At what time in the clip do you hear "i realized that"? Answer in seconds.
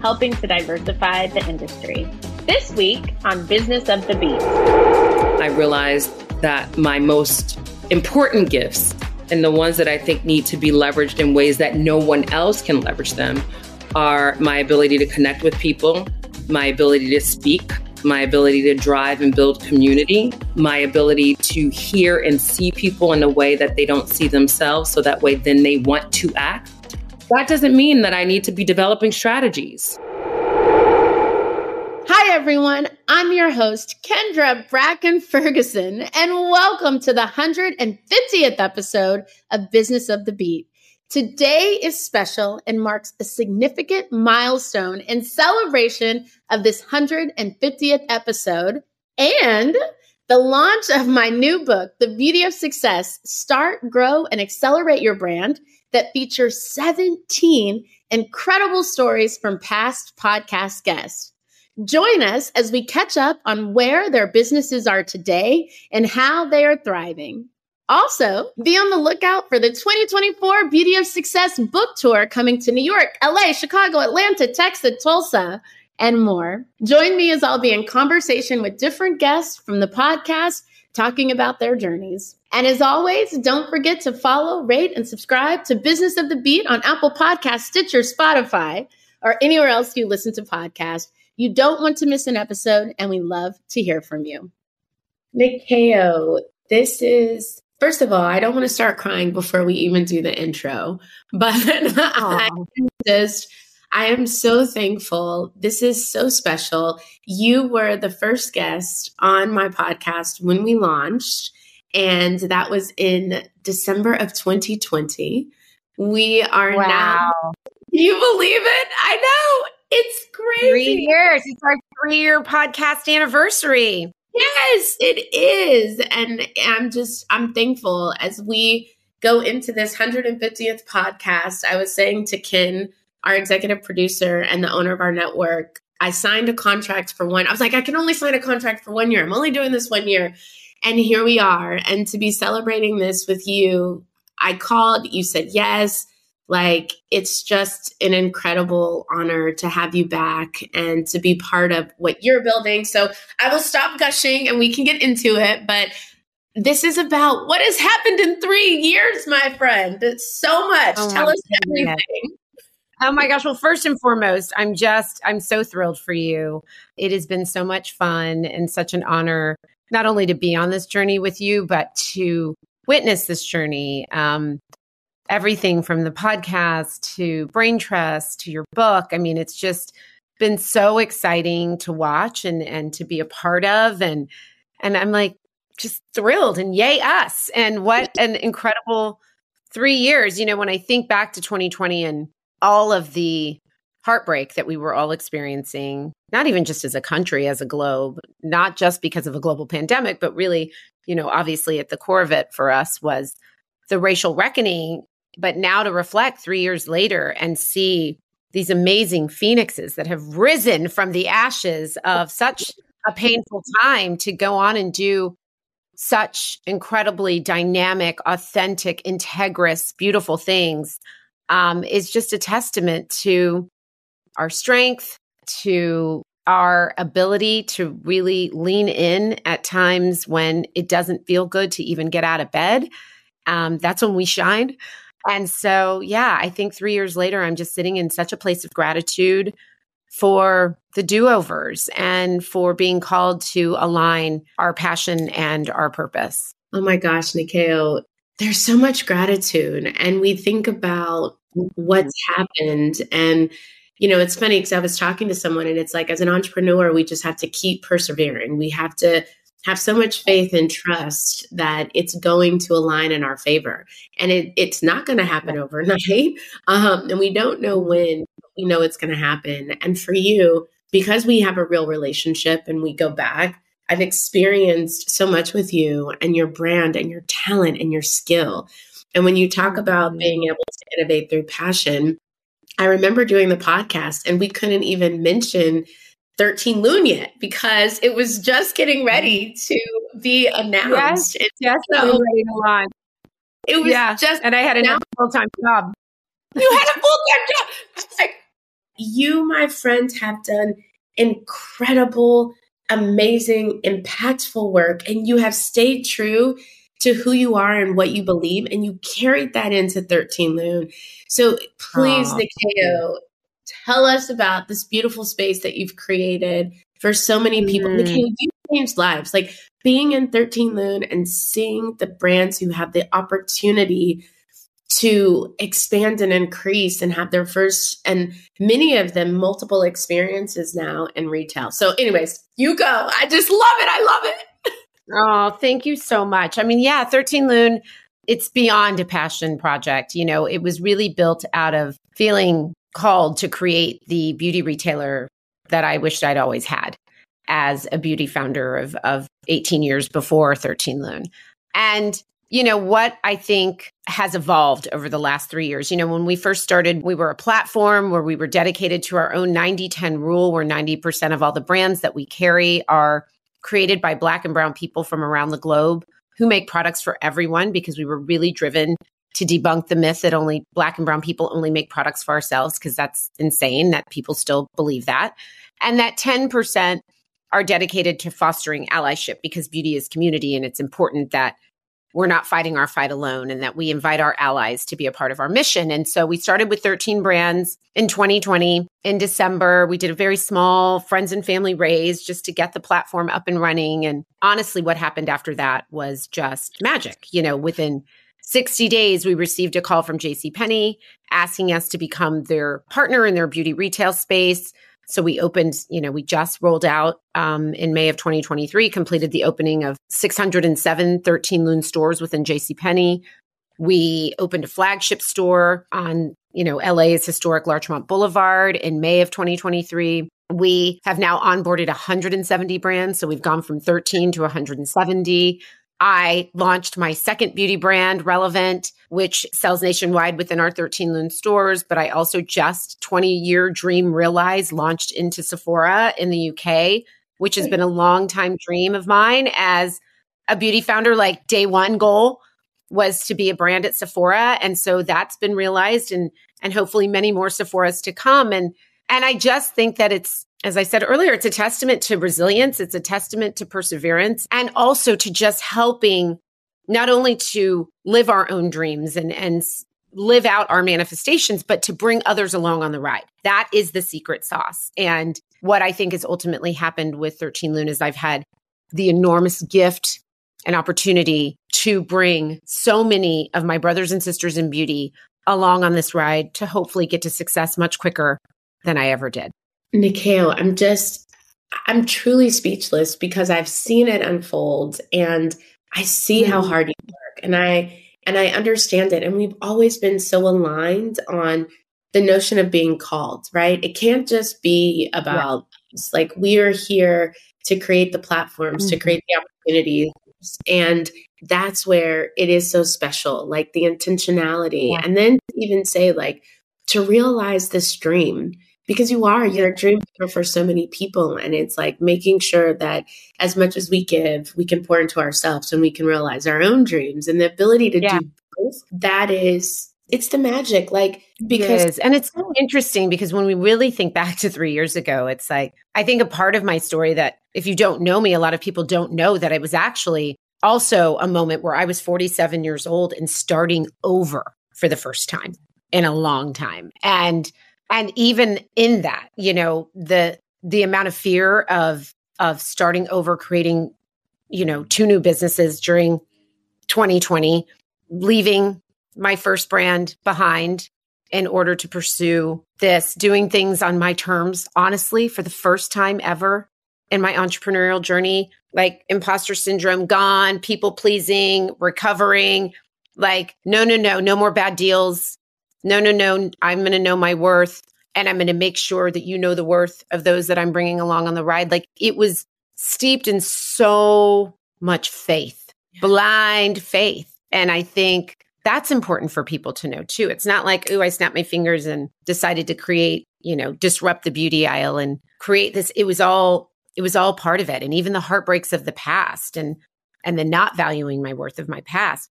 5.40-6.76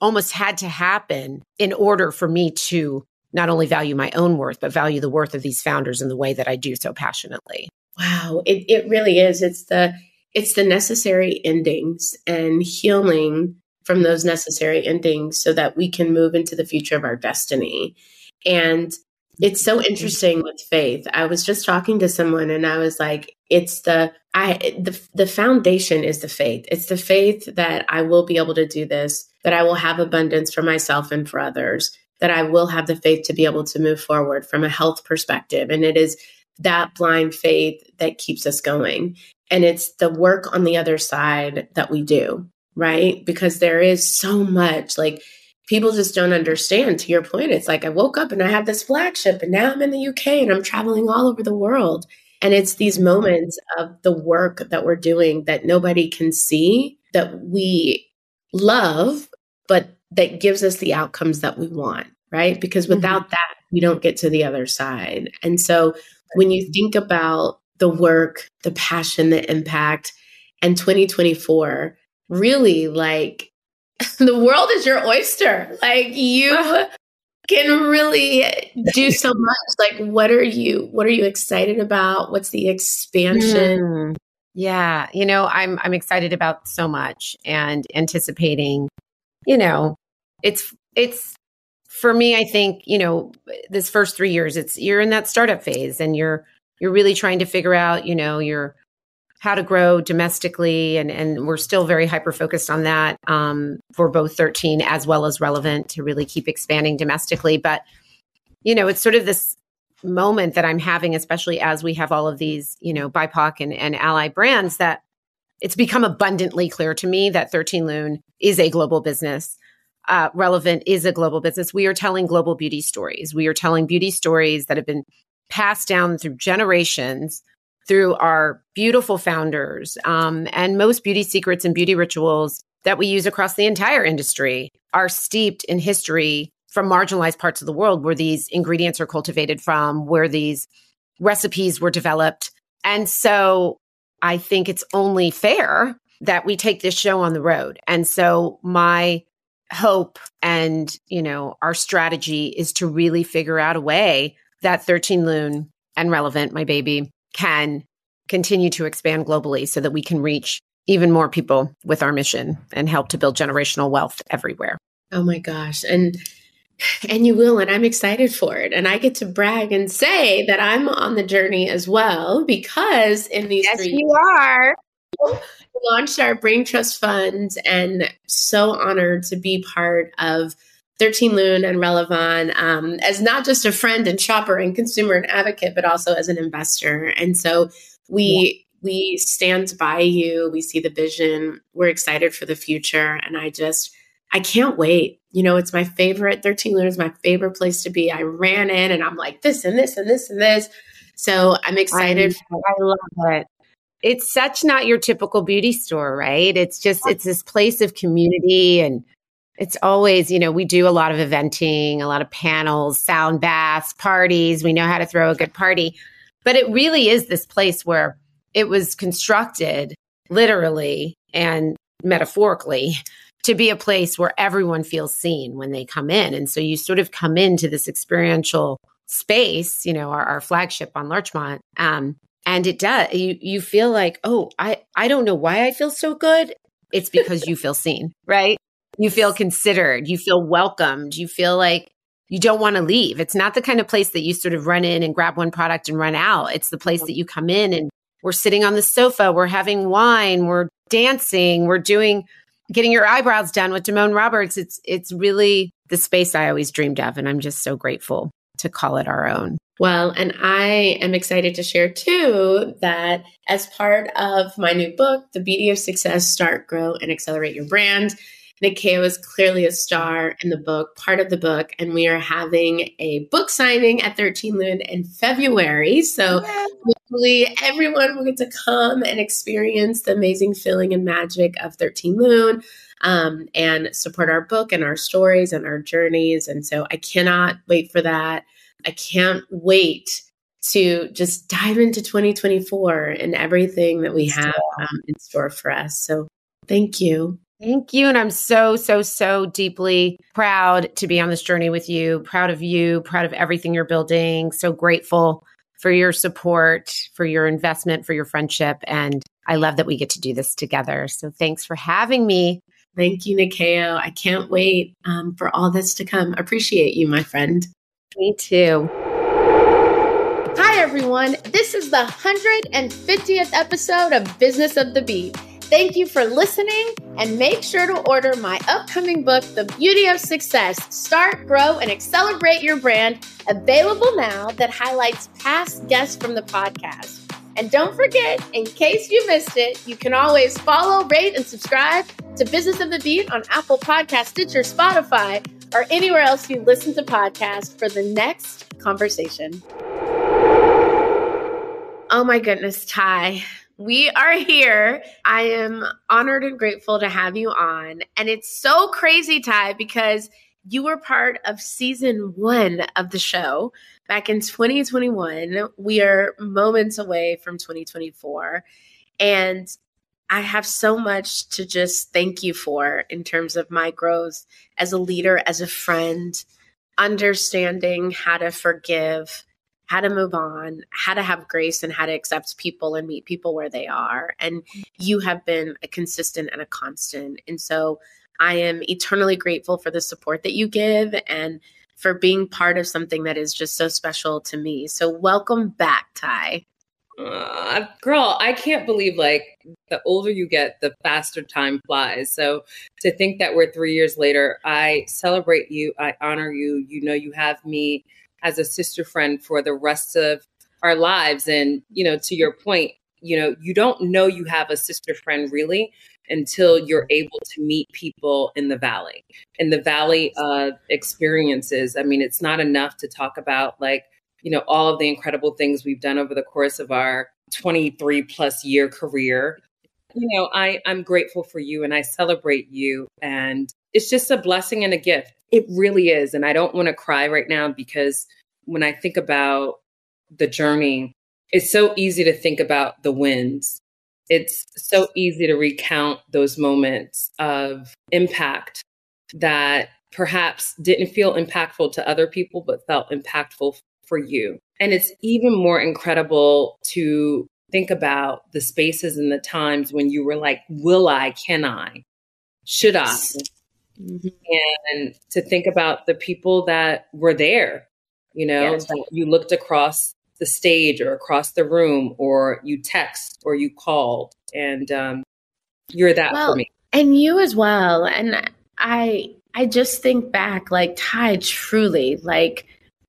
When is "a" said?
34.62-34.68, 118.58-118.70, 121.04-121.12, 153.76-153.80, 183.64-183.72, 210.88-210.90, 212.00-212.06, 215.30-215.34, 223.68-223.76, 269.64-269.72, 272.98-273.20, 374.92-374.98, 375.62-375.66, 385.82-385.88, 386.62-386.66, 408.58-408.64, 414.70-414.76, 434.30-434.36, 434.94-434.98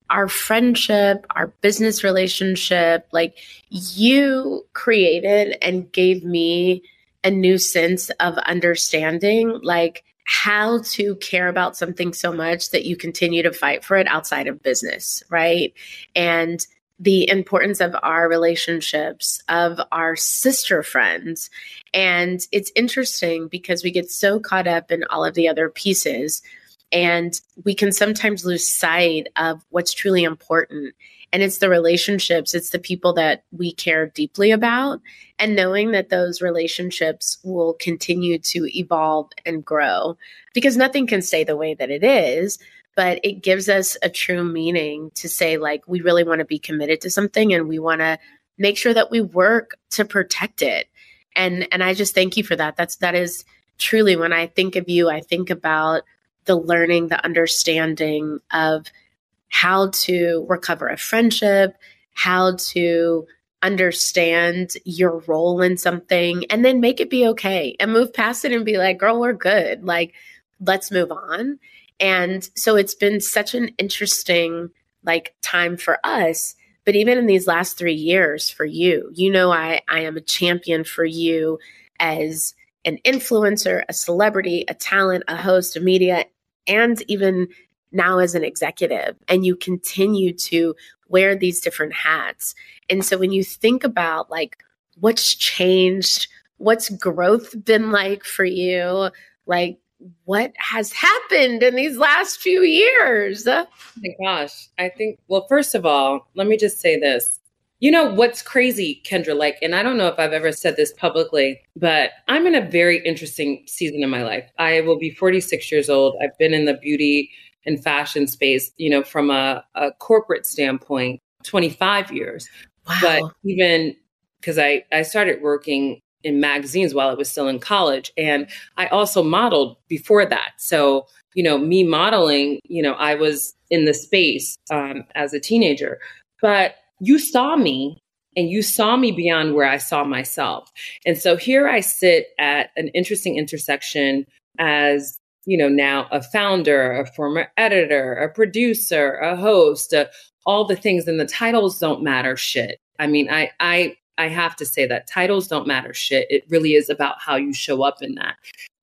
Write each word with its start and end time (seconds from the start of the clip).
our 0.10 0.28
friendship, 0.28 1.26
our 1.30 1.48
business 1.62 2.04
relationship, 2.04 3.08
like 3.14 3.38
you 3.70 4.66
created 4.74 5.58
and 5.62 5.90
gave 5.92 6.26
me 6.26 6.84
a 7.24 7.32
new 7.32 7.58
sense 7.58 8.10
of 8.20 8.38
understanding, 8.40 9.60
like 9.64 10.04
how 10.26 10.82
to 10.84 11.16
care 11.18 11.48
about 11.48 11.76
something 11.76 12.14
so 12.14 12.32
much 12.32 12.72
that 12.72 12.86
you 12.86 12.96
continue 12.96 13.44
to 13.44 13.52
fight 13.52 13.84
for 13.84 13.98
it 13.98 14.08
outside 14.08 14.48
of 14.48 14.64
business, 14.64 15.24
right? 15.30 15.74
And 16.16 16.66
the 17.00 17.28
importance 17.30 17.82
of 17.82 17.96
our 18.04 18.30
relationships, 18.30 19.42
of 19.50 19.80
our 19.92 20.16
sister 20.16 20.84
friends. 20.84 21.50
And 21.96 22.42
it's 22.52 22.72
interesting 22.76 23.48
because 23.48 23.84
we 23.84 23.90
get 23.90 24.12
so 24.12 24.40
caught 24.40 24.68
up 24.68 24.92
in 24.92 25.04
all 25.10 25.26
of 25.26 25.34
the 25.34 25.48
other 25.48 25.68
pieces 25.68 26.44
and 26.92 27.40
we 27.64 27.74
can 27.74 27.92
sometimes 27.92 28.46
lose 28.46 28.68
sight 28.68 29.28
of 29.36 29.66
what's 29.70 29.94
truly 29.94 30.24
important. 30.24 30.94
And 31.34 31.42
it's 31.42 31.60
the 31.60 31.70
relationships, 31.70 32.54
it's 32.54 32.72
the 32.72 32.80
people 32.80 33.14
that 33.14 33.44
we 33.52 33.74
care 33.74 34.08
deeply 34.08 34.52
about, 34.52 35.02
and 35.40 35.56
knowing 35.56 35.92
that 35.92 36.10
those 36.10 36.42
relationships 36.42 37.38
will 37.44 37.74
continue 37.76 38.38
to 38.40 38.68
evolve 38.78 39.30
and 39.46 39.64
grow 39.64 40.18
because 40.54 40.76
nothing 40.76 41.08
can 41.08 41.22
stay 41.22 41.44
the 41.44 41.56
way 41.56 41.74
that 41.74 41.90
it 41.90 42.04
is. 42.04 42.60
But 42.96 43.22
it 43.24 43.42
gives 43.42 43.70
us 43.70 43.96
a 44.04 44.10
true 44.10 44.44
meaning 44.44 45.12
to 45.16 45.30
say, 45.30 45.58
like, 45.58 45.88
we 45.88 46.02
really 46.02 46.26
want 46.26 46.40
to 46.40 46.46
be 46.46 46.60
committed 46.60 47.00
to 47.02 47.10
something 47.10 47.54
and 47.54 47.70
we 47.70 47.80
want 47.80 48.02
to 48.02 48.20
make 48.58 48.78
sure 48.78 48.94
that 48.94 49.10
we 49.10 49.22
work 49.22 49.78
to 49.92 50.04
protect 50.04 50.62
it. 50.62 50.88
And 51.36 51.68
and 51.72 51.82
I 51.84 51.94
just 51.94 52.14
thank 52.14 52.36
you 52.36 52.44
for 52.44 52.58
that. 52.58 52.76
That's 52.76 52.98
that 52.98 53.16
is 53.16 53.46
truly 53.78 54.16
when 54.16 54.34
I 54.34 54.48
think 54.48 54.76
of 54.76 54.90
you, 54.90 55.10
I 55.10 55.22
think 55.22 55.50
about 55.50 56.04
the 56.46 56.56
learning, 56.56 57.08
the 57.08 57.24
understanding 57.24 58.40
of 58.52 58.88
how 59.52 59.90
to 59.90 60.46
recover 60.50 60.88
a 60.88 60.98
friendship, 60.98 61.76
how 62.14 62.56
to 62.56 63.28
understand 63.62 64.72
your 64.86 65.20
role 65.28 65.62
in 65.62 65.78
something 65.78 66.46
and 66.50 66.66
then 66.66 66.80
make 66.80 67.00
it 67.00 67.10
be 67.12 67.28
okay 67.28 67.76
and 67.80 67.94
move 67.94 68.12
past 68.12 68.44
it 68.44 68.52
and 68.52 68.66
be 68.66 68.78
like, 68.78 68.98
girl, 68.98 69.20
we're 69.20 69.34
good. 69.34 69.84
Like, 69.84 70.14
let's 70.60 70.90
move 70.90 71.12
on. 71.12 71.60
And 72.00 72.50
so 72.56 72.76
it's 72.76 72.96
been 72.96 73.20
such 73.20 73.54
an 73.54 73.70
interesting 73.78 74.70
like 75.04 75.36
time 75.42 75.78
for 75.78 76.00
us. 76.04 76.56
But 76.86 76.96
even 76.96 77.18
in 77.18 77.28
these 77.28 77.46
last 77.46 77.78
three 77.78 77.94
years 77.94 78.50
for 78.50 78.66
you, 78.66 79.12
you 79.14 79.32
know, 79.32 79.52
I, 79.52 79.82
I 79.88 80.00
am 80.00 80.18
a 80.18 80.22
champion 80.22 80.84
for 80.84 81.06
you 81.06 81.60
as 82.00 82.56
an 82.86 82.98
influencer, 83.06 83.84
a 83.88 83.94
celebrity, 83.94 84.66
a 84.68 84.74
talent, 84.74 85.24
a 85.28 85.36
host, 85.36 85.76
a 85.76 85.80
media, 85.80 86.26
and 86.66 87.04
even 87.08 87.50
now 87.92 88.20
as 88.20 88.36
an 88.36 88.44
executive. 88.44 89.16
And 89.28 89.46
you 89.46 89.56
continue 89.56 90.34
to 90.34 90.76
wear 91.08 91.36
these 91.36 91.60
different 91.60 91.94
hats. 91.94 92.56
And 92.90 93.04
so 93.06 93.18
when 93.18 93.32
you 93.32 93.44
think 93.44 93.84
about 93.84 94.30
like 94.30 94.58
what's 95.00 95.36
changed, 95.36 96.28
what's 96.58 96.90
growth 96.90 97.54
been 97.64 97.92
like 97.92 98.24
for 98.24 98.46
you, 98.46 99.10
like 99.46 99.78
what 100.26 100.54
has 100.58 100.92
happened 100.92 101.64
in 101.64 101.76
these 101.76 101.98
last 101.98 102.40
few 102.40 102.62
years? 102.62 103.46
Oh 103.48 103.68
my 103.98 104.10
gosh. 104.24 104.70
I 104.80 104.90
think, 104.90 105.20
well, 105.28 105.46
first 105.48 105.76
of 105.76 105.86
all, 105.86 106.28
let 106.36 106.48
me 106.48 106.58
just 106.58 106.80
say 106.80 107.00
this. 107.00 107.40
You 107.80 107.90
know 107.90 108.14
what's 108.14 108.44
crazy, 108.44 109.02
Kendra? 109.04 109.36
Like, 109.36 109.58
and 109.62 109.74
I 109.74 109.82
don't 109.82 109.98
know 109.98 110.08
if 110.08 110.20
I've 110.20 110.34
ever 110.34 110.52
said 110.52 110.76
this 110.76 110.94
publicly, 110.94 111.60
but 111.76 112.12
I'm 112.28 112.46
in 112.46 112.54
a 112.54 112.62
very 112.62 113.04
interesting 113.04 113.64
season 113.68 114.04
in 114.04 114.10
my 114.10 114.24
life. 114.24 114.48
I 114.60 114.82
will 114.82 115.00
be 115.00 115.10
46 115.10 115.72
years 115.72 115.90
old. 115.90 116.16
I've 116.24 116.38
been 116.38 116.54
in 116.54 116.66
the 116.66 116.76
beauty 116.76 117.32
and 117.66 117.84
fashion 117.84 118.28
space, 118.28 118.72
you 118.78 118.90
know, 118.90 119.04
from 119.04 119.30
a, 119.30 119.64
a 119.76 119.92
corporate 119.94 120.46
standpoint, 120.46 121.20
25 121.44 122.12
years. 122.12 122.50
Wow. 122.88 122.98
But 123.02 123.24
even 123.44 123.96
because 124.40 124.58
I, 124.58 124.84
I 124.92 125.04
started 125.04 125.42
working 125.42 126.02
in 126.24 126.40
magazines 126.40 126.94
while 126.94 127.10
I 127.10 127.14
was 127.14 127.32
still 127.32 127.48
in 127.48 127.60
college. 127.60 128.12
And 128.18 128.48
I 128.78 128.88
also 128.88 129.24
modeled 129.24 129.78
before 129.88 130.26
that. 130.26 130.54
So, 130.58 131.08
you 131.34 131.44
know, 131.44 131.58
me 131.58 131.84
modeling, 131.84 132.60
you 132.64 132.82
know, 132.82 132.94
I 132.94 133.16
was 133.16 133.54
in 133.70 133.86
the 133.86 133.94
space 133.94 134.56
um, 134.70 135.04
as 135.16 135.34
a 135.34 135.40
teenager. 135.40 136.00
But 136.42 136.76
you 137.00 137.18
saw 137.18 137.56
me 137.56 138.02
and 138.36 138.50
you 138.50 138.62
saw 138.62 138.96
me 138.96 139.12
beyond 139.12 139.56
where 139.56 139.68
I 139.68 139.78
saw 139.78 140.04
myself. 140.04 140.72
And 141.06 141.18
so 141.18 141.36
here 141.36 141.68
I 141.68 141.82
sit 141.82 142.28
at 142.40 142.70
an 142.78 142.90
interesting 142.90 143.38
intersection 143.38 144.26
as 144.60 145.18
you 145.46 145.58
know, 145.58 145.70
now 145.70 146.08
a 146.12 146.22
founder, 146.22 146.92
a 146.92 147.06
former 147.06 147.48
editor, 147.58 148.14
a 148.14 148.30
producer, 148.30 149.16
a 149.16 149.36
host, 149.36 149.94
uh, 149.94 150.06
all 150.46 150.66
the 150.66 150.76
things 150.76 151.08
and 151.08 151.20
the 151.20 151.26
titles 151.26 151.80
don't 151.80 152.04
matter 152.04 152.36
shit. 152.36 152.80
I 153.00 153.08
mean, 153.08 153.30
I, 153.30 153.52
I, 153.60 153.96
I 154.18 154.28
have 154.28 154.56
to 154.58 154.66
say 154.66 154.86
that 154.86 155.08
titles 155.08 155.48
don't 155.48 155.68
matter 155.68 155.94
shit. 155.94 156.28
It 156.30 156.44
really 156.50 156.76
is 156.76 156.90
about 156.90 157.16
how 157.20 157.36
you 157.36 157.54
show 157.54 157.84
up 157.84 158.02
in 158.02 158.16
that. 158.16 158.36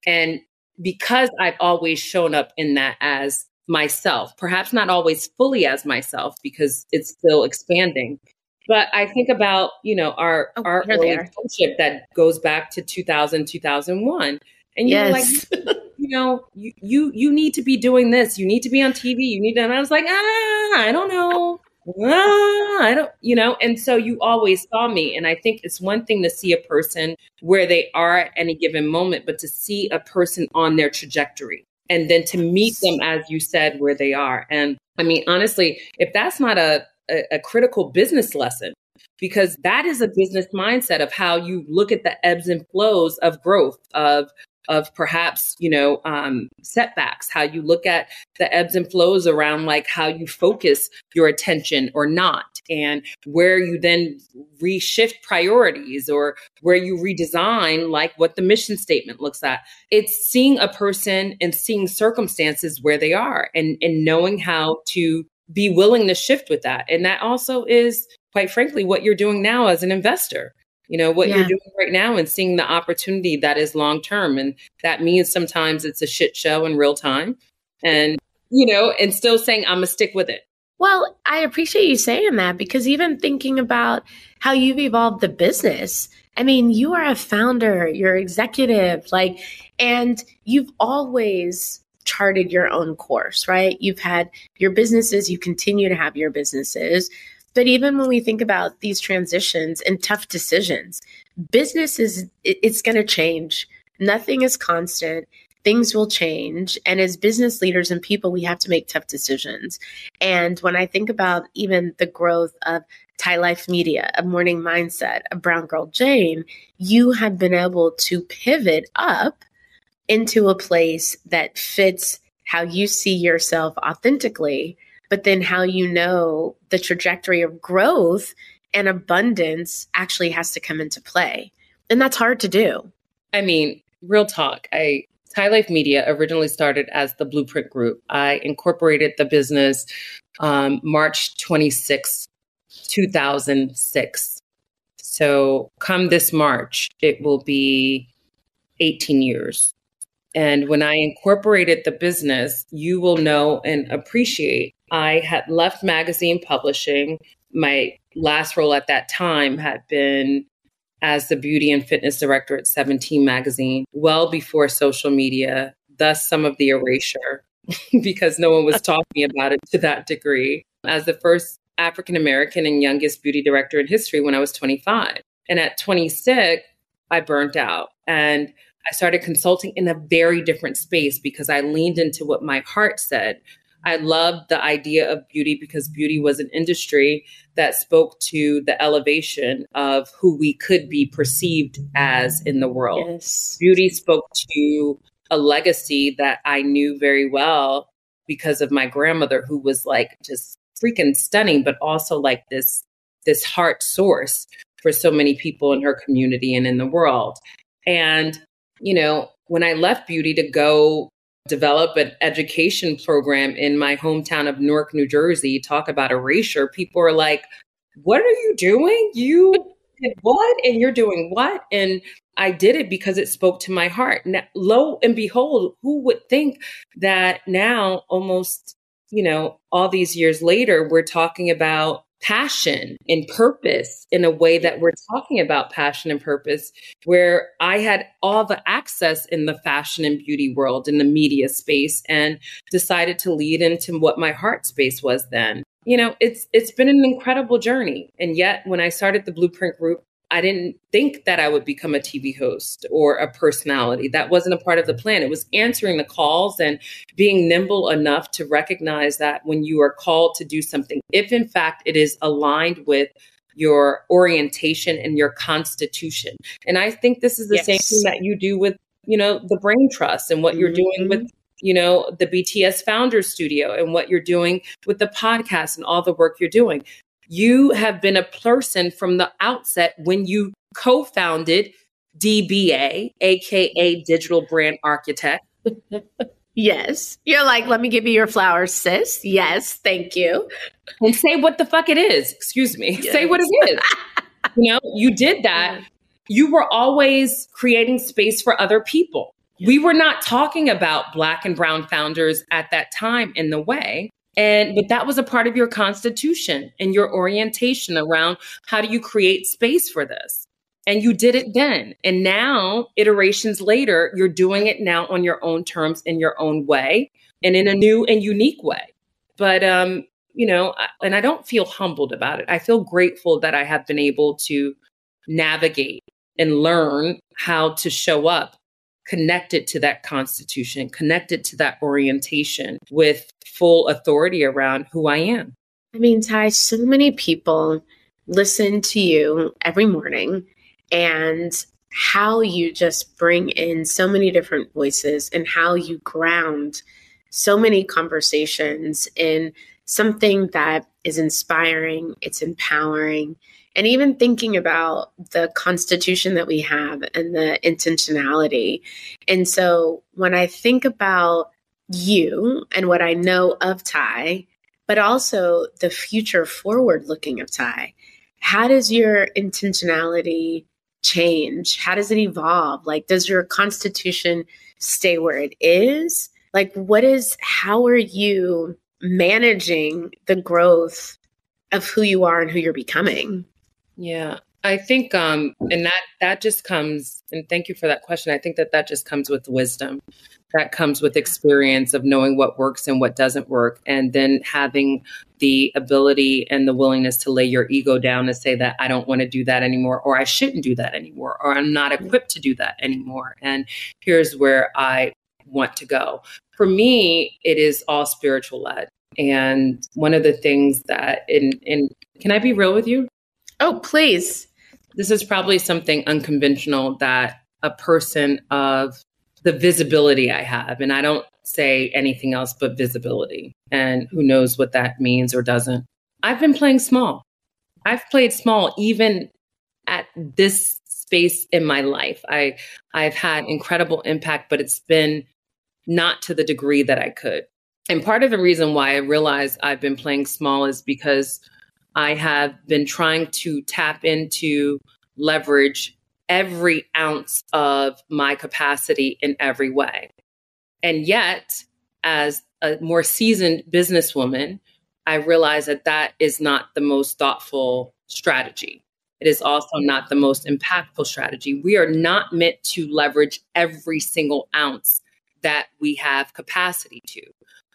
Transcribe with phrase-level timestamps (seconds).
[0.07, 0.41] And
[0.81, 6.35] because I've always shown up in that as myself, perhaps not always fully as myself
[6.43, 8.19] because it's still expanding.
[8.67, 13.47] But I think about, you know, our oh, our relationship that goes back to 2000,
[13.47, 14.41] 2001.
[14.77, 15.47] And you're yes.
[15.53, 15.77] like,
[16.09, 18.39] you know, you, you you need to be doing this.
[18.39, 19.19] You need to be on TV.
[19.19, 19.61] You need to.
[19.61, 21.61] And I was like, ah, I don't know.
[21.87, 23.57] Ah, I don't, you know.
[23.61, 25.17] And so you always saw me.
[25.17, 28.55] And I think it's one thing to see a person where they are at any
[28.55, 33.01] given moment, but to see a person on their trajectory and then to meet them,
[33.03, 34.47] as you said, where they are.
[34.51, 38.73] And I mean, honestly, if that's not a, a, a critical business lesson,
[39.19, 43.19] because that is a business mindset of how you look at the ebbs and flows
[43.19, 44.31] of growth of
[44.69, 49.67] of perhaps you know um, setbacks how you look at the ebbs and flows around
[49.67, 54.19] like how you focus your attention or not and where you then
[54.63, 59.61] reshift priorities or where you redesign like what the mission statement looks at.
[59.91, 65.25] It's seeing a person and seeing circumstances where they are and and knowing how to
[65.53, 66.85] be willing to shift with that.
[66.91, 70.55] And that also is quite frankly what you're doing now as an investor
[70.89, 71.37] you know what yeah.
[71.37, 75.31] you're doing right now and seeing the opportunity that is long term and that means
[75.31, 77.37] sometimes it's a shit show in real time
[77.83, 78.19] and
[78.51, 80.43] you know and still saying i'm gonna stick with it.
[80.79, 84.03] Well i appreciate you saying that because even thinking about
[84.41, 89.39] how you've evolved the business i mean you are a founder you're executive like
[89.79, 93.77] and you've always charted your own course right?
[93.81, 97.11] You've had your businesses you continue to have your businesses
[97.59, 101.03] but even when we think about these transitions and tough decisions,
[101.51, 103.67] business is it's going to change.
[103.99, 105.27] Nothing is constant.
[105.65, 106.79] Things will change.
[106.87, 109.81] And as business leaders and people, we have to make tough decisions.
[110.21, 112.85] And when I think about even the growth of
[113.17, 116.45] Tai Life Media, a morning mindset, a Brown Girl Jane,
[116.77, 119.45] you have been able to pivot up
[120.07, 126.57] into a place that fits how you see yourself authentically but then how you know
[126.71, 128.35] the trajectory of growth
[128.75, 131.53] and abundance actually has to come into play.
[131.91, 132.93] And that's hard to do.
[133.33, 134.69] I mean, real talk.
[134.73, 138.03] I Tai Life Media originally started as the Blueprint Group.
[138.11, 139.87] I incorporated the business
[140.41, 142.29] um, March 26,
[142.85, 144.43] 2006.
[145.01, 148.09] So, come this March, it will be
[148.81, 149.75] 18 years.
[150.35, 156.41] And when I incorporated the business, you will know and appreciate I had left magazine
[156.41, 157.19] publishing.
[157.53, 160.45] My last role at that time had been
[161.01, 166.45] as the beauty and fitness director at 17 magazine, well before social media, thus some
[166.45, 167.45] of the erasure
[168.03, 170.65] because no one was talking about it to that degree.
[170.85, 175.21] As the first African American and youngest beauty director in history when I was 25.
[175.49, 176.63] And at 26,
[177.11, 178.53] I burnt out and
[178.87, 183.01] I started consulting in a very different space because I leaned into what my heart
[183.01, 183.41] said,
[183.85, 188.81] I loved the idea of beauty because beauty was an industry that spoke to the
[188.83, 193.07] elevation of who we could be perceived as in the world.
[193.09, 193.57] Yes.
[193.59, 194.99] Beauty spoke to
[195.31, 197.89] a legacy that I knew very well
[198.27, 202.83] because of my grandmother, who was like just freaking stunning, but also like this
[203.27, 204.47] this heart source
[204.83, 207.39] for so many people in her community and in the world.
[207.87, 208.41] And,
[208.81, 211.11] you know, when I left beauty to go
[211.49, 217.03] develop an education program in my hometown of Newark, New Jersey, talk about erasure, people
[217.03, 217.45] are like,
[218.03, 219.11] what are you doing?
[219.15, 219.53] You
[220.01, 220.57] did what?
[220.65, 221.65] And you're doing what?
[221.73, 222.01] And
[222.37, 224.25] I did it because it spoke to my heart.
[224.25, 226.63] Now, lo and behold, who would think
[226.97, 228.77] that now, almost,
[229.11, 234.59] you know, all these years later, we're talking about passion and purpose in a way
[234.59, 236.73] that we're talking about passion and purpose,
[237.05, 241.49] where I had all the access in the fashion and beauty world, in the media
[241.49, 242.39] space, and
[242.71, 245.63] decided to lead into what my heart space was then.
[245.85, 248.11] You know, it's it's been an incredible journey.
[248.19, 251.95] And yet when I started the Blueprint Group, I didn't think that I would become
[251.95, 254.09] a TV host or a personality.
[254.09, 255.23] That wasn't a part of the plan.
[255.23, 256.79] It was answering the calls and
[257.17, 261.49] being nimble enough to recognize that when you are called to do something, if in
[261.49, 263.09] fact it is aligned with
[263.55, 266.37] your orientation and your constitution.
[266.67, 267.67] And I think this is the yes.
[267.67, 270.61] same thing that you do with, you know, the brain trust and what mm-hmm.
[270.61, 271.29] you're doing with
[271.61, 276.03] you know, the BTS founder Studio and what you're doing with the podcast and all
[276.03, 276.85] the work you're doing.
[277.29, 281.73] You have been a person from the outset when you co founded
[282.19, 285.45] DBA, AKA Digital Brand Architect.
[286.55, 287.19] yes.
[287.25, 289.21] You're like, let me give you your flowers, sis.
[289.25, 289.75] Yes.
[289.75, 290.49] Thank you.
[291.01, 292.33] And say what the fuck it is.
[292.33, 292.99] Excuse me.
[293.03, 293.13] Yes.
[293.13, 293.81] Say what it is.
[294.57, 295.83] you know, you did that.
[296.29, 299.35] You were always creating space for other people.
[299.65, 304.11] We were not talking about Black and Brown founders at that time in the way.
[304.39, 308.89] And but that was a part of your constitution and your orientation around how do
[308.89, 310.47] you create space for this?
[310.87, 311.95] And you did it then.
[312.05, 316.67] And now, iterations later, you're doing it now on your own terms in your own
[316.67, 317.11] way
[317.43, 318.95] and in a new and unique way.
[319.37, 320.73] But um, you know,
[321.03, 322.47] and I don't feel humbled about it.
[322.49, 324.75] I feel grateful that I have been able to
[325.27, 326.05] navigate
[326.39, 328.55] and learn how to show up
[329.09, 335.55] connected to that constitution, connected to that orientation with full authority around who I am.
[335.95, 337.85] I mean, Tai, so many people
[338.27, 340.45] listen to you every morning
[340.93, 341.53] and
[341.91, 346.83] how you just bring in so many different voices and how you ground
[347.31, 349.53] so many conversations in
[349.87, 353.37] something that is inspiring, it's empowering,
[353.79, 358.83] and even thinking about the constitution that we have and the intentionality.
[359.29, 361.53] And so when I think about
[361.89, 364.49] you and what I know of Tai,
[364.89, 367.95] but also the future forward looking of Tai,
[368.41, 370.65] how does your intentionality
[371.05, 371.79] change?
[371.79, 372.85] How does it evolve?
[372.85, 374.45] Like, does your constitution
[374.81, 376.31] stay where it is?
[376.53, 381.17] Like, what is, how are you managing the growth
[381.71, 383.45] of who you are and who you're becoming?
[383.99, 384.39] Yeah.
[384.65, 388.33] I think um and that that just comes and thank you for that question.
[388.33, 390.01] I think that that just comes with wisdom.
[390.55, 395.05] That comes with experience of knowing what works and what doesn't work and then having
[395.41, 399.07] the ability and the willingness to lay your ego down and say that I don't
[399.07, 402.31] want to do that anymore or I shouldn't do that anymore or I'm not equipped
[402.31, 403.67] to do that anymore and
[404.01, 405.13] here's where I
[405.47, 406.23] want to go.
[406.57, 408.89] For me, it is all spiritual led.
[409.17, 411.89] And one of the things that in in
[412.21, 413.09] can I be real with you?
[413.61, 414.47] Oh, please.
[414.95, 418.97] This is probably something unconventional that a person of
[419.43, 424.59] the visibility I have, and I don't say anything else but visibility, and who knows
[424.59, 425.87] what that means or doesn't.
[426.23, 427.23] I've been playing small.
[427.87, 429.31] I've played small even
[429.87, 432.25] at this space in my life.
[432.29, 432.57] I
[432.93, 435.25] I've had incredible impact, but it's been
[435.87, 437.45] not to the degree that I could.
[437.89, 441.41] And part of the reason why I realize I've been playing small is because
[441.95, 444.79] I have been trying to tap into
[445.17, 445.97] leverage
[446.29, 450.11] every ounce of my capacity in every way.
[450.83, 451.65] And yet,
[452.05, 454.61] as a more seasoned businesswoman,
[455.07, 458.85] I realize that that is not the most thoughtful strategy.
[459.21, 461.61] It is also not the most impactful strategy.
[461.63, 465.01] We are not meant to leverage every single ounce
[465.43, 467.23] that we have capacity to.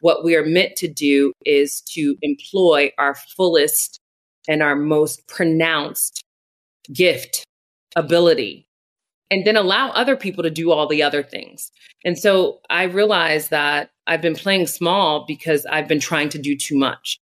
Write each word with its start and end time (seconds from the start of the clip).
What 0.01 0.23
we 0.23 0.35
are 0.35 0.45
meant 0.45 0.75
to 0.77 0.87
do 0.87 1.33
is 1.45 1.81
to 1.93 2.17
employ 2.21 2.91
our 2.97 3.15
fullest 3.15 3.99
and 4.47 4.61
our 4.61 4.75
most 4.75 5.27
pronounced 5.27 6.23
gift, 6.91 7.43
ability, 7.95 8.67
and 9.31 9.45
then 9.45 9.55
allow 9.55 9.89
other 9.89 10.15
people 10.15 10.43
to 10.43 10.49
do 10.49 10.71
all 10.71 10.87
the 10.87 11.01
other 11.03 11.23
things. 11.23 11.71
And 12.05 12.17
so 12.17 12.59
I 12.69 12.83
realized 12.83 13.49
that 13.49 13.89
I've 14.05 14.21
been 14.21 14.35
playing 14.35 14.67
small 14.67 15.25
because 15.25 15.65
I've 15.65 15.87
been 15.87 15.99
trying 15.99 16.29
to 16.29 16.37
do 16.37 16.55
too 16.55 16.77
much. 16.77 17.19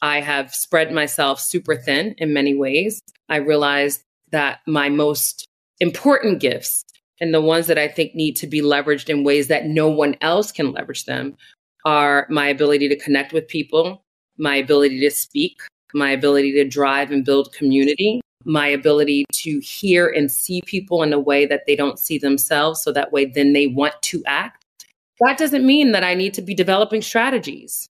I 0.00 0.20
have 0.20 0.54
spread 0.54 0.92
myself 0.92 1.38
super 1.38 1.76
thin 1.76 2.14
in 2.18 2.32
many 2.32 2.54
ways. 2.54 3.00
I 3.28 3.36
realized 3.36 4.02
that 4.32 4.60
my 4.66 4.88
most 4.88 5.46
important 5.78 6.40
gifts 6.40 6.84
and 7.20 7.32
the 7.32 7.40
ones 7.40 7.68
that 7.68 7.78
I 7.78 7.86
think 7.86 8.14
need 8.14 8.34
to 8.36 8.46
be 8.46 8.62
leveraged 8.62 9.08
in 9.08 9.22
ways 9.22 9.48
that 9.48 9.66
no 9.66 9.88
one 9.88 10.16
else 10.20 10.50
can 10.50 10.72
leverage 10.72 11.04
them 11.04 11.36
are 11.84 12.26
my 12.30 12.48
ability 12.48 12.88
to 12.88 12.98
connect 12.98 13.32
with 13.32 13.46
people, 13.46 14.04
my 14.38 14.56
ability 14.56 15.00
to 15.00 15.10
speak, 15.10 15.60
my 15.94 16.10
ability 16.10 16.52
to 16.52 16.64
drive 16.64 17.10
and 17.10 17.24
build 17.24 17.52
community, 17.52 18.20
my 18.44 18.66
ability 18.66 19.24
to 19.32 19.60
hear 19.60 20.08
and 20.08 20.30
see 20.30 20.62
people 20.66 21.02
in 21.02 21.12
a 21.12 21.20
way 21.20 21.46
that 21.46 21.62
they 21.66 21.76
don't 21.76 21.98
see 21.98 22.18
themselves. 22.18 22.82
So 22.82 22.92
that 22.92 23.12
way, 23.12 23.26
then 23.26 23.52
they 23.52 23.66
want 23.66 23.94
to 24.02 24.22
act. 24.26 24.64
That 25.20 25.38
doesn't 25.38 25.64
mean 25.64 25.92
that 25.92 26.04
I 26.04 26.14
need 26.14 26.34
to 26.34 26.42
be 26.42 26.54
developing 26.54 27.02
strategies. 27.02 27.88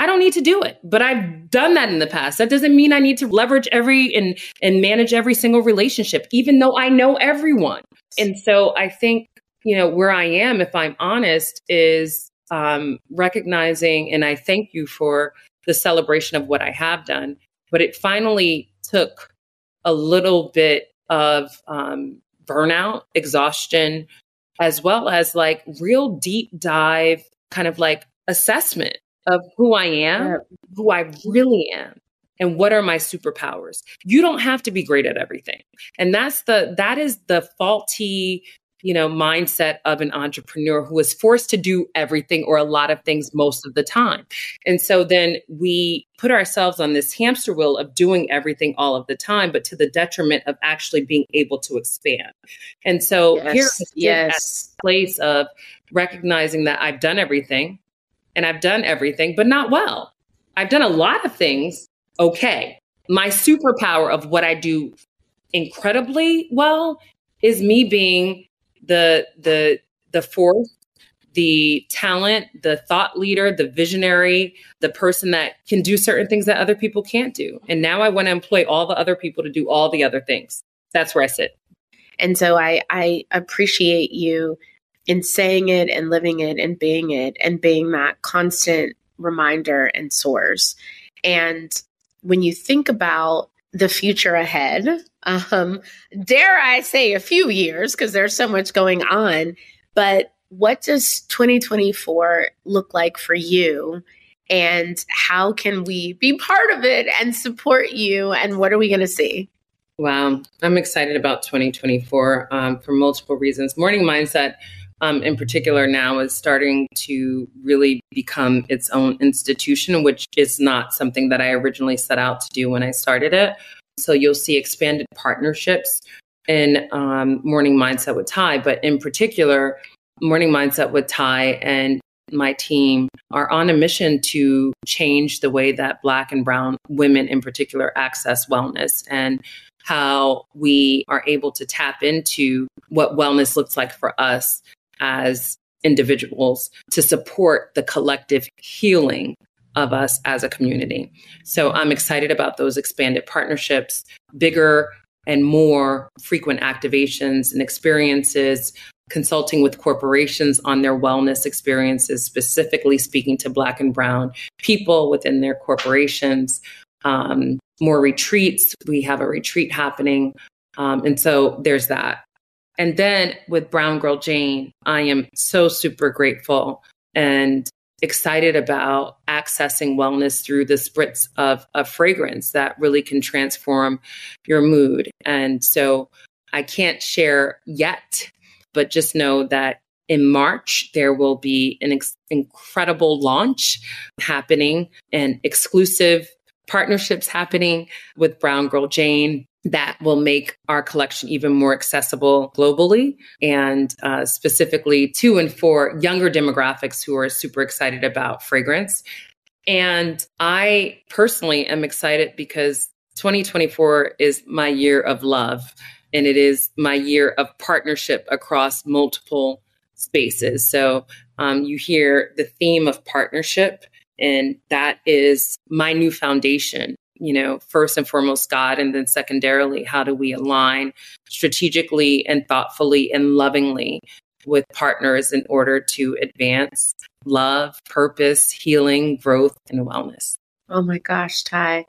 I 0.00 0.06
don't 0.06 0.20
need 0.20 0.32
to 0.34 0.40
do 0.40 0.62
it, 0.62 0.78
but 0.84 1.02
I've 1.02 1.50
done 1.50 1.74
that 1.74 1.88
in 1.88 1.98
the 1.98 2.06
past. 2.06 2.38
That 2.38 2.50
doesn't 2.50 2.76
mean 2.76 2.92
I 2.92 3.00
need 3.00 3.18
to 3.18 3.26
leverage 3.26 3.68
every 3.72 4.14
and 4.14 4.38
and 4.62 4.80
manage 4.80 5.12
every 5.12 5.34
single 5.34 5.60
relationship, 5.60 6.28
even 6.30 6.60
though 6.60 6.78
I 6.78 6.88
know 6.88 7.16
everyone. 7.16 7.82
And 8.16 8.38
so 8.38 8.76
I 8.76 8.88
think 8.88 9.26
you 9.64 9.76
know 9.76 9.88
where 9.88 10.12
I 10.12 10.24
am, 10.24 10.60
if 10.60 10.72
I'm 10.74 10.94
honest, 11.00 11.62
is 11.68 12.30
um, 12.52 12.98
recognizing, 13.10 14.12
and 14.12 14.24
I 14.24 14.36
thank 14.36 14.70
you 14.72 14.86
for 14.86 15.32
the 15.68 15.74
celebration 15.74 16.36
of 16.36 16.48
what 16.48 16.62
I 16.62 16.70
have 16.70 17.04
done. 17.04 17.36
But 17.70 17.82
it 17.82 17.94
finally 17.94 18.72
took 18.82 19.32
a 19.84 19.92
little 19.92 20.50
bit 20.54 20.88
of 21.10 21.62
um, 21.68 22.20
burnout, 22.46 23.02
exhaustion, 23.14 24.06
as 24.60 24.82
well 24.82 25.08
as 25.08 25.34
like 25.34 25.62
real 25.80 26.08
deep 26.08 26.50
dive 26.58 27.22
kind 27.50 27.68
of 27.68 27.78
like 27.78 28.06
assessment 28.26 28.98
of 29.26 29.42
who 29.56 29.74
I 29.74 29.84
am, 29.84 30.38
who 30.74 30.90
I 30.90 31.12
really 31.26 31.70
am, 31.72 32.00
and 32.40 32.56
what 32.56 32.72
are 32.72 32.82
my 32.82 32.96
superpowers. 32.96 33.82
You 34.04 34.22
don't 34.22 34.40
have 34.40 34.62
to 34.64 34.70
be 34.70 34.82
great 34.82 35.06
at 35.06 35.18
everything. 35.18 35.62
And 35.98 36.14
that's 36.14 36.42
the 36.42 36.74
that 36.78 36.98
is 36.98 37.18
the 37.28 37.46
faulty 37.58 38.42
you 38.82 38.94
know, 38.94 39.08
mindset 39.08 39.78
of 39.84 40.00
an 40.00 40.12
entrepreneur 40.12 40.84
who 40.84 40.98
is 40.98 41.12
forced 41.12 41.50
to 41.50 41.56
do 41.56 41.86
everything 41.94 42.44
or 42.44 42.56
a 42.56 42.64
lot 42.64 42.90
of 42.90 43.02
things 43.02 43.34
most 43.34 43.66
of 43.66 43.74
the 43.74 43.82
time. 43.82 44.26
And 44.66 44.80
so 44.80 45.04
then 45.04 45.36
we 45.48 46.06
put 46.18 46.30
ourselves 46.30 46.78
on 46.80 46.92
this 46.92 47.12
hamster 47.12 47.52
wheel 47.52 47.76
of 47.76 47.94
doing 47.94 48.30
everything 48.30 48.74
all 48.78 48.94
of 48.94 49.06
the 49.06 49.16
time, 49.16 49.50
but 49.50 49.64
to 49.64 49.76
the 49.76 49.88
detriment 49.88 50.42
of 50.46 50.56
actually 50.62 51.04
being 51.04 51.26
able 51.34 51.58
to 51.60 51.76
expand. 51.76 52.32
And 52.84 53.02
so 53.02 53.36
yes, 53.36 53.82
here 53.94 54.26
yes. 54.28 54.74
place 54.80 55.18
of 55.18 55.46
recognizing 55.92 56.64
that 56.64 56.80
I've 56.80 57.00
done 57.00 57.18
everything 57.18 57.78
and 58.36 58.46
I've 58.46 58.60
done 58.60 58.84
everything, 58.84 59.34
but 59.36 59.46
not 59.46 59.70
well. 59.70 60.12
I've 60.56 60.68
done 60.68 60.82
a 60.82 60.88
lot 60.88 61.24
of 61.24 61.34
things 61.34 61.88
okay. 62.20 62.80
My 63.08 63.28
superpower 63.28 64.12
of 64.12 64.26
what 64.26 64.44
I 64.44 64.54
do 64.54 64.94
incredibly 65.52 66.48
well 66.52 67.00
is 67.42 67.62
me 67.62 67.84
being 67.84 68.47
the 68.88 69.26
the 69.38 69.78
the 70.12 70.22
force 70.22 70.74
the 71.34 71.86
talent, 71.88 72.46
the 72.62 72.78
thought 72.88 73.16
leader, 73.16 73.54
the 73.54 73.68
visionary, 73.68 74.56
the 74.80 74.88
person 74.88 75.30
that 75.30 75.64
can 75.68 75.82
do 75.82 75.96
certain 75.96 76.26
things 76.26 76.46
that 76.46 76.56
other 76.56 76.74
people 76.74 77.00
can't 77.00 77.32
do. 77.32 77.60
And 77.68 77.80
now 77.80 78.00
I 78.00 78.08
want 78.08 78.26
to 78.26 78.32
employ 78.32 78.64
all 78.64 78.86
the 78.86 78.98
other 78.98 79.14
people 79.14 79.44
to 79.44 79.50
do 79.50 79.68
all 79.68 79.88
the 79.88 80.02
other 80.02 80.20
things. 80.20 80.64
That's 80.92 81.14
where 81.14 81.22
I 81.22 81.28
sit. 81.28 81.56
And 82.18 82.36
so 82.36 82.56
I 82.56 82.82
I 82.90 83.24
appreciate 83.30 84.10
you 84.10 84.58
in 85.06 85.22
saying 85.22 85.68
it 85.68 85.88
and 85.88 86.10
living 86.10 86.40
it 86.40 86.58
and 86.58 86.76
being 86.76 87.12
it 87.12 87.36
and 87.40 87.60
being 87.60 87.92
that 87.92 88.20
constant 88.22 88.96
reminder 89.18 89.86
and 89.86 90.12
source. 90.12 90.74
And 91.22 91.70
when 92.22 92.42
you 92.42 92.52
think 92.52 92.88
about 92.88 93.50
the 93.72 93.88
future 93.88 94.34
ahead. 94.34 95.02
Um, 95.24 95.80
dare 96.24 96.58
I 96.58 96.80
say 96.80 97.12
a 97.12 97.20
few 97.20 97.50
years 97.50 97.92
because 97.92 98.12
there's 98.12 98.36
so 98.36 98.48
much 98.48 98.72
going 98.72 99.02
on. 99.02 99.56
But 99.94 100.32
what 100.50 100.82
does 100.82 101.22
2024 101.22 102.50
look 102.64 102.94
like 102.94 103.18
for 103.18 103.34
you? 103.34 104.02
And 104.50 105.04
how 105.08 105.52
can 105.52 105.84
we 105.84 106.14
be 106.14 106.38
part 106.38 106.70
of 106.70 106.84
it 106.84 107.06
and 107.20 107.34
support 107.34 107.90
you? 107.90 108.32
And 108.32 108.58
what 108.58 108.72
are 108.72 108.78
we 108.78 108.88
going 108.88 109.00
to 109.00 109.06
see? 109.06 109.50
Wow, 109.98 110.42
I'm 110.62 110.78
excited 110.78 111.16
about 111.16 111.42
2024 111.42 112.48
um, 112.54 112.78
for 112.78 112.92
multiple 112.92 113.36
reasons. 113.36 113.76
Morning 113.76 114.02
Mindset 114.02 114.54
um, 115.00 115.22
in 115.22 115.36
particular 115.36 115.86
now 115.86 116.18
is 116.18 116.34
starting 116.34 116.88
to 116.94 117.48
really 117.62 118.00
become 118.10 118.64
its 118.68 118.90
own 118.90 119.16
institution, 119.20 120.02
which 120.02 120.26
is 120.36 120.58
not 120.60 120.92
something 120.92 121.28
that 121.28 121.40
I 121.40 121.50
originally 121.50 121.96
set 121.96 122.18
out 122.18 122.40
to 122.42 122.48
do 122.50 122.70
when 122.70 122.82
I 122.82 122.90
started 122.90 123.34
it. 123.34 123.54
So 123.98 124.12
you'll 124.12 124.34
see 124.34 124.56
expanded 124.56 125.06
partnerships 125.14 126.00
in 126.48 126.88
um, 126.92 127.40
Morning 127.44 127.76
Mindset 127.76 128.16
with 128.16 128.26
Tai, 128.26 128.58
but 128.58 128.82
in 128.82 128.98
particular, 128.98 129.78
Morning 130.20 130.50
Mindset 130.50 130.90
with 130.90 131.06
Tai 131.06 131.44
and 131.62 132.00
my 132.32 132.52
team 132.54 133.08
are 133.30 133.50
on 133.50 133.70
a 133.70 133.74
mission 133.74 134.20
to 134.20 134.72
change 134.86 135.40
the 135.40 135.50
way 135.50 135.72
that 135.72 136.02
Black 136.02 136.32
and 136.32 136.44
Brown 136.44 136.76
women, 136.88 137.28
in 137.28 137.40
particular, 137.40 137.96
access 137.96 138.48
wellness 138.48 139.04
and 139.10 139.40
how 139.84 140.44
we 140.54 141.04
are 141.08 141.24
able 141.26 141.50
to 141.52 141.64
tap 141.64 142.02
into 142.02 142.66
what 142.88 143.16
wellness 143.16 143.56
looks 143.56 143.76
like 143.76 143.92
for 143.92 144.18
us 144.20 144.60
as 145.00 145.56
individuals 145.84 146.70
to 146.90 147.00
support 147.00 147.70
the 147.74 147.82
collective 147.82 148.48
healing 148.56 149.34
of 149.78 149.92
us 149.92 150.20
as 150.24 150.42
a 150.42 150.48
community. 150.48 151.10
So 151.44 151.72
I'm 151.72 151.92
excited 151.92 152.30
about 152.30 152.56
those 152.56 152.76
expanded 152.76 153.24
partnerships, 153.26 154.04
bigger 154.36 154.90
and 155.26 155.44
more 155.44 156.08
frequent 156.22 156.60
activations 156.60 157.52
and 157.52 157.60
experiences, 157.60 158.72
consulting 159.10 159.62
with 159.62 159.78
corporations 159.78 160.60
on 160.64 160.82
their 160.82 160.98
wellness 160.98 161.46
experiences, 161.46 162.24
specifically 162.24 162.98
speaking 162.98 163.36
to 163.38 163.50
Black 163.50 163.80
and 163.80 163.94
Brown 163.94 164.32
people 164.58 165.10
within 165.10 165.40
their 165.40 165.54
corporations. 165.54 166.60
Um, 167.04 167.58
more 167.80 168.00
retreats. 168.00 168.74
We 168.86 169.02
have 169.02 169.20
a 169.20 169.26
retreat 169.26 169.70
happening. 169.70 170.34
Um, 170.78 171.04
and 171.04 171.20
so 171.20 171.60
there's 171.62 171.86
that. 171.86 172.24
And 172.78 172.96
then 172.96 173.34
with 173.48 173.70
Brown 173.70 173.98
Girl 173.98 174.18
Jane, 174.18 174.72
I 174.86 175.02
am 175.02 175.28
so 175.34 175.68
super 175.68 176.10
grateful 176.10 176.82
and 177.14 177.68
excited 178.02 178.56
about 178.56 179.16
accessing 179.26 179.96
wellness 179.96 180.42
through 180.42 180.64
the 180.64 180.74
spritz 180.74 181.28
of, 181.36 181.66
of 181.74 181.88
fragrance 181.88 182.52
that 182.52 182.78
really 182.78 183.02
can 183.02 183.20
transform 183.20 184.00
your 184.46 184.60
mood. 184.60 185.10
And 185.24 185.64
so 185.64 186.08
I 186.52 186.62
can't 186.62 187.02
share 187.02 187.60
yet, 187.66 188.30
but 188.72 188.90
just 188.90 189.14
know 189.14 189.44
that 189.48 189.80
in 190.08 190.26
March, 190.26 190.90
there 190.94 191.12
will 191.12 191.36
be 191.36 191.78
an 191.80 191.92
ex- 191.92 192.16
incredible 192.30 193.20
launch 193.20 193.80
happening 194.20 194.88
and 195.12 195.38
exclusive 195.42 196.28
partnerships 196.66 197.26
happening 197.26 197.88
with 198.16 198.38
Brown 198.38 198.68
Girl 198.68 198.86
Jane 198.86 199.46
that 199.70 199.96
will 200.00 200.20
make 200.20 200.58
our 200.68 200.82
collection 200.82 201.28
even 201.28 201.52
more 201.52 201.72
accessible 201.74 202.52
globally 202.56 203.16
and 203.42 203.94
uh, 204.02 204.24
specifically 204.24 205.08
to 205.08 205.38
and 205.38 205.52
for 205.52 205.98
younger 206.00 206.30
demographics 206.30 207.04
who 207.04 207.16
are 207.16 207.28
super 207.28 207.60
excited 207.60 208.04
about 208.04 208.42
fragrance. 208.42 209.02
And 209.66 210.24
I 210.40 211.00
personally 211.10 211.66
am 211.66 211.84
excited 211.84 212.34
because 212.36 212.88
2024 213.16 214.12
is 214.18 214.42
my 214.46 214.68
year 214.68 215.00
of 215.00 215.22
love 215.22 215.74
and 216.12 216.26
it 216.26 216.36
is 216.36 216.70
my 216.76 216.94
year 216.94 217.30
of 217.30 217.46
partnership 217.58 218.26
across 218.30 218.86
multiple 218.86 219.62
spaces. 219.94 220.68
So 220.68 221.06
um, 221.38 221.64
you 221.64 221.76
hear 221.76 222.32
the 222.36 222.44
theme 222.44 222.88
of 222.88 223.04
partnership, 223.04 223.84
and 224.18 224.56
that 224.70 225.00
is 225.06 225.56
my 225.68 225.92
new 225.92 226.10
foundation 226.10 226.96
you 227.20 227.32
know, 227.32 227.58
first 227.60 227.96
and 227.96 228.08
foremost, 228.08 228.50
God, 228.50 228.78
and 228.78 228.94
then 228.94 229.06
secondarily, 229.06 229.84
how 229.84 230.04
do 230.04 230.14
we 230.14 230.32
align 230.32 230.92
strategically 231.28 232.26
and 232.26 232.46
thoughtfully 232.48 233.12
and 233.12 233.34
lovingly 233.34 234.00
with 234.46 234.64
partners 234.72 235.32
in 235.32 235.44
order 235.48 235.80
to 235.80 236.16
advance 236.22 236.94
love, 237.24 237.78
purpose, 237.88 238.50
healing, 238.50 239.16
growth, 239.16 239.56
and 239.70 239.86
wellness? 239.86 240.36
Oh 240.68 240.82
my 240.82 240.98
gosh, 240.98 241.42
Tai. 241.42 241.86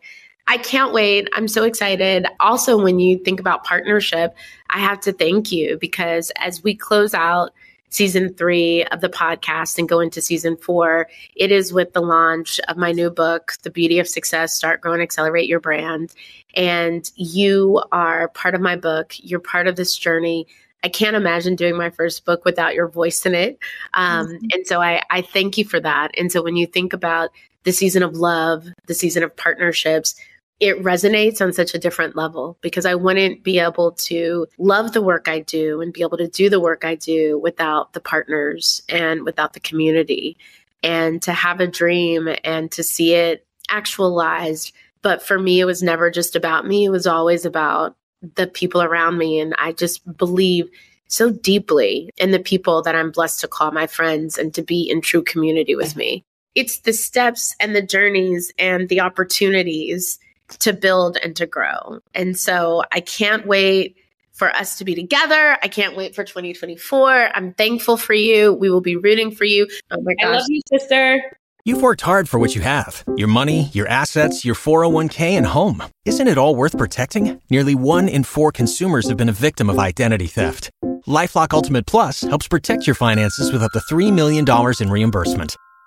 I 0.47 0.57
can't 0.57 0.93
wait. 0.93 1.27
I'm 1.33 1.47
so 1.47 1.63
excited. 1.63 2.25
Also, 2.39 2.81
when 2.81 2.99
you 2.99 3.19
think 3.19 3.39
about 3.39 3.63
partnership, 3.63 4.35
I 4.71 4.79
have 4.79 4.99
to 5.01 5.13
thank 5.13 5.51
you 5.51 5.77
because 5.79 6.31
as 6.37 6.63
we 6.63 6.75
close 6.75 7.13
out 7.13 7.51
season 7.89 8.33
three 8.33 8.83
of 8.85 9.01
the 9.01 9.09
podcast 9.09 9.77
and 9.77 9.89
go 9.89 9.99
into 9.99 10.21
season 10.21 10.55
four, 10.55 11.07
it 11.35 11.51
is 11.51 11.73
with 11.73 11.93
the 11.93 12.01
launch 12.01 12.59
of 12.67 12.77
my 12.77 12.91
new 12.91 13.09
book, 13.09 13.53
The 13.63 13.69
Beauty 13.69 13.99
of 13.99 14.07
Success 14.07 14.55
Start, 14.55 14.81
Grow, 14.81 14.93
and 14.93 15.01
Accelerate 15.01 15.47
Your 15.47 15.59
Brand. 15.59 16.13
And 16.55 17.09
you 17.15 17.83
are 17.91 18.29
part 18.29 18.55
of 18.55 18.61
my 18.61 18.75
book. 18.75 19.13
You're 19.17 19.39
part 19.39 19.67
of 19.67 19.75
this 19.75 19.95
journey. 19.97 20.47
I 20.83 20.89
can't 20.89 21.15
imagine 21.15 21.55
doing 21.55 21.75
my 21.75 21.89
first 21.89 22.25
book 22.25 22.45
without 22.45 22.73
your 22.73 22.87
voice 22.87 23.25
in 23.25 23.35
it. 23.35 23.59
Um, 23.93 24.27
mm-hmm. 24.27 24.45
And 24.53 24.67
so 24.67 24.81
I, 24.81 25.03
I 25.09 25.21
thank 25.21 25.57
you 25.57 25.65
for 25.65 25.79
that. 25.79 26.11
And 26.17 26.31
so 26.31 26.41
when 26.41 26.55
you 26.55 26.67
think 26.67 26.93
about 26.93 27.31
the 27.63 27.73
season 27.73 28.03
of 28.03 28.15
love, 28.15 28.65
the 28.87 28.93
season 28.93 29.23
of 29.23 29.35
partnerships, 29.35 30.15
it 30.59 30.81
resonates 30.83 31.41
on 31.41 31.53
such 31.53 31.73
a 31.73 31.79
different 31.79 32.15
level 32.15 32.57
because 32.61 32.85
I 32.85 32.95
wouldn't 32.95 33.43
be 33.43 33.59
able 33.59 33.93
to 33.93 34.45
love 34.57 34.91
the 34.91 35.01
work 35.01 35.29
I 35.29 35.39
do 35.39 35.81
and 35.81 35.93
be 35.93 36.01
able 36.01 36.17
to 36.17 36.27
do 36.27 36.49
the 36.49 36.59
work 36.59 36.83
I 36.83 36.95
do 36.95 37.39
without 37.39 37.93
the 37.93 38.01
partners 38.01 38.81
and 38.89 39.23
without 39.23 39.53
the 39.53 39.61
community. 39.61 40.37
And 40.83 41.21
to 41.23 41.31
have 41.31 41.59
a 41.59 41.67
dream 41.67 42.29
and 42.43 42.71
to 42.73 42.83
see 42.83 43.13
it 43.13 43.45
actualized. 43.69 44.73
But 45.01 45.21
for 45.21 45.39
me, 45.39 45.61
it 45.61 45.65
was 45.65 45.81
never 45.81 46.11
just 46.11 46.35
about 46.35 46.67
me. 46.67 46.85
It 46.85 46.89
was 46.89 47.07
always 47.07 47.45
about 47.45 47.95
the 48.35 48.47
people 48.47 48.81
around 48.81 49.17
me. 49.17 49.39
And 49.39 49.55
I 49.57 49.71
just 49.71 50.17
believe 50.17 50.69
so 51.07 51.31
deeply 51.31 52.09
in 52.17 52.31
the 52.31 52.39
people 52.39 52.81
that 52.83 52.95
I'm 52.95 53.11
blessed 53.11 53.39
to 53.41 53.47
call 53.47 53.71
my 53.71 53.87
friends 53.87 54.37
and 54.37 54.53
to 54.53 54.61
be 54.61 54.89
in 54.89 55.01
true 55.01 55.23
community 55.23 55.75
with 55.75 55.95
me. 55.95 56.23
It's 56.53 56.79
the 56.79 56.93
steps 56.93 57.55
and 57.59 57.75
the 57.75 57.81
journeys 57.81 58.51
and 58.57 58.89
the 58.89 58.99
opportunities 58.99 60.19
to 60.59 60.73
build 60.73 61.17
and 61.23 61.35
to 61.35 61.45
grow. 61.45 61.99
And 62.13 62.37
so 62.37 62.83
I 62.91 62.99
can't 62.99 63.45
wait 63.45 63.95
for 64.33 64.49
us 64.55 64.77
to 64.77 64.85
be 64.85 64.95
together. 64.95 65.57
I 65.61 65.67
can't 65.67 65.95
wait 65.95 66.15
for 66.15 66.23
2024. 66.23 67.35
I'm 67.35 67.53
thankful 67.53 67.97
for 67.97 68.13
you. 68.13 68.53
We 68.53 68.69
will 68.69 68.81
be 68.81 68.95
rooting 68.95 69.31
for 69.31 69.43
you. 69.43 69.67
Oh 69.91 70.01
my 70.01 70.13
gosh. 70.15 70.25
I 70.25 70.37
love 70.37 70.45
you, 70.47 70.61
sister. 70.67 71.21
You've 71.65 71.81
worked 71.81 72.01
hard 72.01 72.29
for 72.29 72.39
what 72.39 72.55
you 72.55 72.61
have 72.61 73.03
your 73.17 73.27
money, 73.27 73.69
your 73.73 73.87
assets, 73.87 74.45
your 74.45 74.55
401k, 74.55 75.33
and 75.37 75.45
home. 75.45 75.83
Isn't 76.05 76.27
it 76.27 76.37
all 76.37 76.55
worth 76.55 76.77
protecting? 76.77 77.41
Nearly 77.49 77.75
one 77.75 78.07
in 78.07 78.23
four 78.23 78.51
consumers 78.51 79.07
have 79.09 79.17
been 79.17 79.29
a 79.29 79.43
victim 79.47 79.69
of 79.69 79.77
identity 79.77 80.27
theft. 80.27 80.71
LifeLock 81.05 81.53
Ultimate 81.53 81.85
Plus 81.85 82.21
helps 82.21 82.47
protect 82.47 82.87
your 82.87 82.95
finances 82.95 83.51
with 83.51 83.61
up 83.61 83.71
to 83.73 83.79
$3 83.79 84.11
million 84.11 84.45
in 84.79 84.89
reimbursement. 84.89 85.55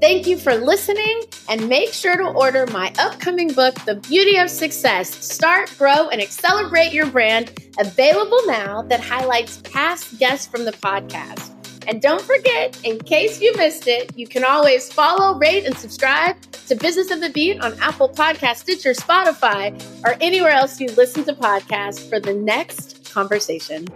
Thank 0.00 0.28
you 0.28 0.38
for 0.38 0.54
listening, 0.54 1.22
and 1.48 1.68
make 1.68 1.92
sure 1.92 2.16
to 2.16 2.28
order 2.28 2.66
my 2.68 2.92
upcoming 3.00 3.52
book, 3.52 3.74
The 3.84 3.96
Beauty 3.96 4.36
of 4.36 4.48
Success 4.48 5.12
Start, 5.12 5.74
Grow, 5.76 6.08
and 6.10 6.22
Accelerate 6.22 6.92
Your 6.92 7.06
Brand, 7.06 7.52
available 7.80 8.38
now 8.46 8.82
that 8.82 9.00
highlights 9.00 9.56
past 9.64 10.16
guests 10.20 10.46
from 10.46 10.64
the 10.64 10.70
podcast. 10.70 11.50
And 11.88 12.00
don't 12.00 12.20
forget, 12.20 12.78
in 12.84 13.00
case 13.00 13.40
you 13.40 13.52
missed 13.56 13.88
it, 13.88 14.16
you 14.16 14.28
can 14.28 14.44
always 14.44 14.92
follow, 14.92 15.36
rate, 15.36 15.64
and 15.64 15.76
subscribe 15.76 16.40
to 16.68 16.76
Business 16.76 17.10
of 17.10 17.20
the 17.20 17.30
Beat 17.30 17.60
on 17.60 17.76
Apple 17.80 18.08
Podcast, 18.08 18.58
Stitcher, 18.58 18.92
Spotify, 18.92 19.74
or 20.04 20.16
anywhere 20.20 20.52
else 20.52 20.80
you 20.80 20.86
listen 20.92 21.24
to 21.24 21.32
podcasts 21.32 22.08
for 22.08 22.20
the 22.20 22.34
next 22.34 23.12
conversation. 23.12 23.88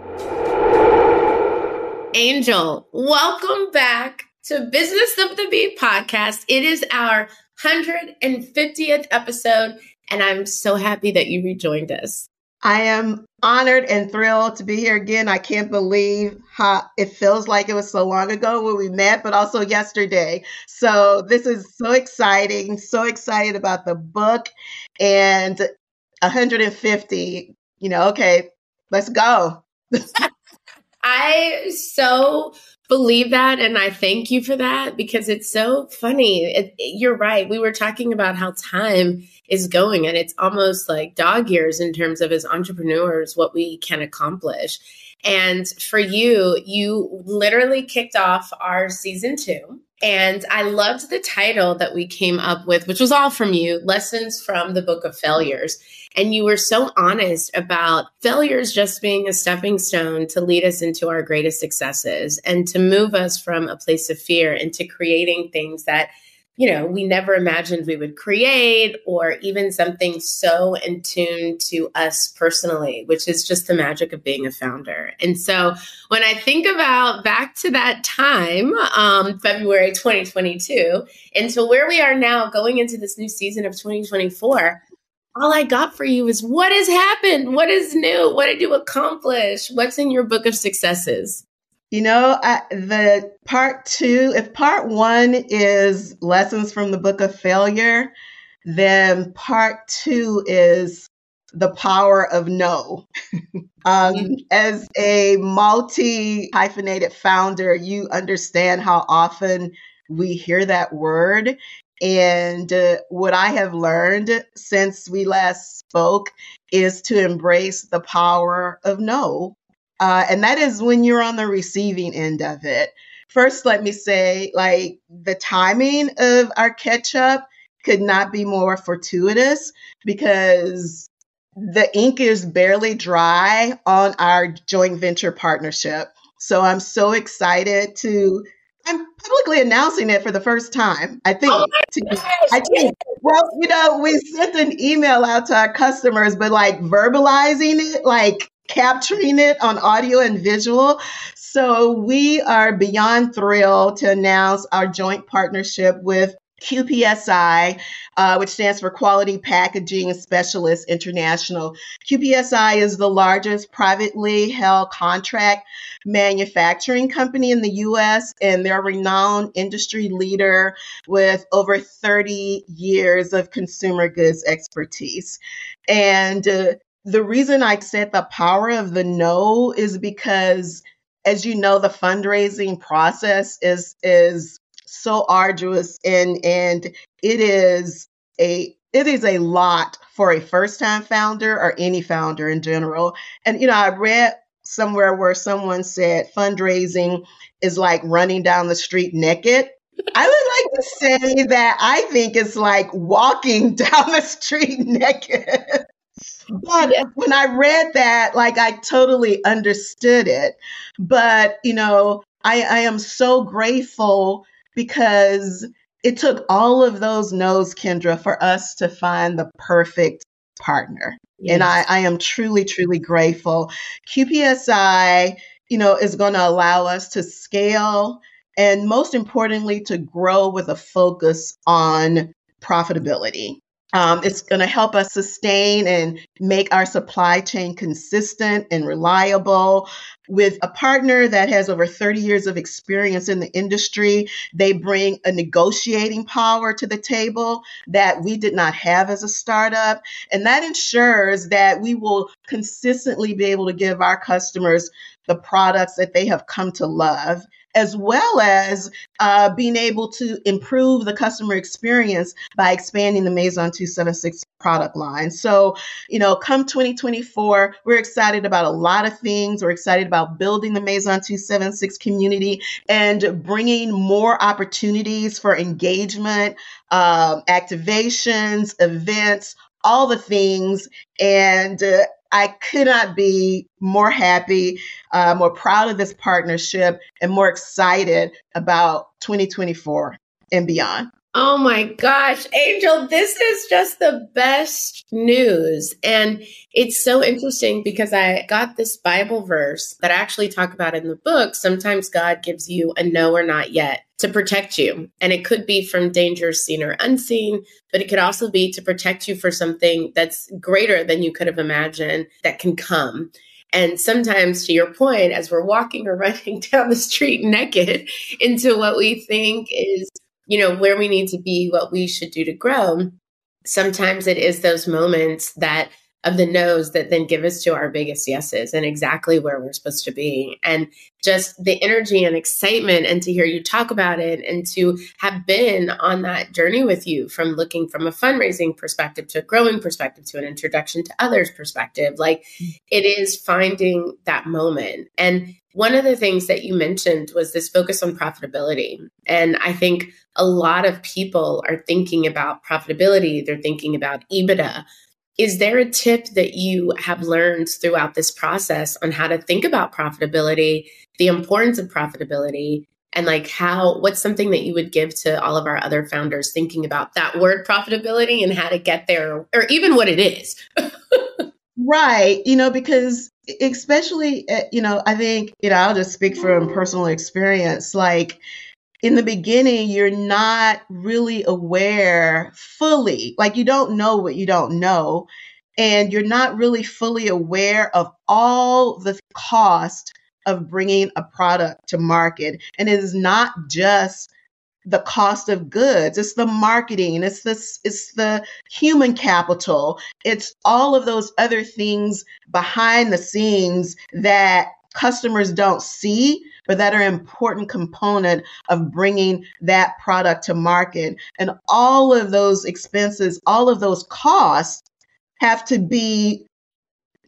Angel, 2.13 2.89
welcome 2.91 3.71
back 3.71 4.25
to 4.45 4.67
Business 4.71 5.17
of 5.19 5.37
the 5.37 5.47
Beat 5.49 5.79
podcast. 5.79 6.43
It 6.49 6.63
is 6.63 6.83
our 6.91 7.29
150th 7.63 9.07
episode, 9.09 9.79
and 10.09 10.21
I'm 10.21 10.45
so 10.45 10.75
happy 10.75 11.11
that 11.11 11.27
you 11.27 11.41
rejoined 11.43 11.91
us. 11.91 12.27
I 12.61 12.81
am 12.81 13.25
honored 13.41 13.85
and 13.85 14.11
thrilled 14.11 14.57
to 14.57 14.65
be 14.65 14.75
here 14.75 14.97
again. 14.97 15.29
I 15.29 15.37
can't 15.37 15.71
believe 15.71 16.37
how 16.51 16.83
it 16.97 17.13
feels 17.13 17.47
like 17.47 17.69
it 17.69 17.73
was 17.73 17.89
so 17.89 18.05
long 18.05 18.31
ago 18.31 18.61
when 18.63 18.77
we 18.77 18.89
met, 18.89 19.23
but 19.23 19.33
also 19.33 19.61
yesterday. 19.61 20.43
So 20.67 21.21
this 21.21 21.45
is 21.45 21.75
so 21.77 21.91
exciting. 21.91 22.77
So 22.77 23.03
excited 23.03 23.55
about 23.55 23.85
the 23.85 23.95
book 23.95 24.49
and 24.99 25.57
150. 26.21 27.55
You 27.79 27.89
know, 27.89 28.09
okay, 28.09 28.49
let's 28.91 29.09
go. 29.09 29.63
I 31.03 31.69
so 31.75 32.53
believe 32.93 33.31
that 33.31 33.59
and 33.59 33.75
I 33.75 33.89
thank 33.89 34.29
you 34.29 34.43
for 34.43 34.55
that 34.55 34.95
because 34.95 35.27
it's 35.27 35.51
so 35.51 35.87
funny. 35.87 36.45
It, 36.45 36.75
it, 36.77 36.99
you're 36.99 37.17
right. 37.17 37.49
We 37.49 37.57
were 37.57 37.71
talking 37.71 38.13
about 38.13 38.35
how 38.35 38.53
time 38.55 39.27
is 39.49 39.67
going 39.67 40.05
and 40.05 40.15
it's 40.15 40.35
almost 40.37 40.87
like 40.87 41.15
dog 41.15 41.49
years 41.49 41.79
in 41.79 41.91
terms 41.91 42.21
of 42.21 42.31
as 42.31 42.45
entrepreneurs 42.45 43.35
what 43.35 43.51
we 43.51 43.79
can 43.79 44.03
accomplish. 44.03 44.77
And 45.23 45.67
for 45.79 45.97
you, 45.97 46.61
you 46.67 47.09
literally 47.25 47.81
kicked 47.81 48.15
off 48.15 48.51
our 48.61 48.91
season 48.91 49.37
2 49.37 49.79
and 50.03 50.45
I 50.51 50.63
loved 50.63 51.09
the 51.09 51.19
title 51.19 51.73
that 51.75 51.95
we 51.95 52.05
came 52.05 52.37
up 52.37 52.67
with, 52.67 52.87
which 52.87 52.99
was 52.99 53.11
all 53.11 53.31
from 53.31 53.53
you 53.53 53.79
Lessons 53.83 54.39
from 54.39 54.75
the 54.75 54.83
Book 54.83 55.03
of 55.03 55.17
Failures. 55.17 55.79
And 56.15 56.33
you 56.33 56.43
were 56.43 56.57
so 56.57 56.91
honest 56.95 57.51
about 57.55 58.05
failures 58.21 58.71
just 58.71 59.01
being 59.01 59.27
a 59.27 59.33
stepping 59.33 59.79
stone 59.79 60.27
to 60.27 60.41
lead 60.41 60.63
us 60.63 60.81
into 60.81 61.09
our 61.09 61.21
greatest 61.23 61.59
successes 61.59 62.39
and 62.45 62.67
to 62.67 62.79
move 62.79 63.15
us 63.15 63.39
from 63.39 63.67
a 63.67 63.77
place 63.77 64.09
of 64.09 64.19
fear 64.19 64.53
into 64.53 64.85
creating 64.85 65.49
things 65.51 65.85
that 65.85 66.09
you 66.55 66.71
know, 66.71 66.85
we 66.85 67.03
never 67.03 67.33
imagined 67.33 67.87
we 67.87 67.95
would 67.95 68.15
create, 68.15 68.97
or 69.07 69.31
even 69.41 69.71
something 69.71 70.19
so 70.19 70.75
in 70.75 71.01
tune 71.01 71.57
to 71.57 71.89
us 71.95 72.27
personally, 72.27 73.03
which 73.07 73.27
is 73.27 73.47
just 73.47 73.65
the 73.65 73.73
magic 73.73 74.13
of 74.13 74.23
being 74.23 74.45
a 74.45 74.51
founder. 74.51 75.13
And 75.19 75.39
so 75.39 75.73
when 76.09 76.21
I 76.21 76.35
think 76.35 76.67
about 76.67 77.23
back 77.23 77.55
to 77.55 77.71
that 77.71 78.03
time, 78.03 78.71
um, 78.95 79.39
February 79.39 79.93
2022, 79.93 81.03
until 81.35 81.67
where 81.67 81.87
we 81.87 81.99
are 82.01 82.13
now 82.13 82.51
going 82.51 82.77
into 82.77 82.97
this 82.97 83.17
new 83.17 83.29
season 83.29 83.65
of 83.65 83.73
2024, 83.73 84.83
all 85.35 85.53
I 85.53 85.63
got 85.63 85.95
for 85.95 86.05
you 86.05 86.27
is 86.27 86.43
what 86.43 86.71
has 86.71 86.87
happened? 86.87 87.55
What 87.55 87.69
is 87.69 87.95
new? 87.95 88.33
What 88.33 88.45
did 88.45 88.61
you 88.61 88.73
accomplish? 88.73 89.69
What's 89.71 89.97
in 89.97 90.11
your 90.11 90.23
book 90.23 90.45
of 90.45 90.55
successes? 90.55 91.45
You 91.91 92.01
know, 92.01 92.39
I, 92.41 92.61
the 92.71 93.31
part 93.45 93.85
two, 93.85 94.33
if 94.35 94.53
part 94.53 94.87
one 94.89 95.35
is 95.49 96.15
lessons 96.21 96.73
from 96.73 96.91
the 96.91 96.97
book 96.97 97.21
of 97.21 97.39
failure, 97.39 98.11
then 98.65 99.31
part 99.33 99.87
two 99.87 100.43
is 100.47 101.07
the 101.53 101.69
power 101.75 102.31
of 102.31 102.47
no. 102.47 103.07
um, 103.85 104.15
mm-hmm. 104.15 104.33
As 104.49 104.87
a 104.97 105.37
multi 105.37 106.49
hyphenated 106.53 107.13
founder, 107.13 107.75
you 107.75 108.07
understand 108.11 108.81
how 108.81 109.05
often 109.07 109.71
we 110.09 110.33
hear 110.33 110.65
that 110.65 110.93
word. 110.93 111.57
And 112.03 112.71
uh, 112.73 112.97
what 113.09 113.33
I 113.33 113.49
have 113.49 113.73
learned 113.73 114.45
since 114.55 115.09
we 115.09 115.25
last 115.25 115.79
spoke 115.79 116.31
is 116.71 117.03
to 117.03 117.23
embrace 117.25 117.83
the 117.83 118.01
power 118.01 118.79
of 118.83 118.99
no 118.99 119.55
uh, 119.99 120.25
and 120.29 120.43
that 120.43 120.57
is 120.57 120.81
when 120.81 121.05
you're 121.05 121.23
on 121.23 121.37
the 121.37 121.47
receiving 121.47 122.13
end 122.13 122.41
of 122.41 122.65
it. 122.65 122.91
First, 123.29 123.65
let 123.65 123.83
me 123.83 123.93
say, 123.93 124.51
like, 124.53 124.99
the 125.09 125.35
timing 125.35 126.09
of 126.19 126.51
our 126.57 126.73
catch 126.73 127.15
up 127.15 127.47
could 127.85 128.01
not 128.01 128.33
be 128.33 128.45
more 128.45 128.77
fortuitous 128.77 129.71
because 130.05 131.09
the 131.55 131.89
ink 131.97 132.19
is 132.19 132.45
barely 132.45 132.95
dry 132.95 133.79
on 133.85 134.15
our 134.19 134.49
joint 134.49 134.99
venture 134.99 135.31
partnership. 135.31 136.09
So 136.39 136.61
I'm 136.61 136.81
so 136.81 137.13
excited 137.13 137.95
to 137.97 138.45
I'm 138.85 139.05
publicly 139.15 139.61
announcing 139.61 140.09
it 140.09 140.23
for 140.23 140.31
the 140.31 140.41
first 140.41 140.73
time. 140.73 141.21
I 141.25 141.33
think. 141.33 141.53
Oh 141.53 141.65
I 142.51 142.59
think. 142.59 142.97
Well, 143.21 143.49
you 143.61 143.67
know, 143.67 143.99
we 143.99 144.17
sent 144.19 144.55
an 144.55 144.81
email 144.81 145.23
out 145.23 145.45
to 145.47 145.55
our 145.55 145.71
customers, 145.71 146.35
but 146.35 146.51
like 146.51 146.79
verbalizing 146.81 147.79
it, 147.79 148.05
like 148.05 148.49
capturing 148.67 149.39
it 149.39 149.61
on 149.61 149.77
audio 149.77 150.19
and 150.19 150.39
visual. 150.39 150.99
So 151.35 151.91
we 151.91 152.41
are 152.41 152.75
beyond 152.75 153.35
thrilled 153.35 153.97
to 153.97 154.09
announce 154.11 154.65
our 154.71 154.87
joint 154.87 155.27
partnership 155.27 155.95
with 156.01 156.35
QPSI, 156.63 157.79
uh, 158.17 158.37
which 158.37 158.49
stands 158.49 158.79
for 158.79 158.89
Quality 158.89 159.37
Packaging 159.37 160.13
Specialists 160.13 160.85
International. 160.87 161.75
QPSI 162.09 162.77
is 162.77 162.97
the 162.97 163.09
largest 163.09 163.71
privately 163.71 164.49
held 164.49 164.89
contract 164.91 165.67
manufacturing 166.05 167.09
company 167.09 167.51
in 167.51 167.61
the 167.61 167.69
US, 167.69 168.33
and 168.41 168.65
they're 168.65 168.79
a 168.79 168.83
renowned 168.83 169.51
industry 169.55 170.09
leader 170.09 170.75
with 171.07 171.45
over 171.51 171.79
30 171.79 172.65
years 172.67 173.33
of 173.33 173.51
consumer 173.51 174.07
goods 174.07 174.43
expertise. 174.45 175.39
And 175.87 176.47
uh, 176.47 176.73
the 177.05 177.23
reason 177.23 177.63
I 177.63 177.79
said 177.79 178.11
the 178.11 178.23
power 178.23 178.69
of 178.69 178.93
the 178.93 179.03
no 179.03 179.73
is 179.73 179.97
because 179.97 180.83
as 181.25 181.45
you 181.45 181.55
know 181.55 181.79
the 181.79 181.89
fundraising 181.89 182.79
process 182.79 183.57
is 183.61 183.95
is 184.03 184.59
so 184.85 185.25
arduous 185.27 185.97
and 186.05 186.43
and 186.43 186.85
it 187.21 187.39
is 187.39 188.07
a 188.39 188.75
it 188.93 189.07
is 189.07 189.23
a 189.23 189.39
lot 189.39 189.97
for 190.13 190.31
a 190.31 190.41
first 190.41 190.79
time 190.79 191.01
founder 191.01 191.55
or 191.55 191.75
any 191.77 192.01
founder 192.01 192.49
in 192.49 192.61
general 192.61 193.15
and 193.45 193.61
you 193.61 193.67
know 193.67 193.73
i 193.73 193.89
read 193.89 194.33
somewhere 194.63 195.13
where 195.13 195.33
someone 195.33 195.83
said 195.83 196.29
fundraising 196.35 197.25
is 197.61 197.77
like 197.77 198.01
running 198.03 198.43
down 198.43 198.67
the 198.67 198.75
street 198.75 199.13
naked 199.13 199.69
I 200.15 200.27
would 200.27 200.73
like 200.73 200.73
to 200.75 200.83
say 200.83 201.43
that 201.45 201.77
I 201.79 202.01
think 202.11 202.35
it's 202.35 202.55
like 202.55 202.91
walking 202.93 203.75
down 203.75 204.11
the 204.11 204.21
street 204.21 204.79
naked. 204.79 205.45
But 206.49 206.91
yeah. 206.91 207.03
when 207.15 207.33
I 207.33 207.55
read 207.55 207.93
that, 207.93 208.35
like 208.35 208.57
I 208.57 208.71
totally 208.71 209.43
understood 209.45 210.27
it. 210.27 210.55
But, 210.99 211.57
you 211.63 211.73
know, 211.73 212.23
I, 212.43 212.61
I 212.61 212.79
am 212.79 212.99
so 212.99 213.43
grateful 213.43 214.45
because 214.75 215.67
it 216.03 216.17
took 216.17 216.45
all 216.49 216.83
of 216.83 216.99
those 216.99 217.31
no's, 217.31 217.73
Kendra, 217.73 218.19
for 218.19 218.41
us 218.43 218.75
to 218.75 218.89
find 218.89 219.39
the 219.39 219.49
perfect 219.57 220.25
partner. 220.59 221.17
Yes. 221.39 221.55
And 221.55 221.63
I, 221.63 221.83
I 221.87 221.99
am 221.99 222.17
truly, 222.17 222.65
truly 222.65 222.99
grateful. 222.99 223.71
QPSI, 224.07 225.35
you 225.69 225.77
know, 225.77 225.95
is 225.95 226.15
going 226.15 226.33
to 226.33 226.47
allow 226.47 226.85
us 226.85 227.09
to 227.09 227.23
scale 227.23 228.21
and 228.57 228.87
most 228.87 229.13
importantly, 229.13 229.81
to 229.81 229.97
grow 229.97 230.49
with 230.49 230.69
a 230.69 230.75
focus 230.75 231.57
on 231.65 232.33
profitability. 232.61 233.59
Um, 233.93 234.21
it's 234.23 234.41
going 234.41 234.59
to 234.59 234.65
help 234.65 234.95
us 234.95 235.13
sustain 235.13 235.87
and 235.87 236.19
make 236.39 236.73
our 236.73 236.85
supply 236.85 237.41
chain 237.41 237.75
consistent 237.75 238.67
and 238.71 238.87
reliable. 238.87 239.87
With 240.27 240.57
a 240.61 240.67
partner 240.67 241.27
that 241.27 241.49
has 241.49 241.69
over 241.69 241.85
30 241.85 242.21
years 242.21 242.47
of 242.47 242.57
experience 242.57 243.29
in 243.29 243.39
the 243.39 243.51
industry, 243.51 244.29
they 244.53 244.73
bring 244.73 245.19
a 245.25 245.31
negotiating 245.31 246.25
power 246.25 246.73
to 246.73 246.87
the 246.87 246.97
table 246.97 247.61
that 247.87 248.23
we 248.23 248.37
did 248.37 248.55
not 248.55 248.73
have 248.73 249.09
as 249.09 249.21
a 249.23 249.27
startup. 249.27 250.01
And 250.31 250.45
that 250.45 250.63
ensures 250.63 251.49
that 251.49 251.81
we 251.81 251.93
will 251.93 252.29
consistently 252.47 253.33
be 253.33 253.45
able 253.45 253.67
to 253.67 253.73
give 253.73 254.01
our 254.01 254.19
customers 254.19 254.89
the 255.27 255.35
products 255.35 255.95
that 255.95 256.13
they 256.13 256.27
have 256.27 256.45
come 256.47 256.71
to 256.73 256.87
love 256.87 257.43
as 257.75 257.97
well 257.97 258.39
as 258.39 258.91
uh, 259.19 259.53
being 259.53 259.75
able 259.75 260.07
to 260.07 260.37
improve 260.45 261.05
the 261.05 261.13
customer 261.13 261.55
experience 261.55 262.33
by 262.55 262.71
expanding 262.71 263.23
the 263.23 263.31
Maison 263.31 263.71
276 263.71 264.43
product 264.59 264.95
line. 264.95 265.31
So, 265.31 265.75
you 266.07 266.19
know, 266.19 266.35
come 266.35 266.65
2024, 266.65 267.75
we're 267.85 267.97
excited 267.97 268.45
about 268.45 268.65
a 268.65 268.69
lot 268.69 269.05
of 269.05 269.17
things. 269.19 269.63
We're 269.63 269.71
excited 269.71 270.07
about 270.07 270.37
building 270.37 270.73
the 270.73 270.81
Maison 270.81 271.19
276 271.19 271.97
community 271.97 272.61
and 272.87 273.43
bringing 273.43 273.91
more 273.91 274.41
opportunities 274.41 275.39
for 275.39 275.55
engagement, 275.57 276.55
uh, 276.91 277.41
activations, 277.43 278.75
events, 278.79 279.55
all 279.83 280.07
the 280.07 280.17
things. 280.17 280.87
And 281.19 281.81
uh, 281.81 282.05
I 282.33 282.47
could 282.47 282.87
not 282.87 283.15
be 283.15 283.67
more 283.79 284.09
happy, 284.09 284.79
uh, 285.11 285.35
more 285.35 285.51
proud 285.51 285.89
of 285.89 285.97
this 285.99 286.15
partnership, 286.15 286.99
and 287.21 287.31
more 287.31 287.47
excited 287.47 288.31
about 288.55 289.07
2024 289.21 290.17
and 290.51 290.65
beyond. 290.65 291.11
Oh 291.35 291.57
my 291.57 291.85
gosh, 291.85 292.45
Angel, 292.53 293.07
this 293.07 293.35
is 293.35 293.65
just 293.67 293.97
the 293.97 294.29
best 294.35 295.03
news. 295.11 295.95
And 296.03 296.43
it's 296.73 297.03
so 297.03 297.23
interesting 297.23 297.81
because 297.81 298.13
I 298.13 298.45
got 298.47 298.77
this 298.77 298.97
Bible 298.97 299.43
verse 299.43 299.95
that 300.01 300.11
I 300.11 300.13
actually 300.13 300.49
talk 300.49 300.75
about 300.75 300.93
in 300.93 301.07
the 301.07 301.15
book. 301.15 301.55
Sometimes 301.55 302.07
God 302.07 302.43
gives 302.43 302.69
you 302.69 302.93
a 302.97 303.03
no 303.03 303.35
or 303.35 303.41
not 303.41 303.71
yet 303.71 304.01
to 304.19 304.27
protect 304.29 304.77
you. 304.77 305.09
And 305.21 305.33
it 305.33 305.43
could 305.43 305.65
be 305.65 305.83
from 305.83 306.11
dangers 306.11 306.61
seen 306.61 306.83
or 306.83 306.95
unseen, 306.99 307.63
but 307.91 307.99
it 307.99 308.09
could 308.09 308.19
also 308.19 308.51
be 308.51 308.71
to 308.71 308.83
protect 308.83 309.27
you 309.27 309.35
for 309.35 309.49
something 309.49 310.11
that's 310.13 310.51
greater 310.59 311.03
than 311.03 311.23
you 311.23 311.33
could 311.33 311.47
have 311.47 311.57
imagined 311.57 312.27
that 312.43 312.59
can 312.59 312.75
come. 312.75 313.31
And 313.71 313.99
sometimes, 313.99 314.67
to 314.67 314.73
your 314.73 314.93
point, 314.93 315.31
as 315.31 315.49
we're 315.49 315.65
walking 315.65 316.07
or 316.07 316.15
running 316.17 316.59
down 316.59 316.89
the 316.89 316.95
street 316.95 317.43
naked 317.43 318.07
into 318.39 318.77
what 318.77 318.97
we 318.97 319.21
think 319.21 319.67
is 319.71 320.11
you 320.45 320.59
know, 320.59 320.75
where 320.75 320.97
we 320.97 321.07
need 321.07 321.27
to 321.29 321.37
be, 321.37 321.69
what 321.69 321.91
we 321.91 322.07
should 322.07 322.31
do 322.31 322.43
to 322.45 322.53
grow, 322.53 323.11
sometimes 323.65 324.27
it 324.27 324.37
is 324.37 324.61
those 324.61 324.87
moments 324.87 325.53
that 325.53 325.89
of 326.23 326.37
the 326.37 326.45
no's 326.45 326.91
that 326.91 327.09
then 327.09 327.27
give 327.27 327.43
us 327.43 327.61
to 327.63 327.73
our 327.73 327.89
biggest 327.89 328.27
yeses 328.27 328.73
and 328.73 328.85
exactly 328.85 329.39
where 329.39 329.59
we're 329.59 329.73
supposed 329.73 330.05
to 330.05 330.11
be. 330.11 330.57
And 330.63 330.87
just 331.21 331.61
the 331.61 331.81
energy 331.83 332.23
and 332.23 332.35
excitement 332.35 333.05
and 333.05 333.21
to 333.23 333.33
hear 333.33 333.45
you 333.45 333.61
talk 333.61 333.91
about 333.91 334.19
it 334.19 334.43
and 334.45 334.65
to 334.67 334.97
have 335.19 335.45
been 335.45 335.89
on 335.89 336.21
that 336.21 336.53
journey 336.53 336.83
with 336.83 337.05
you 337.05 337.27
from 337.27 337.49
looking 337.49 337.89
from 337.89 338.07
a 338.07 338.11
fundraising 338.11 338.75
perspective 338.75 339.27
to 339.27 339.39
a 339.39 339.43
growing 339.43 339.79
perspective 339.79 340.25
to 340.25 340.37
an 340.37 340.45
introduction 340.45 341.03
to 341.03 341.13
others 341.19 341.51
perspective. 341.51 342.13
Like 342.17 342.45
mm. 342.61 342.69
it 342.89 343.05
is 343.05 343.35
finding 343.35 344.15
that 344.25 344.45
moment. 344.45 345.09
And 345.17 345.55
one 345.73 345.95
of 345.95 346.03
the 346.03 346.15
things 346.15 346.47
that 346.47 346.63
you 346.63 346.73
mentioned 346.73 347.31
was 347.35 347.51
this 347.51 347.67
focus 347.67 348.01
on 348.03 348.15
profitability. 348.15 348.99
And 349.25 349.57
I 349.57 349.73
think 349.73 350.11
a 350.35 350.45
lot 350.45 350.85
of 350.85 351.01
people 351.01 351.63
are 351.67 351.83
thinking 351.87 352.25
about 352.25 352.63
profitability, 352.63 353.45
they're 353.45 353.57
thinking 353.57 353.95
about 353.95 354.23
EBITDA. 354.31 354.85
Is 355.39 355.57
there 355.57 355.79
a 355.79 355.89
tip 355.89 356.25
that 356.35 356.53
you 356.53 356.93
have 356.99 357.23
learned 357.23 357.67
throughout 357.67 358.13
this 358.13 358.29
process 358.29 358.97
on 358.97 359.11
how 359.11 359.27
to 359.27 359.39
think 359.39 359.65
about 359.65 359.93
profitability, 359.93 360.85
the 361.17 361.27
importance 361.27 361.79
of 361.79 361.91
profitability, 361.91 362.85
and 363.13 363.25
like 363.25 363.49
how 363.49 363.99
what's 363.99 364.21
something 364.21 364.51
that 364.51 364.63
you 364.63 364.73
would 364.73 364.91
give 364.91 365.15
to 365.21 365.41
all 365.43 365.57
of 365.57 365.65
our 365.65 365.83
other 365.83 366.05
founders 366.05 366.51
thinking 366.51 366.85
about 366.85 367.13
that 367.13 367.39
word 367.39 367.65
profitability 367.65 368.43
and 368.43 368.53
how 368.53 368.69
to 368.69 368.77
get 368.77 369.07
there 369.07 369.45
or 369.53 369.65
even 369.69 369.95
what 369.95 370.07
it 370.07 370.19
is? 370.19 370.55
right. 371.77 372.41
You 372.45 372.55
know, 372.55 372.69
because 372.69 373.31
especially, 373.61 374.47
eh, 374.49 374.65
you 374.71 374.81
know, 374.81 375.01
I 375.05 375.15
think, 375.15 375.53
you 375.61 375.69
know, 375.69 375.75
I'll 375.75 375.95
just 375.95 376.13
speak 376.13 376.37
from 376.37 376.73
personal 376.73 377.07
experience. 377.07 377.93
Like, 377.95 378.39
in 379.01 379.15
the 379.15 379.23
beginning, 379.23 379.89
you're 379.89 380.11
not 380.15 380.81
really 380.89 381.43
aware 381.45 382.53
fully, 382.55 383.35
like, 383.37 383.57
you 383.57 383.65
don't 383.65 383.97
know 383.97 384.17
what 384.17 384.35
you 384.35 384.45
don't 384.45 384.79
know. 384.79 385.27
And 385.77 386.13
you're 386.13 386.23
not 386.23 386.57
really 386.57 386.83
fully 386.83 387.27
aware 387.27 387.93
of 387.95 388.11
all 388.27 388.99
the 388.99 389.19
cost 389.33 390.13
of 390.45 390.69
bringing 390.69 391.09
a 391.15 391.23
product 391.23 391.89
to 391.89 391.97
market. 391.97 392.61
And 392.77 392.87
it 392.89 392.99
is 392.99 393.15
not 393.15 393.53
just 393.69 394.32
the 394.85 394.99
cost 394.99 395.49
of 395.49 395.69
goods 395.69 396.17
it's 396.17 396.33
the 396.33 396.45
marketing 396.45 397.23
it's 397.23 397.43
this 397.43 397.79
it's 397.83 398.13
the 398.13 398.45
human 398.69 399.13
capital 399.13 399.99
it's 400.25 400.53
all 400.65 400.95
of 400.95 401.05
those 401.05 401.31
other 401.37 401.63
things 401.63 402.25
behind 402.51 403.11
the 403.11 403.17
scenes 403.17 403.95
that 404.13 404.69
customers 404.93 405.51
don't 405.51 405.81
see 405.81 406.43
but 406.67 406.77
that 406.77 406.93
are 406.93 407.01
an 407.01 407.13
important 407.13 407.69
component 407.69 408.43
of 408.69 408.91
bringing 408.91 409.45
that 409.61 409.97
product 410.03 410.43
to 410.45 410.53
market. 410.53 411.17
And 411.39 411.51
all 411.67 412.13
of 412.13 412.31
those 412.31 412.65
expenses 412.65 413.39
all 413.45 413.69
of 413.69 413.79
those 413.79 414.03
costs 414.09 414.81
have 415.39 415.65
to 415.65 415.79
be 415.79 416.45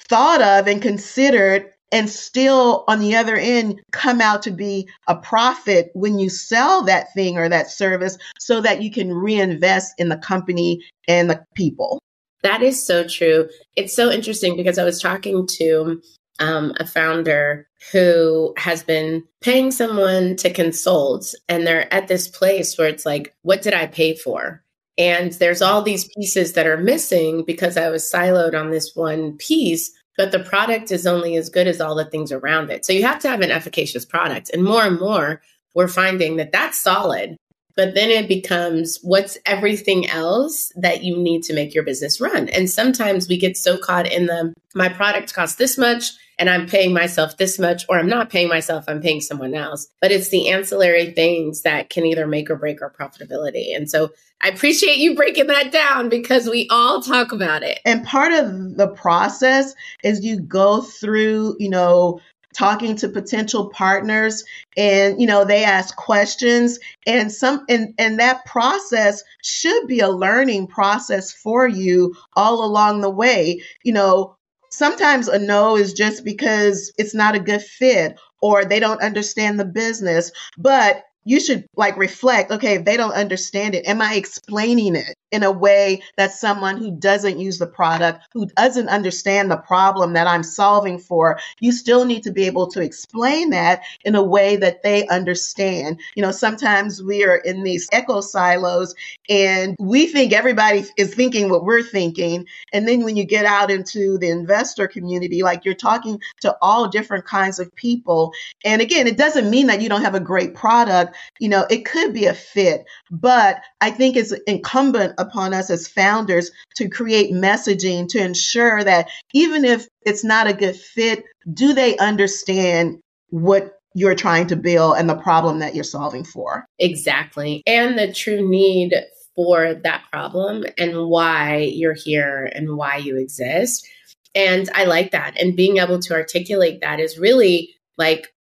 thought 0.08 0.42
of 0.42 0.68
and 0.68 0.82
considered 0.82 1.72
and 1.96 2.10
still 2.10 2.84
on 2.90 3.00
the 3.00 3.16
other 3.16 3.38
end 3.38 3.80
come 3.94 4.20
out 4.20 4.44
to 4.44 4.52
be 4.52 4.86
a 5.08 5.16
profit 5.16 5.92
when 5.94 6.20
you 6.20 6.30
sell 6.30 6.84
that 6.84 7.14
thing 7.14 7.38
or 7.38 7.48
that 7.48 7.72
service 7.72 8.18
so 8.38 8.60
that 8.60 8.82
you 8.82 8.92
can 8.92 9.14
reinvest 9.14 9.94
in 9.98 10.10
the 10.10 10.18
company 10.18 10.84
and 11.08 11.30
the 11.30 11.42
people. 11.56 12.02
That 12.44 12.62
is 12.62 12.86
so 12.86 13.08
true. 13.08 13.48
It's 13.78 13.96
so 13.96 14.12
interesting 14.12 14.58
because 14.58 14.78
I 14.78 14.84
was 14.84 15.02
talking 15.02 15.48
to 15.54 16.02
um, 16.40 16.74
a 16.82 16.86
founder 16.86 17.66
who 17.94 18.54
has 18.58 18.84
been 18.84 19.24
paying 19.40 19.72
someone 19.72 20.36
to 20.36 20.52
consult, 20.52 21.34
and 21.48 21.66
they're 21.66 21.92
at 21.94 22.10
this 22.10 22.28
place 22.28 22.78
where 22.78 22.90
it's 22.90 23.06
like, 23.06 23.34
what 23.44 23.62
did 23.62 23.74
I 23.74 23.88
pay 23.88 24.16
for? 24.16 24.62
And 24.98 25.32
there's 25.34 25.62
all 25.62 25.82
these 25.82 26.10
pieces 26.18 26.54
that 26.54 26.68
are 26.68 26.78
missing 26.78 27.46
because 27.46 27.78
I 27.78 27.90
was 27.90 28.04
siloed 28.04 28.54
on 28.54 28.72
this 28.72 28.92
one 28.96 29.38
piece 29.38 29.94
but 30.18 30.32
the 30.32 30.40
product 30.40 30.92
is 30.92 31.06
only 31.06 31.36
as 31.36 31.50
good 31.50 31.68
as 31.68 31.82
all 31.82 31.96
the 31.96 32.06
things 32.06 32.32
around 32.32 32.70
it. 32.70 32.86
So 32.86 32.94
you 32.94 33.04
have 33.04 33.20
to 33.20 33.30
have 33.30 33.42
an 33.42 33.52
efficacious 33.52 34.06
product. 34.06 34.50
And 34.54 34.64
more 34.64 34.84
and 34.84 35.00
more, 35.00 35.42
we're 35.74 35.88
finding 35.88 36.38
that 36.38 36.52
that's 36.52 36.80
solid. 36.80 37.36
But 37.76 37.94
then 37.94 38.10
it 38.10 38.30
becomes 38.30 39.00
what's 39.02 39.38
everything 39.46 40.10
else 40.10 40.72
that 40.78 41.04
you 41.04 41.18
need 41.18 41.44
to 41.44 41.54
make 41.54 41.74
your 41.74 41.84
business 41.84 42.22
run. 42.22 42.48
And 42.50 42.70
sometimes 42.70 43.28
we 43.28 43.38
get 43.38 43.58
so 43.58 43.78
caught 43.78 44.10
in 44.10 44.28
the 44.28 44.54
my 44.74 44.88
product 44.88 45.34
costs 45.34 45.58
this 45.58 45.78
much 45.78 46.12
and 46.38 46.50
I'm 46.50 46.68
paying 46.68 46.94
myself 46.94 47.38
this 47.38 47.58
much, 47.60 47.86
or 47.90 48.00
I'm 48.00 48.10
not 48.10 48.30
paying 48.30 48.48
myself, 48.48 48.86
I'm 48.88 49.02
paying 49.02 49.22
someone 49.22 49.54
else. 49.54 49.88
But 50.02 50.12
it's 50.12 50.30
the 50.30 50.50
ancillary 50.50 51.12
things 51.12 51.62
that 51.62 51.90
can 51.90 52.06
either 52.06 52.28
make 52.28 52.50
or 52.50 52.56
break 52.56 52.82
our 52.82 52.92
profitability. 52.92 53.76
And 53.76 53.90
so 53.90 54.10
I 54.42 54.50
appreciate 54.50 54.98
you 54.98 55.16
breaking 55.16 55.48
that 55.48 55.72
down 55.72 56.10
because 56.10 56.48
we 56.48 56.68
all 56.70 57.02
talk 57.02 57.32
about 57.32 57.64
it. 57.64 57.80
And 57.86 58.06
part 58.06 58.34
of 58.34 58.76
the 58.76 58.90
process 58.90 59.74
is 60.04 60.24
you 60.24 60.40
go 60.40 60.82
through, 60.82 61.56
you 61.60 61.70
know, 61.70 62.20
talking 62.56 62.96
to 62.96 63.10
potential 63.10 63.70
partners 63.70 64.44
and 64.78 65.20
you 65.20 65.28
know 65.28 65.44
they 65.44 65.64
ask 65.64 65.96
questions 65.98 66.80
and 67.06 67.32
some 67.32 67.66
and 67.68 67.94
and 67.98 68.20
that 68.20 68.46
process 68.46 69.24
should 69.44 69.88
be 69.88 70.00
a 70.00 70.10
learning 70.10 70.66
process 70.66 71.34
for 71.34 71.68
you 71.68 72.16
all 72.36 72.64
along 72.64 73.02
the 73.02 73.10
way 73.10 73.62
you 73.84 73.92
know 73.92 74.36
sometimes 74.78 75.28
a 75.28 75.40
no 75.40 75.78
is 75.78 75.94
just 75.94 76.24
because 76.24 76.92
it's 76.98 77.16
not 77.16 77.36
a 77.36 77.40
good 77.40 77.62
fit 77.62 78.20
or 78.42 78.66
they 78.66 78.80
don't 78.80 79.02
understand 79.02 79.60
the 79.60 79.66
business 79.66 80.32
but 80.58 81.04
you 81.26 81.40
should 81.40 81.66
like 81.76 81.98
reflect 81.98 82.52
okay 82.52 82.76
if 82.76 82.86
they 82.86 82.98
don't 82.98 83.14
understand 83.14 83.76
it. 83.76 83.86
Am 83.88 84.02
i 84.02 84.16
explaining 84.16 84.96
it 84.96 85.16
in 85.32 85.44
a 85.44 85.52
way 85.52 86.02
that 86.18 86.32
someone 86.32 86.78
who 86.78 86.92
doesn't 86.92 87.40
use 87.40 87.58
the 87.58 87.68
product, 87.68 88.28
who 88.34 88.46
doesn't 88.56 88.90
understand 88.90 89.50
the 89.52 89.58
problem 89.58 90.14
that 90.14 90.28
I'm 90.28 90.44
solving 90.44 91.00
for, 91.00 91.40
you 91.60 91.72
still 91.72 92.06
need 92.06 92.24
to 92.24 92.32
be 92.32 92.46
able 92.46 92.68
to 92.72 92.82
explain 92.82 93.50
that 93.50 93.84
in 94.04 94.16
a 94.16 94.24
way 94.24 94.56
that 94.58 94.84
they 94.84 95.08
understand. 95.08 96.00
You 96.16 96.24
know, 96.24 96.32
sometimes 96.32 97.04
we 97.04 97.24
are 97.26 97.38
in 97.38 97.64
these 97.64 97.88
echo 97.92 98.22
silos 98.22 98.96
and 99.30 99.76
we 99.80 100.08
think 100.08 100.34
everybody 100.34 100.86
is 100.98 101.14
thinking 101.14 101.50
what 101.50 101.66
we're 101.66 101.84
thinking. 101.84 102.48
And 102.72 102.88
then 102.88 103.04
when 103.04 103.18
you 103.18 103.26
get 103.26 103.46
out 103.46 103.72
into 103.72 104.18
the 104.18 104.30
investor 104.30 104.88
community, 104.88 105.44
like 105.44 105.66
you're 105.66 105.74
talking 105.74 106.20
to 106.42 106.56
all 106.62 106.88
different 106.88 107.26
kinds 107.26 107.60
of 107.60 107.74
people. 107.76 108.32
And 108.64 108.82
again, 108.82 109.08
it 109.08 109.18
doesn't 109.18 109.50
mean 109.50 109.68
that 109.68 109.82
you 109.82 109.90
don't 109.90 110.04
have 110.04 110.16
a 110.16 110.20
great 110.20 110.54
product. 110.54 111.16
You 111.40 111.50
know, 111.50 111.66
it 111.70 111.86
could 111.86 112.14
be 112.14 112.26
a 112.26 112.34
fit, 112.34 112.86
but 113.12 113.62
I 113.82 113.92
think 113.92 114.16
it's 114.16 114.32
incumbent 114.48 115.14
upon 115.26 115.54
us 115.54 115.70
as 115.70 115.88
founders 115.88 116.52
to 116.76 116.90
create 116.90 117.34
messaging 117.34 118.08
to 118.10 118.20
ensure 118.20 118.84
that 118.84 119.10
even 119.34 119.66
if 119.66 119.88
it's 120.02 120.24
not 120.24 120.48
a 120.48 120.54
good 120.54 120.76
fit, 120.76 121.24
do 121.52 121.74
they 121.74 121.98
understand 121.98 123.00
what 123.30 123.80
you're 123.94 124.16
trying 124.16 124.48
to 124.48 124.56
build 124.56 124.98
and 124.98 125.10
the 125.10 125.16
problem 125.16 125.60
that 125.60 125.74
you're 125.74 125.84
solving 125.84 126.24
for? 126.24 126.66
Exactly. 126.80 127.64
And 127.66 127.98
the 127.98 128.12
true 128.12 128.48
need 128.48 128.94
for 129.36 129.74
that 129.74 130.04
problem 130.12 130.66
and 130.78 131.08
why 131.08 131.58
you're 131.58 131.94
here 131.94 132.50
and 132.54 132.78
why 132.78 132.98
you 132.98 133.18
exist. 133.18 133.88
And 134.34 134.70
I 134.74 134.86
like 134.86 135.12
that. 135.12 135.40
And 135.40 135.56
being 135.56 135.78
able 135.78 136.00
to 136.00 136.14
articulate 136.14 136.82
that 136.82 137.00
is 137.00 137.18
really 137.18 137.74
like 137.98 138.34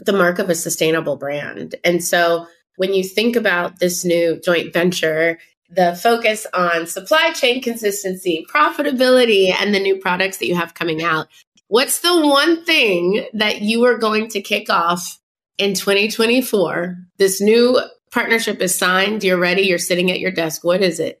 the 0.00 0.12
mark 0.12 0.38
of 0.38 0.50
a 0.50 0.54
sustainable 0.54 1.16
brand. 1.16 1.76
And 1.84 2.02
so 2.02 2.46
when 2.76 2.94
you 2.94 3.04
think 3.04 3.36
about 3.36 3.78
this 3.78 4.04
new 4.04 4.40
joint 4.40 4.72
venture, 4.72 5.38
the 5.70 5.98
focus 6.02 6.46
on 6.52 6.86
supply 6.86 7.32
chain 7.32 7.62
consistency, 7.62 8.46
profitability, 8.52 9.52
and 9.52 9.74
the 9.74 9.80
new 9.80 9.96
products 9.96 10.38
that 10.38 10.46
you 10.46 10.54
have 10.54 10.74
coming 10.74 11.02
out. 11.02 11.28
What's 11.68 12.00
the 12.00 12.26
one 12.26 12.64
thing 12.64 13.26
that 13.34 13.62
you 13.62 13.84
are 13.84 13.96
going 13.96 14.28
to 14.30 14.40
kick 14.40 14.68
off 14.68 15.20
in 15.58 15.74
2024? 15.74 16.96
This 17.18 17.40
new 17.40 17.80
partnership 18.10 18.60
is 18.60 18.76
signed, 18.76 19.22
you're 19.22 19.38
ready, 19.38 19.62
you're 19.62 19.78
sitting 19.78 20.10
at 20.10 20.18
your 20.20 20.32
desk. 20.32 20.64
What 20.64 20.82
is 20.82 20.98
it? 20.98 21.20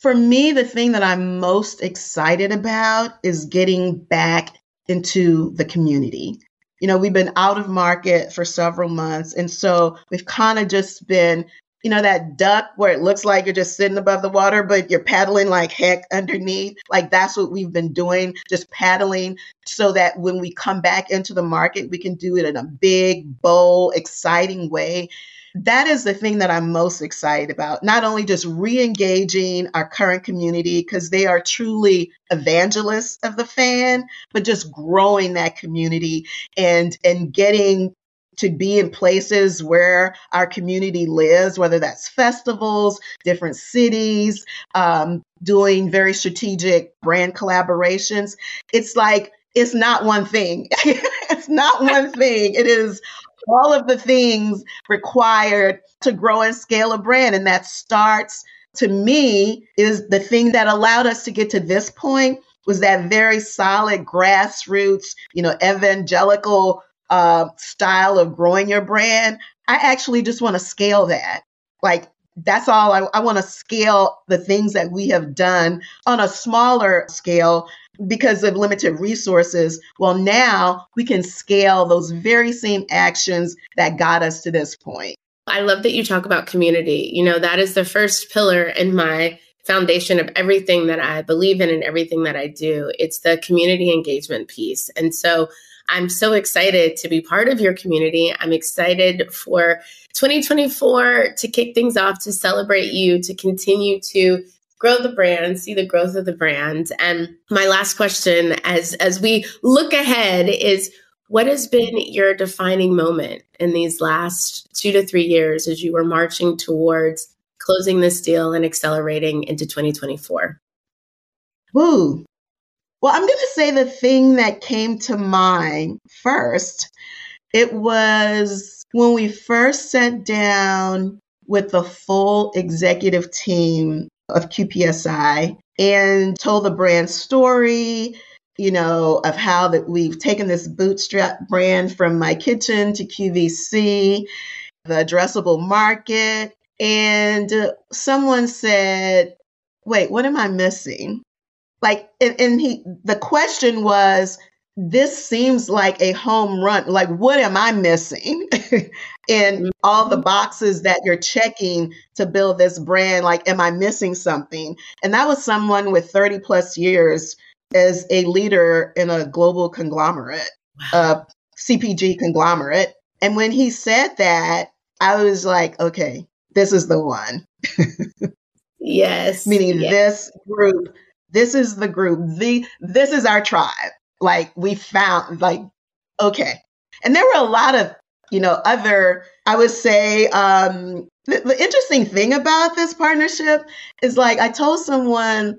For 0.00 0.14
me, 0.14 0.50
the 0.50 0.64
thing 0.64 0.92
that 0.92 1.04
I'm 1.04 1.38
most 1.38 1.80
excited 1.80 2.50
about 2.50 3.12
is 3.22 3.46
getting 3.46 3.98
back 3.98 4.50
into 4.88 5.52
the 5.54 5.64
community. 5.64 6.38
You 6.80 6.88
know, 6.88 6.98
we've 6.98 7.12
been 7.12 7.32
out 7.36 7.56
of 7.56 7.68
market 7.68 8.32
for 8.32 8.44
several 8.44 8.88
months. 8.88 9.32
And 9.32 9.50
so 9.50 9.96
we've 10.10 10.26
kind 10.26 10.58
of 10.58 10.68
just 10.68 11.06
been 11.06 11.46
you 11.84 11.90
know, 11.90 12.00
that 12.00 12.38
duck 12.38 12.70
where 12.76 12.92
it 12.92 13.02
looks 13.02 13.26
like 13.26 13.44
you're 13.44 13.54
just 13.54 13.76
sitting 13.76 13.98
above 13.98 14.22
the 14.22 14.30
water, 14.30 14.62
but 14.62 14.90
you're 14.90 15.04
paddling 15.04 15.50
like 15.50 15.70
heck 15.70 16.04
underneath. 16.10 16.78
Like 16.90 17.10
that's 17.10 17.36
what 17.36 17.52
we've 17.52 17.72
been 17.72 17.92
doing, 17.92 18.34
just 18.48 18.70
paddling 18.70 19.36
so 19.66 19.92
that 19.92 20.18
when 20.18 20.40
we 20.40 20.50
come 20.50 20.80
back 20.80 21.10
into 21.10 21.34
the 21.34 21.42
market, 21.42 21.90
we 21.90 21.98
can 21.98 22.14
do 22.14 22.38
it 22.38 22.46
in 22.46 22.56
a 22.56 22.64
big, 22.64 23.40
bold, 23.42 23.92
exciting 23.96 24.70
way. 24.70 25.10
That 25.56 25.86
is 25.86 26.04
the 26.04 26.14
thing 26.14 26.38
that 26.38 26.50
I'm 26.50 26.72
most 26.72 27.02
excited 27.02 27.50
about. 27.50 27.84
Not 27.84 28.02
only 28.02 28.24
just 28.24 28.46
re 28.46 28.82
engaging 28.82 29.68
our 29.74 29.86
current 29.86 30.24
community, 30.24 30.80
because 30.80 31.10
they 31.10 31.26
are 31.26 31.40
truly 31.40 32.12
evangelists 32.30 33.18
of 33.22 33.36
the 33.36 33.44
fan, 33.44 34.06
but 34.32 34.44
just 34.44 34.72
growing 34.72 35.34
that 35.34 35.56
community 35.56 36.26
and, 36.56 36.96
and 37.04 37.32
getting 37.32 37.94
to 38.36 38.50
be 38.50 38.78
in 38.78 38.90
places 38.90 39.62
where 39.62 40.14
our 40.32 40.46
community 40.46 41.06
lives, 41.06 41.58
whether 41.58 41.78
that's 41.78 42.08
festivals, 42.08 43.00
different 43.24 43.56
cities, 43.56 44.44
um, 44.74 45.22
doing 45.42 45.90
very 45.90 46.14
strategic 46.14 46.98
brand 47.00 47.34
collaborations. 47.34 48.36
It's 48.72 48.96
like, 48.96 49.32
it's 49.54 49.74
not 49.74 50.04
one 50.04 50.24
thing. 50.24 50.68
it's 50.84 51.48
not 51.48 51.82
one 51.82 52.12
thing. 52.12 52.54
It 52.54 52.66
is 52.66 53.00
all 53.48 53.72
of 53.72 53.86
the 53.86 53.98
things 53.98 54.64
required 54.88 55.80
to 56.00 56.12
grow 56.12 56.42
and 56.42 56.54
scale 56.54 56.92
a 56.92 56.98
brand. 56.98 57.34
And 57.34 57.46
that 57.46 57.66
starts, 57.66 58.42
to 58.76 58.88
me, 58.88 59.66
is 59.76 60.08
the 60.08 60.20
thing 60.20 60.52
that 60.52 60.66
allowed 60.66 61.06
us 61.06 61.24
to 61.24 61.30
get 61.30 61.50
to 61.50 61.60
this 61.60 61.90
point 61.90 62.40
was 62.66 62.80
that 62.80 63.10
very 63.10 63.40
solid 63.40 64.04
grassroots, 64.04 65.14
you 65.34 65.42
know, 65.42 65.54
evangelical 65.62 66.82
uh, 67.10 67.48
style 67.56 68.18
of 68.18 68.34
growing 68.34 68.68
your 68.68 68.80
brand, 68.82 69.38
I 69.68 69.76
actually 69.76 70.22
just 70.22 70.42
want 70.42 70.54
to 70.54 70.60
scale 70.60 71.06
that. 71.06 71.42
Like, 71.82 72.10
that's 72.36 72.68
all 72.68 72.92
I, 72.92 73.06
I 73.14 73.20
want 73.20 73.38
to 73.38 73.42
scale 73.42 74.18
the 74.28 74.38
things 74.38 74.72
that 74.72 74.90
we 74.90 75.08
have 75.08 75.34
done 75.34 75.82
on 76.06 76.20
a 76.20 76.28
smaller 76.28 77.04
scale 77.08 77.68
because 78.06 78.42
of 78.42 78.56
limited 78.56 78.98
resources. 78.98 79.80
Well, 79.98 80.14
now 80.14 80.86
we 80.96 81.04
can 81.04 81.22
scale 81.22 81.86
those 81.86 82.10
very 82.10 82.52
same 82.52 82.84
actions 82.90 83.54
that 83.76 83.98
got 83.98 84.22
us 84.22 84.42
to 84.42 84.50
this 84.50 84.74
point. 84.74 85.16
I 85.46 85.60
love 85.60 85.82
that 85.82 85.92
you 85.92 86.04
talk 86.04 86.26
about 86.26 86.46
community. 86.46 87.10
You 87.12 87.24
know, 87.24 87.38
that 87.38 87.58
is 87.58 87.74
the 87.74 87.84
first 87.84 88.32
pillar 88.32 88.64
in 88.64 88.94
my 88.96 89.38
foundation 89.64 90.18
of 90.18 90.30
everything 90.36 90.88
that 90.88 91.00
I 91.00 91.22
believe 91.22 91.60
in 91.60 91.70
and 91.70 91.82
everything 91.84 92.24
that 92.24 92.36
I 92.36 92.48
do. 92.48 92.90
It's 92.98 93.20
the 93.20 93.38
community 93.38 93.92
engagement 93.92 94.48
piece. 94.48 94.90
And 94.96 95.14
so 95.14 95.48
I'm 95.88 96.08
so 96.08 96.32
excited 96.32 96.96
to 96.98 97.08
be 97.08 97.20
part 97.20 97.48
of 97.48 97.60
your 97.60 97.74
community. 97.74 98.32
I'm 98.40 98.52
excited 98.52 99.32
for 99.32 99.80
2024 100.14 101.34
to 101.36 101.48
kick 101.48 101.74
things 101.74 101.96
off, 101.96 102.22
to 102.24 102.32
celebrate 102.32 102.92
you, 102.92 103.20
to 103.22 103.34
continue 103.34 104.00
to 104.12 104.44
grow 104.78 104.98
the 104.98 105.12
brand, 105.12 105.58
see 105.58 105.74
the 105.74 105.86
growth 105.86 106.14
of 106.14 106.24
the 106.24 106.32
brand. 106.32 106.92
And 106.98 107.34
my 107.50 107.66
last 107.66 107.94
question 107.94 108.52
as 108.64 108.94
as 108.94 109.20
we 109.20 109.44
look 109.62 109.92
ahead 109.92 110.48
is 110.48 110.92
what 111.28 111.46
has 111.46 111.66
been 111.66 111.98
your 112.12 112.34
defining 112.34 112.94
moment 112.94 113.42
in 113.58 113.72
these 113.72 114.00
last 114.00 114.68
2 114.74 114.92
to 114.92 115.06
3 115.06 115.22
years 115.22 115.66
as 115.66 115.82
you 115.82 115.92
were 115.92 116.04
marching 116.04 116.56
towards 116.56 117.34
closing 117.58 118.00
this 118.00 118.20
deal 118.20 118.52
and 118.52 118.64
accelerating 118.64 119.44
into 119.44 119.64
2024? 119.64 120.60
Woo, 121.72 122.24
well, 123.04 123.12
I'm 123.14 123.20
going 123.20 123.38
to 123.38 123.50
say 123.52 123.70
the 123.70 123.84
thing 123.84 124.36
that 124.36 124.62
came 124.62 124.98
to 125.00 125.18
mind 125.18 126.00
first. 126.22 126.90
It 127.52 127.74
was 127.74 128.82
when 128.92 129.12
we 129.12 129.28
first 129.28 129.90
sat 129.90 130.24
down 130.24 131.20
with 131.46 131.70
the 131.70 131.82
full 131.82 132.50
executive 132.54 133.30
team 133.30 134.08
of 134.30 134.48
QPSI 134.48 135.54
and 135.78 136.38
told 136.38 136.64
the 136.64 136.70
brand 136.70 137.10
story, 137.10 138.18
you 138.56 138.70
know, 138.70 139.20
of 139.22 139.36
how 139.36 139.68
that 139.68 139.86
we've 139.86 140.18
taken 140.18 140.48
this 140.48 140.66
bootstrap 140.66 141.46
brand 141.46 141.94
from 141.94 142.18
my 142.18 142.34
kitchen 142.34 142.94
to 142.94 143.04
QVC, 143.04 144.24
the 144.86 144.94
addressable 144.94 145.60
market. 145.60 146.54
And 146.80 147.52
uh, 147.52 147.72
someone 147.92 148.48
said, 148.48 149.36
wait, 149.84 150.10
what 150.10 150.24
am 150.24 150.38
I 150.38 150.48
missing? 150.48 151.22
Like 151.84 152.08
and, 152.20 152.34
and 152.40 152.60
he 152.60 152.82
the 153.04 153.14
question 153.14 153.84
was 153.84 154.38
this 154.76 155.24
seems 155.24 155.70
like 155.70 156.00
a 156.00 156.12
home 156.12 156.64
run 156.64 156.84
like 156.88 157.08
what 157.10 157.38
am 157.38 157.56
i 157.56 157.70
missing 157.70 158.48
in 159.28 159.54
mm-hmm. 159.54 159.68
all 159.84 160.08
the 160.08 160.16
boxes 160.16 160.82
that 160.82 161.00
you're 161.04 161.16
checking 161.16 161.92
to 162.16 162.26
build 162.26 162.58
this 162.58 162.80
brand 162.80 163.24
like 163.24 163.46
am 163.46 163.60
i 163.60 163.70
missing 163.70 164.14
something 164.14 164.76
and 165.04 165.14
that 165.14 165.28
was 165.28 165.44
someone 165.44 165.92
with 165.92 166.10
30 166.10 166.40
plus 166.40 166.76
years 166.76 167.36
as 167.74 168.06
a 168.10 168.24
leader 168.24 168.92
in 168.96 169.10
a 169.10 169.26
global 169.26 169.68
conglomerate 169.68 170.50
wow. 170.92 171.12
a 171.22 171.26
cpg 171.56 172.18
conglomerate 172.18 172.94
and 173.20 173.36
when 173.36 173.52
he 173.52 173.70
said 173.70 174.08
that 174.16 174.70
i 175.00 175.22
was 175.22 175.44
like 175.44 175.78
okay 175.78 176.26
this 176.54 176.72
is 176.72 176.88
the 176.88 177.00
one 177.00 177.46
yes 178.80 179.46
meaning 179.46 179.80
yes. 179.80 179.90
this 179.90 180.32
group 180.48 180.94
this 181.34 181.54
is 181.54 181.76
the 181.76 181.88
group. 181.88 182.20
The 182.38 182.64
this 182.80 183.10
is 183.12 183.26
our 183.26 183.42
tribe. 183.42 183.92
Like 184.20 184.52
we 184.56 184.74
found 184.76 185.40
like 185.40 185.60
okay. 186.20 186.54
And 187.02 187.14
there 187.14 187.24
were 187.24 187.40
a 187.40 187.50
lot 187.50 187.74
of, 187.74 187.92
you 188.30 188.40
know, 188.40 188.60
other 188.64 189.24
I 189.44 189.56
would 189.56 189.70
say 189.70 190.28
um 190.28 191.08
the, 191.26 191.40
the 191.40 191.60
interesting 191.60 192.06
thing 192.06 192.32
about 192.32 192.76
this 192.76 192.94
partnership 192.94 193.68
is 194.02 194.16
like 194.16 194.38
I 194.38 194.48
told 194.48 194.78
someone 194.78 195.58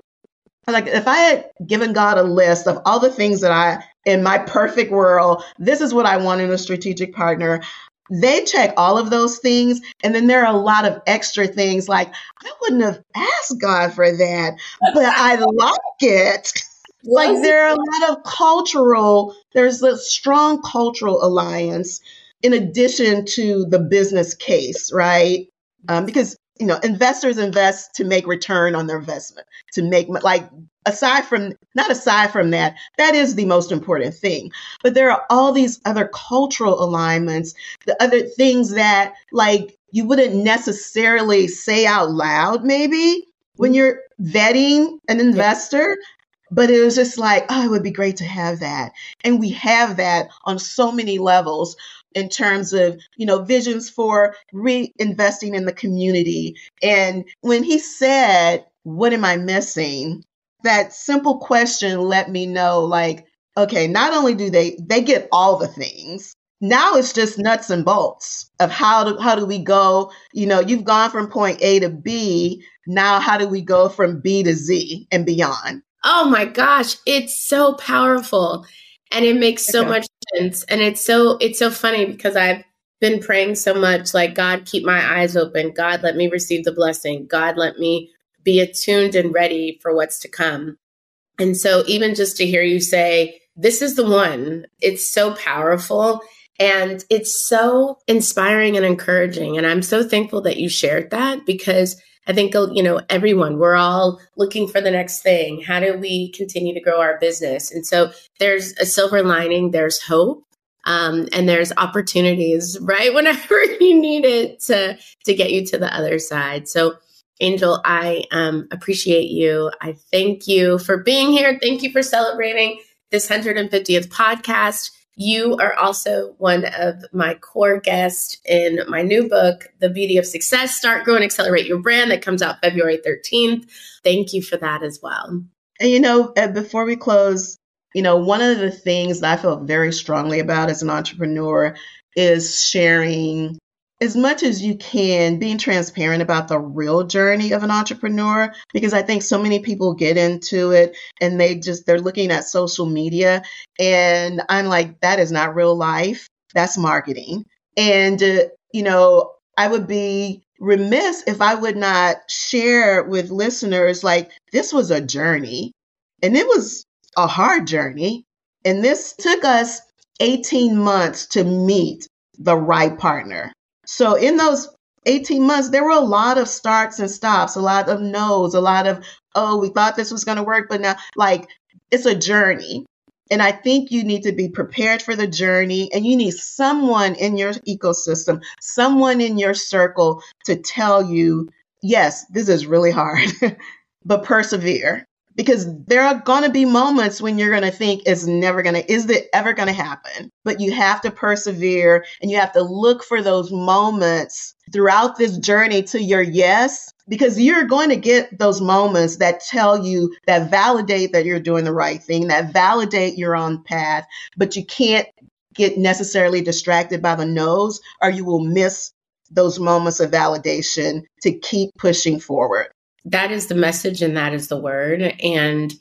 like 0.66 0.86
if 0.88 1.06
I 1.06 1.16
had 1.16 1.50
given 1.66 1.92
God 1.92 2.18
a 2.18 2.22
list 2.22 2.66
of 2.66 2.80
all 2.86 2.98
the 2.98 3.12
things 3.12 3.40
that 3.42 3.52
I 3.52 3.84
in 4.04 4.22
my 4.22 4.38
perfect 4.38 4.90
world, 4.90 5.44
this 5.58 5.80
is 5.80 5.92
what 5.92 6.06
I 6.06 6.16
want 6.16 6.40
in 6.40 6.50
a 6.50 6.58
strategic 6.58 7.14
partner 7.14 7.62
they 8.10 8.44
check 8.44 8.74
all 8.76 8.98
of 8.98 9.10
those 9.10 9.38
things. 9.38 9.80
And 10.02 10.14
then 10.14 10.26
there 10.26 10.44
are 10.44 10.54
a 10.54 10.58
lot 10.58 10.84
of 10.84 11.00
extra 11.06 11.46
things 11.46 11.88
like, 11.88 12.12
I 12.42 12.52
wouldn't 12.60 12.82
have 12.82 13.02
asked 13.14 13.60
God 13.60 13.92
for 13.92 14.10
that, 14.10 14.56
but 14.94 15.04
I 15.04 15.36
like 15.36 15.78
it. 16.00 16.52
like 17.04 17.42
there 17.42 17.66
are 17.66 17.74
a 17.74 18.02
lot 18.02 18.10
of 18.10 18.22
cultural, 18.24 19.34
there's 19.54 19.82
a 19.82 19.96
strong 19.96 20.62
cultural 20.62 21.24
alliance 21.24 22.00
in 22.42 22.52
addition 22.52 23.24
to 23.24 23.64
the 23.66 23.78
business 23.78 24.34
case, 24.34 24.92
right? 24.92 25.48
Um, 25.88 26.04
because 26.06 26.36
you 26.58 26.66
know, 26.66 26.78
investors 26.82 27.38
invest 27.38 27.94
to 27.94 28.04
make 28.04 28.26
return 28.26 28.74
on 28.74 28.86
their 28.86 28.98
investment, 28.98 29.46
to 29.72 29.82
make 29.82 30.08
like 30.08 30.48
aside 30.86 31.24
from 31.24 31.52
not 31.74 31.90
aside 31.90 32.30
from 32.30 32.50
that, 32.50 32.76
that 32.96 33.14
is 33.14 33.34
the 33.34 33.44
most 33.44 33.72
important 33.72 34.14
thing. 34.14 34.52
But 34.82 34.94
there 34.94 35.10
are 35.10 35.24
all 35.28 35.52
these 35.52 35.80
other 35.84 36.10
cultural 36.12 36.82
alignments, 36.82 37.54
the 37.84 38.00
other 38.02 38.22
things 38.22 38.70
that 38.70 39.14
like 39.32 39.76
you 39.90 40.06
wouldn't 40.06 40.34
necessarily 40.34 41.48
say 41.48 41.86
out 41.86 42.10
loud 42.10 42.64
maybe 42.64 43.26
when 43.56 43.74
you're 43.74 44.00
vetting 44.20 44.98
an 45.08 45.20
investor. 45.20 45.96
But 46.48 46.70
it 46.70 46.80
was 46.80 46.94
just 46.94 47.18
like, 47.18 47.46
oh, 47.48 47.64
it 47.64 47.70
would 47.70 47.82
be 47.82 47.90
great 47.90 48.18
to 48.18 48.24
have 48.24 48.60
that. 48.60 48.92
And 49.24 49.40
we 49.40 49.50
have 49.50 49.96
that 49.96 50.28
on 50.44 50.60
so 50.60 50.92
many 50.92 51.18
levels 51.18 51.76
in 52.16 52.28
terms 52.28 52.72
of 52.72 53.00
you 53.16 53.26
know 53.26 53.42
visions 53.42 53.88
for 53.88 54.34
reinvesting 54.52 55.54
in 55.54 55.66
the 55.66 55.72
community. 55.72 56.56
And 56.82 57.24
when 57.42 57.62
he 57.62 57.78
said 57.78 58.66
what 58.82 59.12
am 59.12 59.24
i 59.24 59.36
missing? 59.36 60.22
that 60.62 60.92
simple 60.92 61.38
question 61.38 62.00
let 62.00 62.30
me 62.30 62.44
know 62.44 62.80
like 62.80 63.26
okay 63.56 63.86
not 63.86 64.12
only 64.12 64.34
do 64.34 64.50
they 64.50 64.76
they 64.80 65.00
get 65.00 65.28
all 65.30 65.58
the 65.58 65.68
things 65.68 66.34
now 66.60 66.94
it's 66.94 67.12
just 67.12 67.38
nuts 67.38 67.70
and 67.70 67.84
bolts 67.84 68.50
of 68.60 68.70
how 68.70 69.04
do 69.04 69.18
how 69.18 69.34
do 69.34 69.44
we 69.44 69.58
go? 69.58 70.10
You 70.32 70.46
know 70.46 70.60
you've 70.60 70.84
gone 70.84 71.10
from 71.10 71.28
point 71.28 71.58
a 71.60 71.80
to 71.80 71.90
b 71.90 72.64
now 72.86 73.20
how 73.20 73.36
do 73.36 73.46
we 73.46 73.60
go 73.60 73.88
from 73.88 74.20
b 74.20 74.42
to 74.42 74.54
z 74.54 75.06
and 75.12 75.26
beyond? 75.26 75.82
Oh 76.02 76.28
my 76.30 76.46
gosh 76.46 76.96
it's 77.04 77.38
so 77.38 77.74
powerful 77.74 78.64
and 79.12 79.24
it 79.24 79.36
makes 79.36 79.66
so 79.66 79.82
okay. 79.82 79.90
much 79.90 80.06
and 80.34 80.80
it's 80.80 81.04
so 81.04 81.36
it's 81.40 81.58
so 81.58 81.70
funny 81.70 82.06
because 82.06 82.36
i've 82.36 82.62
been 83.00 83.20
praying 83.20 83.54
so 83.54 83.74
much 83.74 84.14
like 84.14 84.34
god 84.34 84.64
keep 84.64 84.84
my 84.84 85.18
eyes 85.18 85.36
open. 85.36 85.72
God 85.72 86.02
let 86.02 86.16
me 86.16 86.28
receive 86.28 86.64
the 86.64 86.72
blessing. 86.72 87.26
God 87.26 87.56
let 87.56 87.78
me 87.78 88.10
be 88.42 88.60
attuned 88.60 89.14
and 89.14 89.34
ready 89.34 89.78
for 89.82 89.94
what's 89.94 90.18
to 90.20 90.28
come. 90.28 90.78
And 91.38 91.56
so 91.56 91.82
even 91.86 92.14
just 92.14 92.36
to 92.38 92.46
hear 92.46 92.62
you 92.62 92.80
say 92.80 93.40
this 93.56 93.82
is 93.82 93.96
the 93.96 94.06
one 94.06 94.66
it's 94.80 95.10
so 95.12 95.34
powerful 95.34 96.20
and 96.58 97.04
it's 97.10 97.46
so 97.48 97.98
inspiring 98.06 98.76
and 98.76 98.86
encouraging. 98.86 99.56
And 99.58 99.66
i'm 99.66 99.82
so 99.82 100.02
thankful 100.02 100.40
that 100.42 100.56
you 100.58 100.68
shared 100.68 101.10
that 101.10 101.44
because 101.46 102.00
I 102.26 102.32
think, 102.32 102.54
you 102.54 102.82
know, 102.82 103.00
everyone, 103.08 103.58
we're 103.58 103.76
all 103.76 104.20
looking 104.36 104.66
for 104.66 104.80
the 104.80 104.90
next 104.90 105.22
thing. 105.22 105.62
How 105.62 105.78
do 105.80 105.96
we 105.96 106.32
continue 106.32 106.74
to 106.74 106.80
grow 106.80 107.00
our 107.00 107.18
business? 107.18 107.70
And 107.70 107.86
so 107.86 108.10
there's 108.40 108.72
a 108.78 108.86
silver 108.86 109.22
lining, 109.22 109.70
there's 109.70 110.02
hope. 110.02 110.42
Um, 110.84 111.28
and 111.32 111.48
there's 111.48 111.72
opportunities 111.76 112.78
right 112.80 113.12
whenever 113.14 113.62
you 113.64 114.00
need 114.00 114.24
it 114.24 114.60
to 114.64 114.96
to 115.24 115.34
get 115.34 115.52
you 115.52 115.66
to 115.66 115.78
the 115.78 115.92
other 115.94 116.18
side. 116.18 116.68
So, 116.68 116.94
Angel, 117.40 117.80
I 117.84 118.24
um, 118.30 118.68
appreciate 118.70 119.28
you. 119.28 119.70
I 119.80 119.96
thank 120.12 120.46
you 120.46 120.78
for 120.78 121.02
being 121.02 121.32
here. 121.32 121.58
Thank 121.60 121.82
you 121.82 121.90
for 121.90 122.02
celebrating 122.02 122.80
this 123.10 123.28
150th 123.28 124.08
podcast. 124.08 124.90
You 125.16 125.56
are 125.56 125.72
also 125.74 126.34
one 126.36 126.66
of 126.66 127.02
my 127.12 127.34
core 127.34 127.80
guests 127.80 128.36
in 128.44 128.80
my 128.86 129.00
new 129.00 129.28
book, 129.28 129.66
The 129.80 129.88
Beauty 129.88 130.18
of 130.18 130.26
Success 130.26 130.76
Start, 130.76 131.04
Grow, 131.04 131.14
and 131.14 131.24
Accelerate 131.24 131.66
Your 131.66 131.78
Brand, 131.78 132.10
that 132.10 132.20
comes 132.20 132.42
out 132.42 132.60
February 132.62 132.98
13th. 132.98 133.66
Thank 134.04 134.34
you 134.34 134.42
for 134.42 134.58
that 134.58 134.82
as 134.82 135.00
well. 135.02 135.42
And 135.80 135.90
you 135.90 136.00
know, 136.00 136.34
uh, 136.36 136.48
before 136.48 136.84
we 136.84 136.96
close, 136.96 137.56
you 137.94 138.02
know, 138.02 138.18
one 138.18 138.42
of 138.42 138.58
the 138.58 138.70
things 138.70 139.20
that 139.20 139.38
I 139.38 139.40
feel 139.40 139.60
very 139.60 139.92
strongly 139.92 140.40
about 140.40 140.68
as 140.68 140.82
an 140.82 140.90
entrepreneur 140.90 141.74
is 142.14 142.62
sharing 142.62 143.58
as 144.00 144.16
much 144.16 144.42
as 144.42 144.62
you 144.62 144.76
can 144.76 145.38
being 145.38 145.58
transparent 145.58 146.22
about 146.22 146.48
the 146.48 146.58
real 146.58 147.04
journey 147.04 147.52
of 147.52 147.62
an 147.62 147.70
entrepreneur 147.70 148.52
because 148.72 148.92
i 148.92 149.02
think 149.02 149.22
so 149.22 149.40
many 149.40 149.58
people 149.58 149.94
get 149.94 150.16
into 150.16 150.70
it 150.72 150.96
and 151.20 151.40
they 151.40 151.54
just 151.54 151.86
they're 151.86 152.00
looking 152.00 152.30
at 152.30 152.44
social 152.44 152.86
media 152.86 153.42
and 153.78 154.42
i'm 154.48 154.66
like 154.66 155.00
that 155.00 155.18
is 155.18 155.32
not 155.32 155.54
real 155.54 155.76
life. 155.76 156.28
That's 156.54 156.78
marketing. 156.78 157.44
And 157.76 158.22
uh, 158.22 158.44
you 158.72 158.82
know 158.82 159.32
i 159.56 159.68
would 159.68 159.86
be 159.86 160.42
remiss 160.60 161.22
if 161.26 161.40
i 161.40 161.54
would 161.54 161.76
not 161.76 162.16
share 162.30 163.02
with 163.04 163.30
listeners 163.30 164.02
like 164.02 164.30
this 164.52 164.72
was 164.72 164.90
a 164.90 165.00
journey 165.00 165.72
and 166.22 166.36
it 166.36 166.46
was 166.46 166.84
a 167.16 167.26
hard 167.26 167.66
journey. 167.66 168.24
And 168.64 168.84
this 168.84 169.14
took 169.14 169.44
us 169.44 169.80
18 170.20 170.76
months 170.76 171.26
to 171.28 171.44
meet 171.44 172.08
the 172.38 172.56
right 172.56 172.98
partner 172.98 173.52
so 173.86 174.14
in 174.14 174.36
those 174.36 174.68
18 175.06 175.46
months, 175.46 175.70
there 175.70 175.84
were 175.84 175.90
a 175.90 176.00
lot 176.00 176.38
of 176.38 176.48
starts 176.48 176.98
and 176.98 177.10
stops, 177.10 177.56
a 177.56 177.60
lot 177.60 177.88
of 177.88 178.00
no's, 178.00 178.54
a 178.54 178.60
lot 178.60 178.86
of, 178.86 179.04
oh, 179.34 179.56
we 179.58 179.68
thought 179.68 179.96
this 179.96 180.10
was 180.10 180.24
going 180.24 180.36
to 180.36 180.42
work, 180.42 180.66
but 180.68 180.80
now, 180.80 180.96
like, 181.14 181.48
it's 181.90 182.06
a 182.06 182.14
journey. 182.14 182.84
And 183.30 183.42
I 183.42 183.52
think 183.52 183.90
you 183.90 184.04
need 184.04 184.22
to 184.22 184.32
be 184.32 184.48
prepared 184.48 185.02
for 185.02 185.16
the 185.16 185.26
journey 185.26 185.90
and 185.92 186.06
you 186.06 186.16
need 186.16 186.34
someone 186.34 187.14
in 187.14 187.36
your 187.36 187.52
ecosystem, 187.52 188.42
someone 188.60 189.20
in 189.20 189.38
your 189.38 189.54
circle 189.54 190.22
to 190.44 190.56
tell 190.56 191.02
you, 191.02 191.48
yes, 191.82 192.24
this 192.26 192.48
is 192.48 192.66
really 192.66 192.92
hard, 192.92 193.28
but 194.04 194.24
persevere 194.24 195.06
because 195.36 195.66
there 195.84 196.02
are 196.02 196.18
going 196.20 196.42
to 196.42 196.50
be 196.50 196.64
moments 196.64 197.20
when 197.20 197.38
you're 197.38 197.50
going 197.50 197.62
to 197.62 197.70
think 197.70 198.02
it's 198.06 198.26
never 198.26 198.62
going 198.62 198.74
to 198.74 198.92
is 198.92 199.08
it 199.08 199.28
ever 199.32 199.52
going 199.52 199.68
to 199.68 199.72
happen? 199.72 200.30
But 200.44 200.60
you 200.60 200.72
have 200.72 201.02
to 201.02 201.10
persevere 201.10 202.04
and 202.20 202.30
you 202.30 202.38
have 202.38 202.52
to 202.52 202.62
look 202.62 203.04
for 203.04 203.22
those 203.22 203.52
moments 203.52 204.54
throughout 204.72 205.16
this 205.16 205.36
journey 205.38 205.82
to 205.84 206.02
your 206.02 206.22
yes 206.22 206.92
because 207.08 207.40
you're 207.40 207.64
going 207.64 207.90
to 207.90 207.96
get 207.96 208.38
those 208.38 208.60
moments 208.60 209.18
that 209.18 209.40
tell 209.40 209.84
you 209.84 210.14
that 210.26 210.50
validate 210.50 211.12
that 211.12 211.24
you're 211.24 211.38
doing 211.38 211.64
the 211.64 211.72
right 211.72 212.02
thing 212.02 212.28
that 212.28 212.52
validate 212.52 213.16
your 213.16 213.36
own 213.36 213.62
path 213.62 214.04
but 214.36 214.56
you 214.56 214.64
can't 214.64 215.06
get 215.54 215.78
necessarily 215.78 216.40
distracted 216.40 217.00
by 217.00 217.14
the 217.14 217.24
no's 217.24 217.80
or 218.02 218.10
you 218.10 218.24
will 218.24 218.44
miss 218.44 218.92
those 219.30 219.58
moments 219.58 220.00
of 220.00 220.10
validation 220.10 221.02
to 221.22 221.32
keep 221.32 221.70
pushing 221.78 222.18
forward 222.18 222.66
that 223.06 223.30
is 223.30 223.46
the 223.46 223.54
message 223.54 224.02
and 224.02 224.16
that 224.16 224.34
is 224.34 224.48
the 224.48 224.58
word. 224.58 225.14
And 225.22 225.72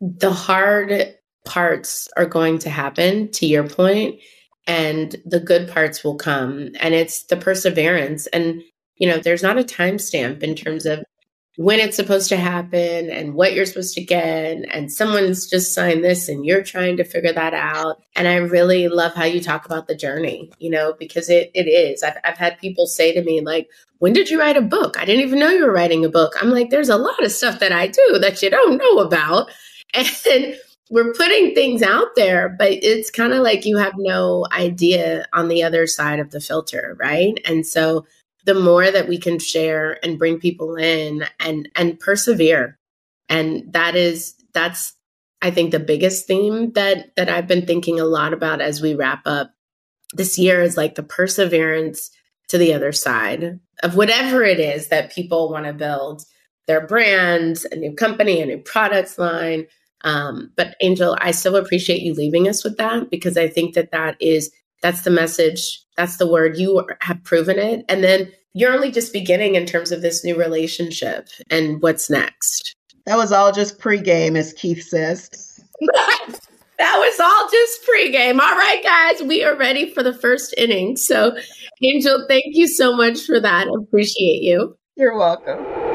the 0.00 0.32
hard 0.32 1.14
parts 1.44 2.08
are 2.16 2.26
going 2.26 2.58
to 2.58 2.70
happen, 2.70 3.30
to 3.32 3.46
your 3.46 3.66
point, 3.68 4.20
and 4.66 5.16
the 5.24 5.40
good 5.40 5.68
parts 5.68 6.04
will 6.04 6.16
come. 6.16 6.70
And 6.80 6.94
it's 6.94 7.24
the 7.24 7.36
perseverance. 7.36 8.26
And, 8.28 8.62
you 8.96 9.08
know, 9.08 9.18
there's 9.18 9.42
not 9.42 9.58
a 9.58 9.64
timestamp 9.64 10.42
in 10.42 10.54
terms 10.54 10.86
of 10.86 11.04
when 11.56 11.78
it's 11.80 11.96
supposed 11.96 12.30
to 12.30 12.36
happen 12.36 13.10
and 13.10 13.34
what 13.34 13.52
you're 13.52 13.66
supposed 13.66 13.94
to 13.94 14.04
get. 14.04 14.64
And 14.72 14.90
someone's 14.90 15.48
just 15.48 15.74
signed 15.74 16.02
this 16.02 16.28
and 16.28 16.46
you're 16.46 16.62
trying 16.62 16.96
to 16.96 17.04
figure 17.04 17.32
that 17.32 17.52
out. 17.52 18.02
And 18.16 18.26
I 18.26 18.36
really 18.36 18.88
love 18.88 19.14
how 19.14 19.24
you 19.24 19.40
talk 19.40 19.66
about 19.66 19.86
the 19.86 19.94
journey, 19.94 20.50
you 20.58 20.70
know, 20.70 20.94
because 20.98 21.28
it, 21.28 21.50
it 21.54 21.68
is. 21.68 22.02
I've, 22.02 22.16
I've 22.24 22.38
had 22.38 22.58
people 22.58 22.86
say 22.86 23.12
to 23.12 23.22
me, 23.22 23.42
like, 23.42 23.68
when 23.98 24.14
did 24.14 24.30
you 24.30 24.40
write 24.40 24.56
a 24.56 24.62
book? 24.62 24.98
I 24.98 25.04
didn't 25.04 25.26
even 25.26 25.38
know 25.38 25.50
you 25.50 25.66
were 25.66 25.72
writing 25.72 26.04
a 26.04 26.08
book. 26.08 26.34
I'm 26.40 26.50
like, 26.50 26.70
there's 26.70 26.88
a 26.88 26.96
lot 26.96 27.22
of 27.22 27.30
stuff 27.30 27.60
that 27.60 27.72
I 27.72 27.86
do 27.86 28.18
that 28.20 28.40
you 28.42 28.50
don't 28.50 28.78
know 28.78 28.98
about. 28.98 29.50
And 29.94 30.56
we're 30.92 31.12
putting 31.14 31.54
things 31.54 31.82
out 31.82 32.08
there, 32.16 32.48
but 32.48 32.70
it's 32.70 33.10
kind 33.10 33.32
of 33.32 33.42
like 33.42 33.64
you 33.64 33.78
have 33.78 33.94
no 33.96 34.46
idea 34.52 35.26
on 35.32 35.48
the 35.48 35.62
other 35.62 35.86
side 35.86 36.18
of 36.18 36.30
the 36.30 36.40
filter, 36.40 36.96
right? 36.98 37.38
And 37.46 37.66
so, 37.66 38.04
the 38.44 38.54
more 38.54 38.90
that 38.90 39.08
we 39.08 39.18
can 39.18 39.38
share 39.38 40.04
and 40.04 40.18
bring 40.18 40.38
people 40.38 40.76
in 40.76 41.24
and 41.40 41.68
and 41.76 41.98
persevere. 42.00 42.78
And 43.28 43.72
that 43.72 43.94
is 43.96 44.34
that's 44.52 44.94
i 45.40 45.50
think 45.50 45.70
the 45.70 45.80
biggest 45.80 46.26
theme 46.26 46.72
that 46.72 47.14
that 47.16 47.28
i've 47.28 47.46
been 47.46 47.66
thinking 47.66 48.00
a 48.00 48.04
lot 48.04 48.32
about 48.32 48.60
as 48.60 48.80
we 48.80 48.94
wrap 48.94 49.22
up 49.26 49.52
this 50.14 50.38
year 50.38 50.62
is 50.62 50.76
like 50.76 50.94
the 50.94 51.02
perseverance 51.02 52.10
to 52.48 52.58
the 52.58 52.72
other 52.72 52.92
side 52.92 53.58
of 53.82 53.96
whatever 53.96 54.42
it 54.42 54.60
is 54.60 54.88
that 54.88 55.12
people 55.12 55.50
want 55.50 55.66
to 55.66 55.72
build 55.72 56.22
their 56.66 56.86
brands 56.86 57.64
a 57.66 57.76
new 57.76 57.94
company 57.94 58.40
a 58.40 58.46
new 58.46 58.58
products 58.58 59.18
line. 59.18 59.66
Um, 60.04 60.50
but 60.56 60.74
angel 60.80 61.16
i 61.20 61.30
so 61.30 61.54
appreciate 61.56 62.02
you 62.02 62.12
leaving 62.14 62.48
us 62.48 62.64
with 62.64 62.76
that 62.78 63.08
because 63.08 63.36
i 63.36 63.48
think 63.48 63.74
that 63.74 63.92
that 63.92 64.16
is 64.20 64.50
that's 64.82 65.02
the 65.02 65.10
message. 65.10 65.80
That's 65.96 66.16
the 66.16 66.26
word. 66.26 66.58
You 66.58 66.86
have 67.00 67.22
proven 67.24 67.58
it. 67.58 67.84
And 67.88 68.02
then 68.04 68.30
you're 68.54 68.72
only 68.72 68.90
just 68.90 69.12
beginning 69.12 69.54
in 69.54 69.64
terms 69.64 69.92
of 69.92 70.02
this 70.02 70.24
new 70.24 70.36
relationship 70.36 71.28
and 71.50 71.80
what's 71.80 72.10
next. 72.10 72.74
That 73.06 73.16
was 73.16 73.32
all 73.32 73.52
just 73.52 73.78
pregame, 73.78 74.36
as 74.36 74.52
Keith 74.52 74.82
says. 74.82 75.28
that 75.80 76.96
was 76.98 77.20
all 77.20 77.48
just 77.50 77.80
pregame. 77.84 78.40
All 78.40 78.56
right, 78.56 78.82
guys, 78.82 79.22
we 79.22 79.42
are 79.42 79.56
ready 79.56 79.92
for 79.92 80.02
the 80.02 80.14
first 80.14 80.54
inning. 80.56 80.96
So, 80.96 81.36
Angel, 81.82 82.24
thank 82.28 82.44
you 82.48 82.68
so 82.68 82.96
much 82.96 83.22
for 83.22 83.40
that. 83.40 83.68
Appreciate 83.68 84.42
you. 84.42 84.76
You're 84.96 85.16
welcome. 85.16 85.91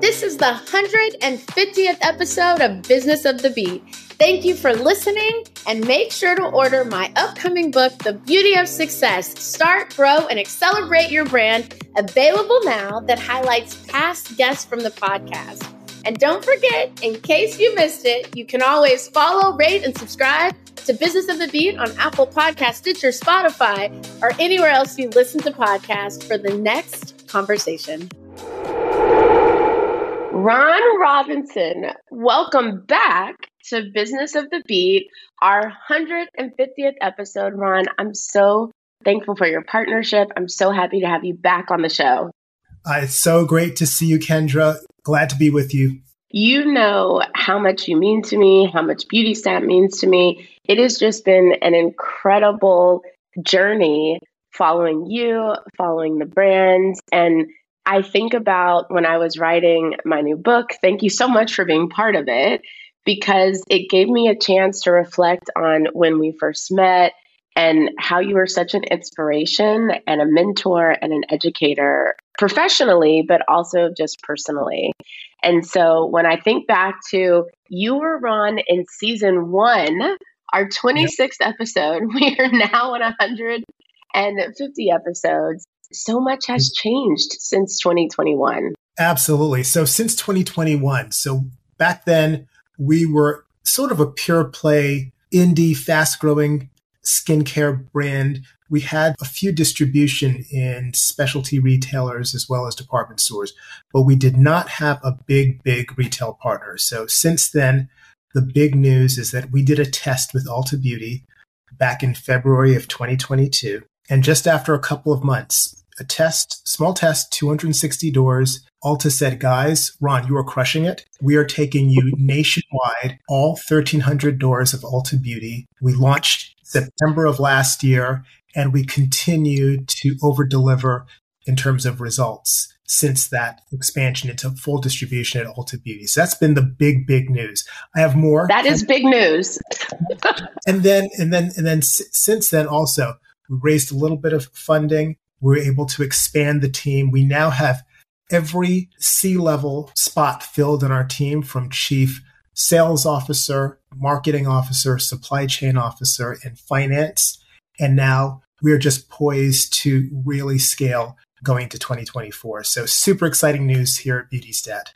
This 0.00 0.22
is 0.22 0.36
the 0.36 0.60
150th 0.66 1.98
episode 2.02 2.60
of 2.60 2.82
Business 2.82 3.24
of 3.24 3.42
the 3.42 3.50
Beat. 3.50 3.82
Thank 3.94 4.44
you 4.44 4.54
for 4.54 4.72
listening 4.72 5.42
and 5.66 5.84
make 5.88 6.12
sure 6.12 6.36
to 6.36 6.44
order 6.44 6.84
my 6.84 7.12
upcoming 7.16 7.72
book, 7.72 7.92
The 7.98 8.12
Beauty 8.12 8.54
of 8.54 8.68
Success 8.68 9.36
Start, 9.42 9.96
Grow, 9.96 10.28
and 10.28 10.38
Accelerate 10.38 11.10
Your 11.10 11.24
Brand, 11.24 11.74
available 11.96 12.60
now 12.62 13.00
that 13.00 13.18
highlights 13.18 13.74
past 13.88 14.36
guests 14.36 14.64
from 14.64 14.80
the 14.80 14.90
podcast. 14.90 15.68
And 16.04 16.16
don't 16.16 16.44
forget, 16.44 17.02
in 17.02 17.20
case 17.20 17.58
you 17.58 17.74
missed 17.74 18.06
it, 18.06 18.36
you 18.36 18.46
can 18.46 18.62
always 18.62 19.08
follow, 19.08 19.56
rate, 19.56 19.82
and 19.82 19.98
subscribe 19.98 20.54
to 20.76 20.94
Business 20.94 21.28
of 21.28 21.40
the 21.40 21.48
Beat 21.48 21.76
on 21.76 21.90
Apple 21.98 22.28
Podcast, 22.28 22.74
Stitcher, 22.74 23.08
Spotify, 23.08 23.90
or 24.22 24.30
anywhere 24.38 24.70
else 24.70 24.96
you 24.96 25.08
listen 25.08 25.40
to 25.42 25.50
podcasts 25.50 26.22
for 26.22 26.38
the 26.38 26.56
next 26.56 27.26
conversation. 27.26 28.08
Ron 30.30 31.00
Robinson, 31.00 31.86
welcome 32.10 32.84
back 32.86 33.34
to 33.68 33.90
Business 33.92 34.34
of 34.34 34.50
the 34.50 34.62
Beat, 34.66 35.08
our 35.40 35.72
150th 35.90 36.94
episode. 37.00 37.54
Ron, 37.54 37.86
I'm 37.98 38.14
so 38.14 38.70
thankful 39.04 39.36
for 39.36 39.46
your 39.46 39.62
partnership. 39.62 40.28
I'm 40.36 40.48
so 40.48 40.70
happy 40.70 41.00
to 41.00 41.06
have 41.06 41.24
you 41.24 41.34
back 41.34 41.70
on 41.70 41.82
the 41.82 41.88
show. 41.88 42.30
Uh, 42.84 43.00
it's 43.02 43.14
so 43.14 43.46
great 43.46 43.76
to 43.76 43.86
see 43.86 44.06
you, 44.06 44.18
Kendra. 44.18 44.76
Glad 45.02 45.30
to 45.30 45.36
be 45.36 45.50
with 45.50 45.72
you. 45.74 46.00
You 46.30 46.66
know 46.66 47.22
how 47.34 47.58
much 47.58 47.88
you 47.88 47.96
mean 47.96 48.22
to 48.24 48.36
me, 48.36 48.70
how 48.70 48.82
much 48.82 49.08
BeautyStat 49.08 49.64
means 49.64 49.98
to 50.00 50.06
me. 50.06 50.48
It 50.64 50.78
has 50.78 50.98
just 50.98 51.24
been 51.24 51.54
an 51.62 51.74
incredible 51.74 53.02
journey 53.42 54.20
following 54.52 55.06
you, 55.10 55.54
following 55.76 56.18
the 56.18 56.26
brands, 56.26 57.00
and 57.12 57.46
I 57.88 58.02
think 58.02 58.34
about 58.34 58.90
when 58.90 59.06
I 59.06 59.16
was 59.16 59.38
writing 59.38 59.94
my 60.04 60.20
new 60.20 60.36
book. 60.36 60.74
Thank 60.82 61.02
you 61.02 61.08
so 61.08 61.26
much 61.26 61.54
for 61.54 61.64
being 61.64 61.88
part 61.88 62.16
of 62.16 62.26
it 62.28 62.60
because 63.06 63.64
it 63.70 63.88
gave 63.88 64.08
me 64.08 64.28
a 64.28 64.36
chance 64.36 64.82
to 64.82 64.90
reflect 64.92 65.48
on 65.56 65.86
when 65.94 66.18
we 66.18 66.36
first 66.38 66.70
met 66.70 67.14
and 67.56 67.88
how 67.98 68.20
you 68.20 68.34
were 68.34 68.46
such 68.46 68.74
an 68.74 68.84
inspiration 68.84 69.90
and 70.06 70.20
a 70.20 70.26
mentor 70.26 70.94
and 71.00 71.14
an 71.14 71.22
educator 71.30 72.14
professionally, 72.36 73.24
but 73.26 73.40
also 73.48 73.88
just 73.96 74.20
personally. 74.22 74.92
And 75.42 75.66
so 75.66 76.04
when 76.04 76.26
I 76.26 76.38
think 76.38 76.66
back 76.66 76.96
to 77.12 77.46
you 77.70 77.94
were 77.94 78.18
Ron 78.18 78.58
in 78.68 78.84
season 78.98 79.50
one, 79.50 80.18
our 80.52 80.68
26th 80.68 81.18
yep. 81.18 81.54
episode, 81.54 82.02
we 82.14 82.36
are 82.38 82.52
now 82.52 82.94
at 82.96 83.00
150 83.00 84.90
episodes 84.90 85.66
so 85.92 86.20
much 86.20 86.46
has 86.46 86.72
changed 86.72 87.32
since 87.38 87.78
2021. 87.80 88.74
Absolutely. 88.98 89.62
So 89.62 89.84
since 89.84 90.14
2021, 90.16 91.12
so 91.12 91.44
back 91.78 92.04
then 92.04 92.48
we 92.78 93.06
were 93.06 93.44
sort 93.64 93.92
of 93.92 94.00
a 94.00 94.06
pure 94.06 94.44
play 94.44 95.12
indie 95.32 95.76
fast 95.76 96.18
growing 96.18 96.70
skincare 97.04 97.90
brand. 97.92 98.40
We 98.70 98.80
had 98.80 99.14
a 99.20 99.24
few 99.24 99.52
distribution 99.52 100.44
in 100.50 100.92
specialty 100.94 101.58
retailers 101.58 102.34
as 102.34 102.48
well 102.48 102.66
as 102.66 102.74
department 102.74 103.20
stores, 103.20 103.54
but 103.92 104.02
we 104.02 104.16
did 104.16 104.36
not 104.36 104.68
have 104.68 105.00
a 105.02 105.16
big, 105.26 105.62
big 105.62 105.96
retail 105.98 106.34
partner. 106.34 106.76
So 106.76 107.06
since 107.06 107.50
then, 107.50 107.88
the 108.34 108.42
big 108.42 108.74
news 108.74 109.16
is 109.16 109.30
that 109.30 109.50
we 109.50 109.62
did 109.62 109.78
a 109.78 109.86
test 109.86 110.34
with 110.34 110.46
Ulta 110.46 110.80
Beauty 110.80 111.24
back 111.72 112.02
in 112.02 112.14
February 112.14 112.74
of 112.74 112.88
2022. 112.88 113.82
And 114.10 114.22
just 114.22 114.46
after 114.46 114.74
a 114.74 114.78
couple 114.78 115.12
of 115.12 115.24
months, 115.24 115.77
a 116.00 116.04
test, 116.04 116.66
small 116.66 116.94
test, 116.94 117.32
260 117.32 118.10
doors. 118.10 118.64
Ulta 118.84 119.10
said, 119.10 119.40
guys, 119.40 119.96
Ron, 120.00 120.26
you 120.28 120.36
are 120.36 120.44
crushing 120.44 120.84
it. 120.84 121.04
We 121.20 121.36
are 121.36 121.44
taking 121.44 121.90
you 121.90 122.12
nationwide, 122.16 123.18
all 123.28 123.50
1,300 123.68 124.38
doors 124.38 124.72
of 124.72 124.80
Ulta 124.80 125.20
Beauty. 125.20 125.66
We 125.80 125.94
launched 125.94 126.54
September 126.62 127.26
of 127.26 127.40
last 127.40 127.82
year, 127.82 128.24
and 128.54 128.72
we 128.72 128.84
continue 128.84 129.84
to 129.84 130.16
over 130.22 130.44
deliver 130.44 131.06
in 131.46 131.56
terms 131.56 131.86
of 131.86 132.00
results 132.00 132.72
since 132.86 133.28
that 133.28 133.60
expansion 133.72 134.30
into 134.30 134.50
full 134.50 134.78
distribution 134.78 135.40
at 135.40 135.46
Ulta 135.56 135.82
Beauty. 135.82 136.06
So 136.06 136.20
that's 136.20 136.34
been 136.34 136.54
the 136.54 136.62
big, 136.62 137.06
big 137.06 137.28
news. 137.30 137.66
I 137.96 138.00
have 138.00 138.16
more. 138.16 138.46
That 138.48 138.64
is 138.64 138.84
big 138.84 139.04
news. 139.04 139.58
and 140.66 140.82
then, 140.82 141.08
and 141.18 141.32
then, 141.32 141.50
and 141.56 141.66
then 141.66 141.78
s- 141.78 142.02
since 142.12 142.50
then 142.50 142.66
also, 142.66 143.14
we 143.48 143.58
raised 143.62 143.92
a 143.92 143.96
little 143.96 144.16
bit 144.16 144.32
of 144.32 144.46
funding 144.52 145.16
we 145.40 145.58
are 145.58 145.62
able 145.62 145.86
to 145.86 146.02
expand 146.02 146.62
the 146.62 146.68
team. 146.68 147.10
We 147.10 147.24
now 147.24 147.50
have 147.50 147.82
every 148.30 148.90
C 148.98 149.36
level 149.36 149.90
spot 149.94 150.42
filled 150.42 150.84
in 150.84 150.92
our 150.92 151.04
team 151.04 151.42
from 151.42 151.70
chief 151.70 152.22
sales 152.54 153.06
officer, 153.06 153.78
marketing 153.94 154.46
officer, 154.46 154.98
supply 154.98 155.46
chain 155.46 155.76
officer, 155.76 156.36
and 156.44 156.58
finance. 156.58 157.42
And 157.78 157.94
now 157.94 158.42
we 158.60 158.72
are 158.72 158.78
just 158.78 159.08
poised 159.08 159.72
to 159.80 160.10
really 160.24 160.58
scale 160.58 161.16
going 161.42 161.68
to 161.68 161.78
2024. 161.78 162.64
So 162.64 162.86
super 162.86 163.26
exciting 163.26 163.66
news 163.66 163.98
here 163.98 164.18
at 164.18 164.30
BeautyStat. 164.30 164.92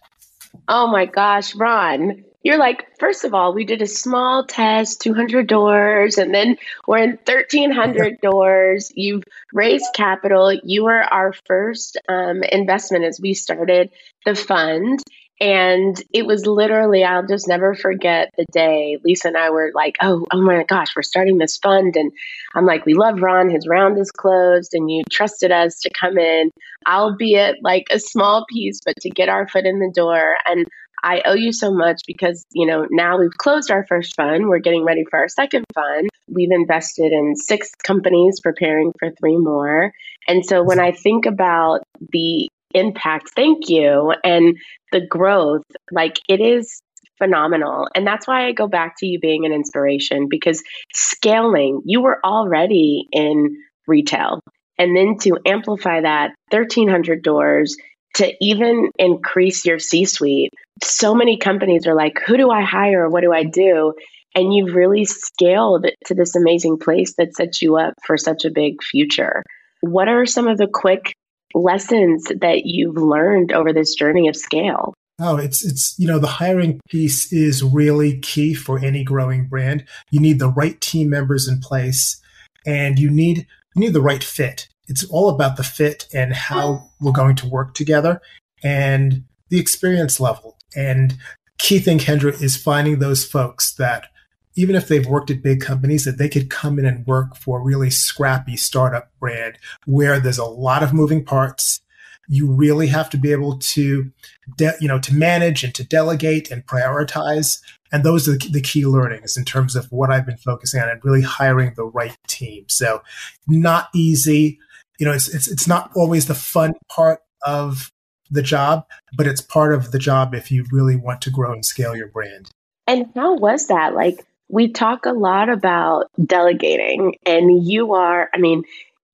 Oh 0.69 0.89
my 0.89 1.07
gosh, 1.07 1.55
Ron 1.55 2.25
you're 2.43 2.59
like, 2.59 2.87
first 2.99 3.25
of 3.25 3.35
all, 3.35 3.55
we 3.55 3.65
did 3.65 3.83
a 3.83 3.87
small 3.87 4.45
test, 4.45 5.01
200 5.03 5.47
doors, 5.47 6.19
and 6.19 6.35
then 6.35 6.57
we're 6.87 6.99
in 6.99 7.19
1,300 7.25 8.21
doors. 8.23 8.93
You've 8.95 9.25
raised 9.53 9.87
capital. 9.95 10.53
You 10.53 10.85
were 10.85 11.03
our 11.03 11.33
first 11.47 11.99
um, 12.09 12.43
investment 12.43 13.05
as 13.05 13.21
we 13.21 13.35
started 13.35 13.91
the 14.25 14.35
fund. 14.35 15.01
And 15.41 16.01
it 16.13 16.25
was 16.25 16.47
literally, 16.47 17.03
I'll 17.03 17.27
just 17.27 17.49
never 17.49 17.75
forget 17.75 18.31
the 18.37 18.47
day 18.53 18.99
Lisa 19.05 19.27
and 19.27 19.37
I 19.37 19.51
were 19.51 19.73
like, 19.75 19.97
oh, 20.01 20.25
oh 20.31 20.41
my 20.41 20.63
gosh, 20.63 20.95
we're 20.95 21.03
starting 21.03 21.39
this 21.39 21.57
fund. 21.57 21.97
And 21.97 22.13
I'm 22.55 22.65
like, 22.65 22.87
we 22.87 22.95
love 22.95 23.21
Ron. 23.21 23.51
His 23.51 23.67
round 23.67 23.99
is 23.99 24.13
closed, 24.13 24.73
and 24.73 24.89
you 24.89 25.03
trusted 25.11 25.51
us 25.51 25.81
to 25.81 25.91
come 25.99 26.17
in, 26.17 26.53
albeit 26.87 27.57
like 27.61 27.87
a 27.91 27.99
small 27.99 28.47
piece, 28.49 28.81
but 28.85 28.95
to 29.01 29.11
get 29.11 29.29
our 29.29 29.49
foot 29.49 29.67
in 29.67 29.81
the 29.81 29.91
door. 29.93 30.37
And 30.47 30.69
I 31.03 31.23
owe 31.25 31.35
you 31.35 31.53
so 31.53 31.73
much 31.73 32.03
because, 32.07 32.45
you 32.53 32.67
know, 32.67 32.87
now 32.91 33.19
we've 33.19 33.37
closed 33.37 33.71
our 33.71 33.85
first 33.87 34.15
fund. 34.17 34.49
We're 34.49 34.61
getting 34.61 34.85
ready 34.85 35.05
for 35.11 35.19
our 35.19 35.29
second 35.29 35.65
fund. 35.75 36.09
We've 36.29 36.53
invested 36.53 37.13
in 37.13 37.35
six 37.37 37.71
companies, 37.83 38.41
preparing 38.41 38.93
for 38.99 39.11
three 39.11 39.37
more. 39.37 39.93
And 40.29 40.45
so 40.45 40.63
when 40.63 40.79
I 40.81 40.93
think 40.93 41.27
about 41.27 41.81
the 42.13 42.49
impact, 42.75 43.33
thank 43.35 43.69
you, 43.69 44.15
and 44.25 44.57
the 44.93 45.05
growth, 45.07 45.65
like 45.91 46.19
it 46.29 46.41
is 46.41 46.81
phenomenal. 47.19 47.89
And 47.95 48.07
that's 48.07 48.27
why 48.27 48.47
I 48.47 48.53
go 48.53 48.67
back 48.67 48.95
to 48.99 49.07
you 49.07 49.19
being 49.21 49.45
an 49.45 49.53
inspiration 49.53 50.29
because 50.29 50.63
scaling, 50.93 51.83
you 51.85 52.01
were 52.01 52.21
already 52.25 53.07
in 53.13 53.57
retail. 53.87 54.41
And 54.79 54.97
then 54.97 55.19
to 55.21 55.39
amplify 55.47 56.01
that 56.01 56.35
1,300 56.51 57.23
doors, 57.23 57.77
to 58.15 58.33
even 58.41 58.91
increase 58.99 59.65
your 59.65 59.79
C 59.79 60.05
suite. 60.05 60.53
So 60.83 61.15
many 61.15 61.39
companies 61.39 61.87
are 61.87 61.95
like, 61.95 62.19
who 62.27 62.37
do 62.37 62.51
I 62.51 62.63
hire? 62.63 63.09
What 63.09 63.23
do 63.23 63.33
I 63.33 63.45
do? 63.45 63.95
And 64.35 64.55
you've 64.55 64.75
really 64.75 65.05
scaled 65.05 65.87
to 66.07 66.15
this 66.15 66.35
amazing 66.35 66.79
place 66.79 67.15
that 67.19 67.35
sets 67.35 67.61
you 67.63 67.77
up 67.77 67.95
for 68.07 68.17
such 68.17 68.45
a 68.45 68.51
big 68.51 68.83
future. 68.83 69.43
What 69.81 70.09
are 70.09 70.27
some 70.27 70.49
of 70.49 70.59
the 70.59 70.69
quick 70.73 71.15
lessons 71.55 72.25
that 72.41 72.63
you've 72.65 72.97
learned 72.97 73.53
over 73.53 73.73
this 73.73 73.95
journey 73.95 74.29
of 74.29 74.37
scale? 74.37 74.95
Oh, 75.21 75.37
it's 75.37 75.65
it's 75.65 75.95
you 75.99 76.09
know 76.09 76.19
the 76.19 76.27
hiring 76.27 76.81
piece 76.89 77.33
is 77.33 77.63
really 77.63 78.19
key 78.19 78.55
for 78.55 78.79
any 78.79 79.05
growing 79.05 79.47
brand. 79.47 79.85
You 80.11 80.21
need 80.21 80.39
the 80.39 80.49
right 80.49 80.81
team 80.81 81.11
members 81.11 81.47
in 81.47 81.61
place, 81.61 82.21
and 82.67 82.99
you 82.99 83.11
need 83.11 83.47
you 83.77 83.81
need 83.81 83.93
the 83.93 84.01
right 84.01 84.25
fit 84.25 84.69
it's 84.93 85.05
all 85.05 85.31
about 85.31 85.57
the 85.57 85.65
fit 85.65 86.07
and 86.13 86.35
how 86.35 86.91
we're 87.01 87.13
going 87.13 87.35
to 87.35 87.49
work 87.49 87.73
together 87.73 88.21
and 88.63 89.25
the 89.49 89.59
experience 89.59 90.21
level. 90.21 90.59
And 90.77 91.17
key 91.57 91.79
thing, 91.79 91.99
Kendra, 91.99 92.39
is 92.43 92.59
finding 92.59 92.99
those 92.99 93.25
folks 93.25 93.73
that 93.77 94.09
even 94.55 94.77
if 94.77 94.89
they've 94.89 95.07
worked 95.07 95.31
at 95.31 95.43
big 95.43 95.63
companies, 95.63 96.05
that 96.05 96.19
they 96.19 96.29
could 96.29 96.51
come 96.51 96.79
in 96.79 96.85
and 96.85 97.07
work 97.07 97.37
for 97.37 97.59
a 97.59 97.63
really 97.63 97.89
scrappy 97.89 98.55
startup 98.55 99.11
brand 99.19 99.57
where 99.87 100.21
there's 100.21 100.37
a 100.37 100.45
lot 100.45 100.83
of 100.83 100.93
moving 100.93 101.25
parts. 101.25 101.81
You 102.29 102.53
really 102.53 102.89
have 102.89 103.09
to 103.11 103.17
be 103.17 103.33
able 103.33 103.59
to, 103.61 104.13
de- 104.59 104.77
you 104.79 104.89
know, 104.89 104.99
to 104.99 105.15
manage 105.15 105.65
and 105.65 105.75
to 105.75 105.85
delegate 105.85 106.51
and 106.51 106.67
prioritize. 106.67 107.63
And 107.91 108.05
those 108.05 108.29
are 108.29 108.33
the, 108.33 108.47
the 108.51 108.61
key 108.61 108.85
learnings 108.85 109.39
in 109.39 109.47
terms 109.47 109.75
of 109.75 109.91
what 109.91 110.11
I've 110.11 110.27
been 110.27 110.37
focusing 110.37 110.83
on 110.83 110.91
and 110.91 111.03
really 111.03 111.23
hiring 111.23 111.73
the 111.77 111.87
right 111.87 112.19
team. 112.27 112.67
So 112.69 113.03
not 113.49 113.89
easy 113.95 114.59
you 114.99 115.07
know, 115.07 115.13
it's, 115.13 115.33
it's, 115.33 115.49
it's 115.49 115.67
not 115.67 115.91
always 115.95 116.27
the 116.27 116.35
fun 116.35 116.75
part 116.89 117.21
of 117.47 117.91
the 118.31 118.43
job, 118.43 118.87
but 119.17 119.27
it's 119.27 119.41
part 119.41 119.75
of 119.75 119.93
the 119.93 119.99
job 119.99 120.35
if 120.35 120.51
you 120.51 120.65
really 120.71 120.97
want 120.97 121.21
to 121.23 121.31
grow 121.31 121.53
and 121.53 121.65
scale 121.65 121.95
your 121.95 122.09
brand. 122.09 122.51
And 122.87 123.07
how 123.15 123.37
was 123.37 123.69
that? 123.69 123.95
Like, 123.95 124.25
we 124.49 124.69
talk 124.73 125.07
a 125.07 125.13
lot 125.13 125.49
about 125.49 126.09
delegating, 126.25 127.15
and 127.25 127.65
you 127.65 127.95
are, 127.95 128.29
I 128.35 128.39
mean, 128.39 128.65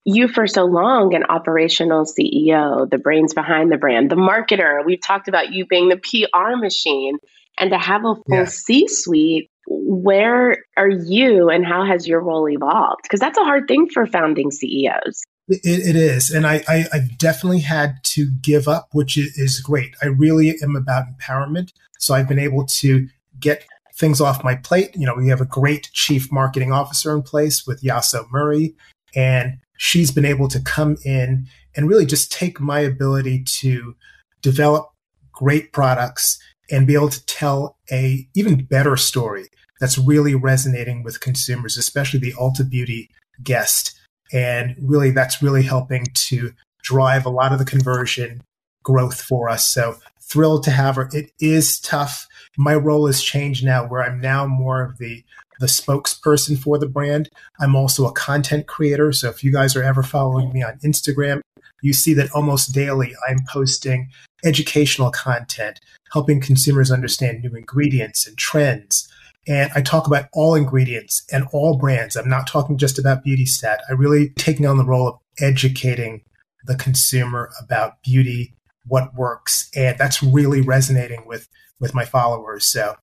you 0.05 0.27
for 0.27 0.47
so 0.47 0.65
long 0.65 1.15
an 1.15 1.25
operational 1.25 2.05
CEO, 2.05 2.89
the 2.89 2.99
brains 2.99 3.35
behind 3.35 3.71
the 3.71 3.77
brand, 3.77 4.11
the 4.11 4.17
marketer. 4.17 4.85
We've 4.85 5.01
talked 5.01 5.29
about 5.29 5.53
you 5.53 5.67
being 5.67 5.91
the 5.91 5.97
PR 5.97 6.57
machine 6.57 7.19
and 7.59 7.71
to 7.71 7.79
have 7.79 8.03
a 8.03 8.15
full 8.15 8.25
yeah. 8.29 8.45
C 8.47 8.89
suite. 8.89 9.51
where 9.67 10.65
are 10.79 10.89
you 10.89 11.51
and 11.51 11.67
how 11.67 11.85
has 11.85 12.09
your 12.09 12.21
role 12.21 12.49
evolved? 12.49 13.03
Because 13.03 13.21
that's 13.21 13.37
a 13.37 13.45
hard 13.45 13.69
thing 13.69 13.89
for 13.93 14.07
founding 14.07 14.51
CEOs. 14.51 15.23
It, 15.49 15.61
it 15.65 15.97
is. 15.97 16.31
And 16.31 16.47
I, 16.47 16.63
I, 16.69 16.87
have 16.93 17.17
definitely 17.17 17.61
had 17.61 17.97
to 18.05 18.31
give 18.43 18.69
up, 18.69 18.89
which 18.93 19.17
is 19.17 19.61
great. 19.61 19.95
I 20.03 20.07
really 20.07 20.57
am 20.63 20.77
about 20.77 21.07
empowerment. 21.19 21.73
So 21.99 22.15
I've 22.15 22.29
been 22.29 22.39
able 22.39 22.67
to 22.67 23.09
get 23.41 23.65
things 23.95 24.21
off 24.21 24.45
my 24.45 24.55
plate. 24.55 24.95
You 24.95 25.07
know, 25.07 25.15
we 25.15 25.29
have 25.29 25.41
a 25.41 25.47
great 25.47 25.91
chief 25.93 26.31
marketing 26.31 26.73
officer 26.73 27.15
in 27.15 27.23
place 27.23 27.67
with 27.67 27.83
Yaso 27.83 28.31
Murray, 28.31 28.75
and 29.15 29.59
she's 29.77 30.11
been 30.11 30.25
able 30.25 30.49
to 30.49 30.61
come 30.61 30.97
in 31.05 31.49
and 31.75 31.89
really 31.89 32.07
just 32.07 32.31
take 32.31 32.61
my 32.61 32.81
ability 32.81 33.43
to 33.45 33.97
develop 34.43 34.91
great 35.33 35.73
products 35.73 36.39
and 36.71 36.87
be 36.87 36.95
able 36.95 37.09
to 37.09 37.25
tell 37.27 37.79
a 37.91 38.29
even 38.35 38.65
better 38.65 38.97
story 38.97 39.49
that's 39.81 39.99
really 39.99 40.35
resonating 40.35 41.03
with 41.03 41.21
consumers, 41.21 41.77
especially 41.77 42.21
the 42.21 42.33
Ulta 42.35 42.69
Beauty 42.69 43.11
guest. 43.43 43.98
And 44.33 44.77
really, 44.81 45.11
that's 45.11 45.43
really 45.43 45.63
helping 45.63 46.07
to 46.15 46.53
drive 46.83 47.27
a 47.27 47.31
lot 47.31 47.53
of 47.53 47.59
the 47.59 47.65
conversion 47.65 48.43
growth 48.83 49.21
for 49.21 49.49
us. 49.49 49.69
So 49.69 49.97
thrilled 50.21 50.63
to 50.65 50.71
have 50.71 50.97
her. 50.97 51.09
It 51.13 51.31
is 51.41 51.81
tough. 51.81 52.27
My 52.57 52.75
role 52.75 53.07
has 53.07 53.23
changed 53.23 53.65
now 53.65 53.87
where 53.87 54.03
I'm 54.03 54.21
now 54.21 54.47
more 54.47 54.83
of 54.83 54.99
the 54.99 55.25
the 55.61 55.67
spokesperson 55.67 56.57
for 56.57 56.79
the 56.79 56.87
brand. 56.87 57.29
I'm 57.59 57.75
also 57.75 58.07
a 58.07 58.13
content 58.13 58.69
creator. 58.69 59.13
So 59.13 59.29
if 59.29 59.43
you 59.43 59.53
guys 59.53 59.75
are 59.75 59.83
ever 59.83 60.05
following 60.05 60.53
me 60.53 60.63
on 60.63 60.79
Instagram, 60.85 61.41
you 61.83 61.93
see 61.93 62.15
that 62.15 62.31
almost 62.33 62.73
daily 62.73 63.15
I'm 63.29 63.39
posting 63.49 64.09
educational 64.45 65.11
content, 65.11 65.81
helping 66.13 66.41
consumers 66.41 66.91
understand 66.91 67.43
new 67.43 67.57
ingredients 67.57 68.27
and 68.27 68.37
trends. 68.39 69.09
And 69.49 69.71
I 69.75 69.81
talk 69.81 70.07
about 70.07 70.27
all 70.35 70.55
ingredients 70.55 71.25
and 71.33 71.47
all 71.53 71.79
brands. 71.79 72.17
I'm 72.17 72.29
not 72.29 72.47
talking 72.47 72.77
just 72.77 72.99
about 72.99 73.25
BeautyStat. 73.25 73.79
I 73.89 73.95
really 73.95 74.29
taking 74.31 74.67
on 74.67 74.77
the 74.77 74.85
role 74.85 75.09
of 75.09 75.19
educating 75.41 76.23
the 76.67 76.77
consumer 76.77 77.51
about 77.63 78.03
beauty, 78.03 78.55
what 78.87 79.15
works, 79.15 79.71
and 79.75 79.97
that's 79.99 80.23
really 80.23 80.61
resonating 80.61 81.27
with 81.27 81.49
with 81.81 81.95
my 81.95 82.05
followers. 82.05 82.67
So 82.67 82.95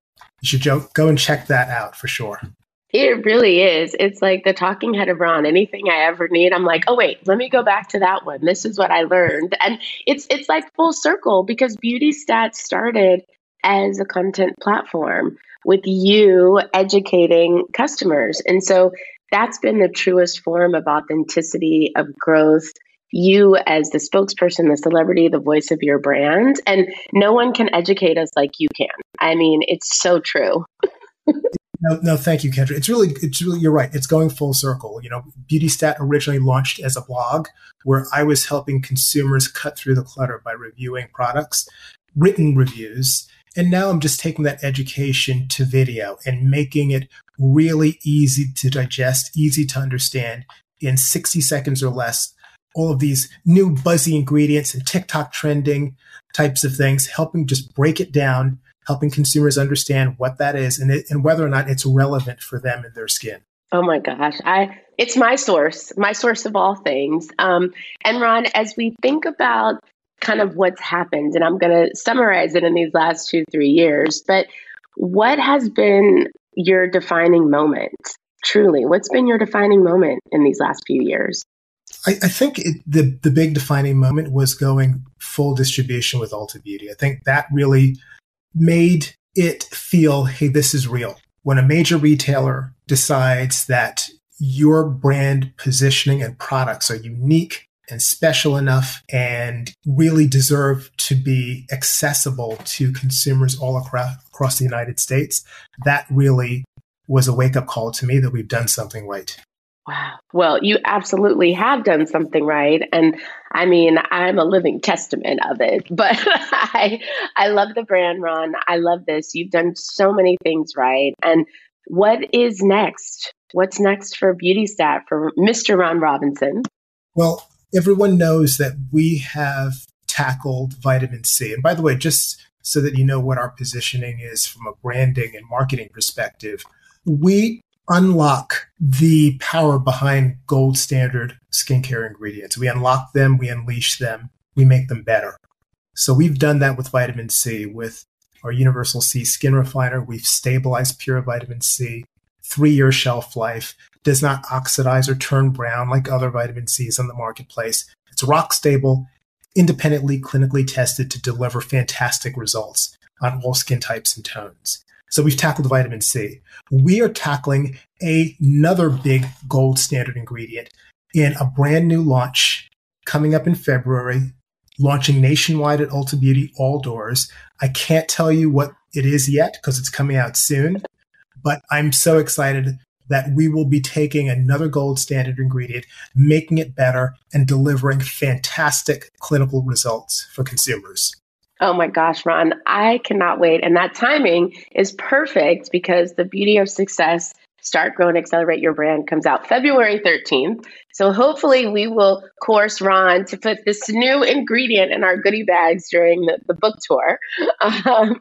you 0.41 0.47
should 0.47 0.63
go 0.93 1.07
and 1.07 1.17
check 1.17 1.47
that 1.47 1.69
out 1.69 1.95
for 1.95 2.07
sure. 2.07 2.39
It 2.91 3.25
really 3.25 3.61
is. 3.61 3.95
It's 3.99 4.21
like 4.21 4.43
the 4.43 4.53
talking 4.53 4.93
head 4.93 5.09
of 5.09 5.19
Ron. 5.19 5.45
Anything 5.45 5.89
I 5.89 6.05
ever 6.05 6.27
need, 6.27 6.53
I'm 6.53 6.63
like, 6.63 6.83
oh 6.87 6.95
wait, 6.95 7.27
let 7.27 7.37
me 7.37 7.49
go 7.49 7.63
back 7.63 7.89
to 7.89 7.99
that 7.99 8.25
one. 8.25 8.45
This 8.45 8.65
is 8.65 8.77
what 8.77 8.91
I 8.91 9.01
learned, 9.03 9.57
and 9.59 9.79
it's 10.05 10.27
it's 10.29 10.47
like 10.47 10.73
full 10.75 10.93
circle 10.93 11.43
because 11.43 11.75
Beauty 11.75 12.11
Stats 12.11 12.55
started 12.55 13.23
as 13.63 13.99
a 13.99 14.05
content 14.05 14.59
platform 14.61 15.37
with 15.65 15.81
you 15.83 16.61
educating 16.73 17.65
customers, 17.73 18.41
and 18.45 18.63
so 18.63 18.91
that's 19.31 19.59
been 19.59 19.79
the 19.79 19.89
truest 19.89 20.41
form 20.41 20.75
of 20.75 20.85
authenticity 20.87 21.91
of 21.95 22.07
growth. 22.15 22.71
You 23.11 23.57
as 23.65 23.89
the 23.89 23.97
spokesperson, 23.97 24.69
the 24.69 24.77
celebrity, 24.77 25.29
the 25.29 25.39
voice 25.39 25.71
of 25.71 25.79
your 25.81 25.99
brand, 25.99 26.57
and 26.65 26.87
no 27.13 27.33
one 27.33 27.53
can 27.53 27.73
educate 27.73 28.17
us 28.17 28.29
like 28.35 28.51
you 28.59 28.67
can. 28.75 28.87
I 29.19 29.35
mean, 29.35 29.61
it's 29.67 29.99
so 29.99 30.19
true. 30.19 30.65
No, 31.81 31.99
no, 32.01 32.17
thank 32.17 32.43
you, 32.43 32.51
Kendra. 32.51 32.71
It's 32.71 32.89
really, 32.89 33.09
it's 33.21 33.41
really, 33.41 33.59
you're 33.59 33.71
right. 33.71 33.93
It's 33.93 34.07
going 34.07 34.29
full 34.29 34.53
circle. 34.53 34.99
You 35.03 35.09
know, 35.09 35.23
BeautyStat 35.51 35.97
originally 35.99 36.39
launched 36.39 36.79
as 36.79 36.95
a 36.95 37.01
blog 37.01 37.47
where 37.83 38.07
I 38.13 38.23
was 38.23 38.45
helping 38.45 38.81
consumers 38.81 39.47
cut 39.47 39.77
through 39.77 39.95
the 39.95 40.03
clutter 40.03 40.41
by 40.43 40.53
reviewing 40.53 41.07
products, 41.13 41.67
written 42.15 42.55
reviews. 42.55 43.27
And 43.55 43.71
now 43.71 43.89
I'm 43.89 43.99
just 43.99 44.19
taking 44.19 44.43
that 44.43 44.63
education 44.63 45.47
to 45.49 45.65
video 45.65 46.17
and 46.25 46.49
making 46.49 46.91
it 46.91 47.07
really 47.39 47.99
easy 48.03 48.45
to 48.55 48.69
digest, 48.69 49.35
easy 49.37 49.65
to 49.65 49.79
understand 49.79 50.45
in 50.79 50.97
60 50.97 51.41
seconds 51.41 51.81
or 51.81 51.89
less. 51.89 52.33
All 52.75 52.91
of 52.91 52.99
these 52.99 53.31
new 53.45 53.73
buzzy 53.73 54.15
ingredients 54.17 54.73
and 54.73 54.85
TikTok 54.85 55.31
trending 55.31 55.95
types 56.33 56.65
of 56.65 56.75
things, 56.75 57.07
helping 57.07 57.47
just 57.47 57.73
break 57.73 58.01
it 58.01 58.11
down 58.11 58.59
helping 58.87 59.09
consumers 59.09 59.57
understand 59.57 60.15
what 60.17 60.37
that 60.37 60.55
is 60.55 60.79
and, 60.79 60.91
it, 60.91 61.05
and 61.09 61.23
whether 61.23 61.45
or 61.45 61.49
not 61.49 61.69
it's 61.69 61.85
relevant 61.85 62.39
for 62.39 62.59
them 62.59 62.85
and 62.85 62.93
their 62.95 63.07
skin. 63.07 63.41
Oh 63.71 63.81
my 63.81 63.99
gosh, 63.99 64.39
I 64.45 64.79
it's 64.97 65.17
my 65.17 65.35
source, 65.35 65.91
my 65.97 66.13
source 66.13 66.45
of 66.45 66.55
all 66.55 66.75
things. 66.75 67.29
Um, 67.39 67.73
and 68.05 68.21
Ron, 68.21 68.45
as 68.53 68.75
we 68.77 68.95
think 69.01 69.25
about 69.25 69.83
kind 70.21 70.41
of 70.41 70.55
what's 70.55 70.81
happened, 70.81 71.35
and 71.35 71.43
I'm 71.43 71.57
going 71.57 71.71
to 71.71 71.95
summarize 71.95 72.55
it 72.55 72.63
in 72.63 72.73
these 72.73 72.93
last 72.93 73.29
two 73.29 73.43
three 73.51 73.69
years, 73.69 74.23
but 74.27 74.47
what 74.95 75.39
has 75.39 75.69
been 75.69 76.27
your 76.55 76.87
defining 76.87 77.49
moment? 77.49 77.95
Truly, 78.43 78.85
what's 78.85 79.09
been 79.09 79.27
your 79.27 79.37
defining 79.37 79.83
moment 79.83 80.21
in 80.31 80.43
these 80.43 80.59
last 80.59 80.83
few 80.85 81.01
years? 81.01 81.43
I, 82.07 82.11
I 82.23 82.27
think 82.27 82.59
it, 82.59 82.77
the 82.85 83.17
the 83.21 83.31
big 83.31 83.53
defining 83.53 83.97
moment 83.97 84.31
was 84.31 84.53
going 84.53 85.03
full 85.19 85.55
distribution 85.55 86.19
with 86.19 86.31
Ulta 86.31 86.61
Beauty. 86.63 86.89
I 86.89 86.93
think 86.93 87.23
that 87.25 87.47
really 87.51 87.97
made 88.53 89.15
it 89.35 89.63
feel, 89.65 90.25
hey, 90.25 90.47
this 90.47 90.73
is 90.73 90.87
real. 90.87 91.17
When 91.43 91.57
a 91.57 91.63
major 91.63 91.97
retailer 91.97 92.73
decides 92.87 93.65
that 93.65 94.09
your 94.39 94.87
brand 94.87 95.53
positioning 95.57 96.21
and 96.23 96.37
products 96.37 96.89
are 96.89 96.95
unique 96.95 97.64
and 97.89 98.01
special 98.01 98.57
enough 98.57 99.01
and 99.11 99.73
really 99.85 100.27
deserve 100.27 100.89
to 100.97 101.15
be 101.15 101.65
accessible 101.71 102.57
to 102.65 102.91
consumers 102.91 103.57
all 103.57 103.77
across, 103.77 104.15
across 104.27 104.57
the 104.57 104.63
United 104.63 104.99
States, 104.99 105.43
that 105.83 106.05
really 106.09 106.65
was 107.07 107.27
a 107.27 107.33
wake 107.33 107.55
up 107.55 107.67
call 107.67 107.91
to 107.91 108.05
me 108.05 108.19
that 108.19 108.31
we've 108.31 108.47
done 108.47 108.67
something 108.67 109.07
right. 109.07 109.37
Wow. 109.87 110.13
Well, 110.33 110.63
you 110.63 110.79
absolutely 110.83 111.53
have 111.53 111.83
done 111.83 112.07
something 112.07 112.43
right. 112.43 112.81
And 112.91 113.17
I 113.51 113.67
mean, 113.67 113.97
I'm 114.09 114.39
a 114.39 114.43
living 114.43 114.81
testament 114.81 115.41
of 115.47 115.61
it. 115.61 115.87
But 115.95 116.17
I 116.17 116.99
I 117.35 117.49
love 117.49 117.75
the 117.75 117.83
brand, 117.83 118.21
Ron. 118.21 118.53
I 118.67 118.77
love 118.77 119.05
this. 119.05 119.35
You've 119.35 119.51
done 119.51 119.75
so 119.75 120.11
many 120.11 120.37
things 120.43 120.73
right. 120.75 121.13
And 121.23 121.45
what 121.87 122.33
is 122.33 122.61
next? 122.63 123.31
What's 123.53 123.79
next 123.79 124.17
for 124.17 124.35
BeautyStat 124.35 125.01
for 125.07 125.31
Mr. 125.37 125.77
Ron 125.77 125.99
Robinson? 125.99 126.63
Well, 127.13 127.47
everyone 127.75 128.17
knows 128.17 128.57
that 128.57 128.73
we 128.91 129.17
have 129.17 129.85
tackled 130.07 130.75
vitamin 130.75 131.23
C. 131.23 131.53
And 131.53 131.61
by 131.61 131.73
the 131.73 131.81
way, 131.81 131.95
just 131.95 132.41
so 132.61 132.81
that 132.81 132.95
you 132.95 133.05
know 133.05 133.19
what 133.19 133.37
our 133.37 133.49
positioning 133.49 134.19
is 134.19 134.47
from 134.47 134.65
a 134.65 134.75
branding 134.81 135.35
and 135.35 135.47
marketing 135.49 135.89
perspective, 135.93 136.63
we 137.05 137.61
unlock 137.89 138.67
the 138.79 139.37
power 139.39 139.77
behind 139.77 140.37
gold 140.47 140.77
standard 140.77 141.37
skincare 141.51 142.07
ingredients. 142.07 142.57
We 142.57 142.67
unlock 142.67 143.13
them, 143.13 143.37
we 143.37 143.49
unleash 143.49 143.97
them, 143.97 144.29
we 144.55 144.65
make 144.65 144.87
them 144.87 145.03
better. 145.03 145.37
So 145.95 146.13
we've 146.13 146.39
done 146.39 146.59
that 146.59 146.77
with 146.77 146.89
vitamin 146.89 147.29
C 147.29 147.65
with 147.65 148.05
our 148.43 148.51
Universal 148.51 149.01
C 149.01 149.25
skin 149.25 149.53
refiner. 149.53 150.03
We've 150.03 150.21
stabilized 150.21 150.99
pure 150.99 151.21
vitamin 151.21 151.61
C, 151.61 152.05
three 152.43 152.71
year 152.71 152.91
shelf 152.91 153.35
life, 153.35 153.75
does 154.05 154.21
not 154.21 154.45
oxidize 154.51 155.09
or 155.09 155.15
turn 155.15 155.49
brown 155.49 155.89
like 155.89 156.09
other 156.09 156.29
vitamin 156.29 156.67
C's 156.67 156.97
on 156.97 157.07
the 157.07 157.13
marketplace. 157.13 157.85
It's 158.11 158.23
rock 158.23 158.53
stable, 158.53 159.07
independently 159.55 160.21
clinically 160.21 160.65
tested 160.65 161.11
to 161.11 161.21
deliver 161.21 161.59
fantastic 161.59 162.37
results 162.37 162.95
on 163.21 163.41
all 163.43 163.53
skin 163.53 163.81
types 163.81 164.15
and 164.15 164.23
tones. 164.23 164.85
So 165.09 165.23
we've 165.23 165.35
tackled 165.35 165.67
vitamin 165.67 166.01
C. 166.01 166.39
We 166.71 167.01
are 167.01 167.09
tackling 167.09 167.77
another 167.99 168.89
big 168.89 169.25
gold 169.47 169.79
standard 169.79 170.17
ingredient 170.17 170.69
in 171.13 171.33
a 171.39 171.45
brand 171.45 171.87
new 171.87 172.01
launch 172.01 172.69
coming 173.05 173.33
up 173.33 173.47
in 173.47 173.55
February, 173.55 174.33
launching 174.77 175.21
nationwide 175.21 175.81
at 175.81 175.89
Ulta 175.89 176.19
Beauty 176.19 176.51
all 176.57 176.79
doors. 176.79 177.31
I 177.61 177.69
can't 177.69 178.07
tell 178.07 178.31
you 178.31 178.49
what 178.49 178.71
it 178.93 179.05
is 179.05 179.29
yet 179.29 179.57
because 179.59 179.79
it's 179.79 179.89
coming 179.89 180.17
out 180.17 180.37
soon, 180.37 180.83
but 181.41 181.61
I'm 181.71 181.91
so 181.91 182.17
excited 182.17 182.77
that 183.09 183.31
we 183.33 183.47
will 183.47 183.65
be 183.65 183.81
taking 183.81 184.29
another 184.29 184.67
gold 184.67 184.99
standard 184.99 185.39
ingredient, 185.39 185.85
making 186.15 186.57
it 186.57 186.75
better, 186.75 187.15
and 187.33 187.47
delivering 187.47 187.99
fantastic 187.99 189.11
clinical 189.19 189.61
results 189.63 190.27
for 190.31 190.43
consumers. 190.43 191.15
Oh 191.61 191.73
my 191.73 191.87
gosh, 191.87 192.25
Ron, 192.25 192.53
I 192.65 192.99
cannot 193.03 193.39
wait. 193.39 193.63
And 193.63 193.75
that 193.77 193.95
timing 193.95 194.55
is 194.71 194.91
perfect 194.91 195.71
because 195.71 196.13
the 196.13 196.25
beauty 196.25 196.57
of 196.57 196.69
success 196.69 197.33
Start, 197.65 197.95
Grow, 197.95 198.09
and 198.09 198.17
Accelerate 198.17 198.59
Your 198.59 198.75
Brand 198.75 199.07
comes 199.07 199.25
out 199.25 199.47
February 199.47 199.99
13th. 199.99 200.65
So 200.93 201.11
hopefully 201.11 201.67
we 201.67 201.87
will 201.87 202.23
course 202.41 202.79
Ron 202.79 203.25
to 203.25 203.37
put 203.37 203.65
this 203.65 203.89
new 203.89 204.21
ingredient 204.23 204.91
in 204.91 205.03
our 205.03 205.17
goodie 205.17 205.43
bags 205.43 205.89
during 205.89 206.21
the, 206.21 206.37
the 206.47 206.53
book 206.53 206.75
tour. 206.87 207.19
Um, 207.85 208.17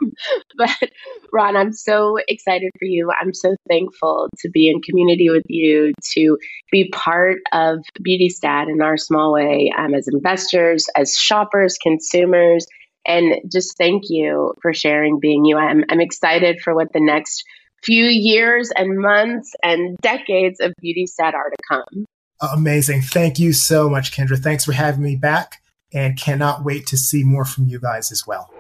but 0.56 0.90
Ron, 1.32 1.56
I'm 1.56 1.72
so 1.72 2.16
excited 2.28 2.70
for 2.78 2.86
you. 2.86 3.10
I'm 3.20 3.34
so 3.34 3.54
thankful 3.68 4.28
to 4.38 4.48
be 4.48 4.68
in 4.68 4.80
community 4.80 5.28
with 5.28 5.44
you, 5.48 5.92
to 6.14 6.38
be 6.72 6.88
part 6.90 7.38
of 7.52 7.78
BeautyStat 8.00 8.70
in 8.70 8.80
our 8.80 8.96
small 8.96 9.32
way 9.32 9.72
um, 9.76 9.94
as 9.94 10.08
investors, 10.08 10.86
as 10.96 11.14
shoppers, 11.14 11.76
consumers, 11.82 12.66
and 13.06 13.34
just 13.50 13.76
thank 13.76 14.04
you 14.08 14.54
for 14.62 14.72
sharing 14.72 15.20
being 15.20 15.44
you. 15.44 15.58
I'm, 15.58 15.84
I'm 15.90 16.00
excited 16.00 16.60
for 16.62 16.74
what 16.74 16.92
the 16.92 17.00
next 17.00 17.44
few 17.84 18.06
years 18.06 18.70
and 18.76 18.98
months 18.98 19.52
and 19.62 19.96
decades 19.98 20.60
of 20.60 20.72
BeautyStat 20.82 21.34
are 21.34 21.50
to 21.50 21.56
come. 21.68 22.06
Amazing. 22.52 23.02
Thank 23.02 23.38
you 23.38 23.52
so 23.52 23.88
much, 23.88 24.12
Kendra. 24.12 24.38
Thanks 24.38 24.64
for 24.64 24.72
having 24.72 25.02
me 25.02 25.16
back 25.16 25.62
and 25.92 26.18
cannot 26.18 26.64
wait 26.64 26.86
to 26.88 26.96
see 26.96 27.22
more 27.22 27.44
from 27.44 27.66
you 27.66 27.78
guys 27.78 28.10
as 28.10 28.26
well. 28.26 28.50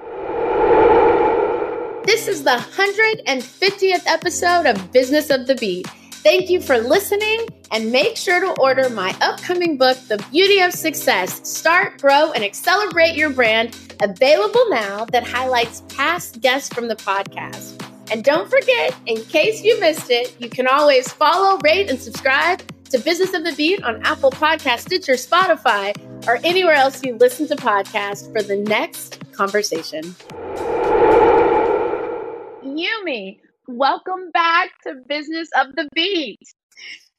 This 2.04 2.28
is 2.28 2.44
the 2.44 2.56
150th 2.76 4.06
episode 4.06 4.66
of 4.66 4.92
Business 4.92 5.30
of 5.30 5.46
the 5.46 5.54
Beat. 5.54 5.86
Thank 6.22 6.48
you 6.48 6.60
for 6.60 6.78
listening 6.78 7.46
and 7.70 7.90
make 7.90 8.16
sure 8.16 8.40
to 8.40 8.60
order 8.60 8.88
my 8.88 9.14
upcoming 9.20 9.76
book, 9.76 9.98
The 10.08 10.24
Beauty 10.30 10.60
of 10.60 10.72
Success 10.72 11.46
Start, 11.48 12.00
Grow, 12.00 12.32
and 12.32 12.44
Accelerate 12.44 13.14
Your 13.14 13.30
Brand, 13.30 13.76
available 14.02 14.68
now 14.70 15.06
that 15.06 15.26
highlights 15.26 15.82
past 15.88 16.40
guests 16.40 16.72
from 16.72 16.88
the 16.88 16.96
podcast. 16.96 17.93
And 18.10 18.22
don't 18.22 18.50
forget, 18.50 18.94
in 19.06 19.22
case 19.24 19.62
you 19.62 19.80
missed 19.80 20.10
it, 20.10 20.36
you 20.38 20.50
can 20.50 20.68
always 20.68 21.10
follow, 21.10 21.58
rate, 21.64 21.88
and 21.88 21.98
subscribe 21.98 22.62
to 22.90 22.98
Business 22.98 23.32
of 23.32 23.44
the 23.44 23.52
Beat 23.52 23.82
on 23.82 24.02
Apple 24.04 24.30
Podcast, 24.30 24.80
Stitcher, 24.80 25.14
Spotify, 25.14 25.94
or 26.28 26.38
anywhere 26.44 26.74
else 26.74 27.02
you 27.02 27.16
listen 27.16 27.48
to 27.48 27.56
podcasts 27.56 28.30
for 28.30 28.42
the 28.42 28.56
next 28.56 29.20
conversation. 29.32 30.02
Youmie, 32.62 33.38
welcome 33.68 34.30
back 34.32 34.70
to 34.82 34.96
Business 35.08 35.48
of 35.56 35.74
the 35.74 35.88
Beat. 35.94 36.38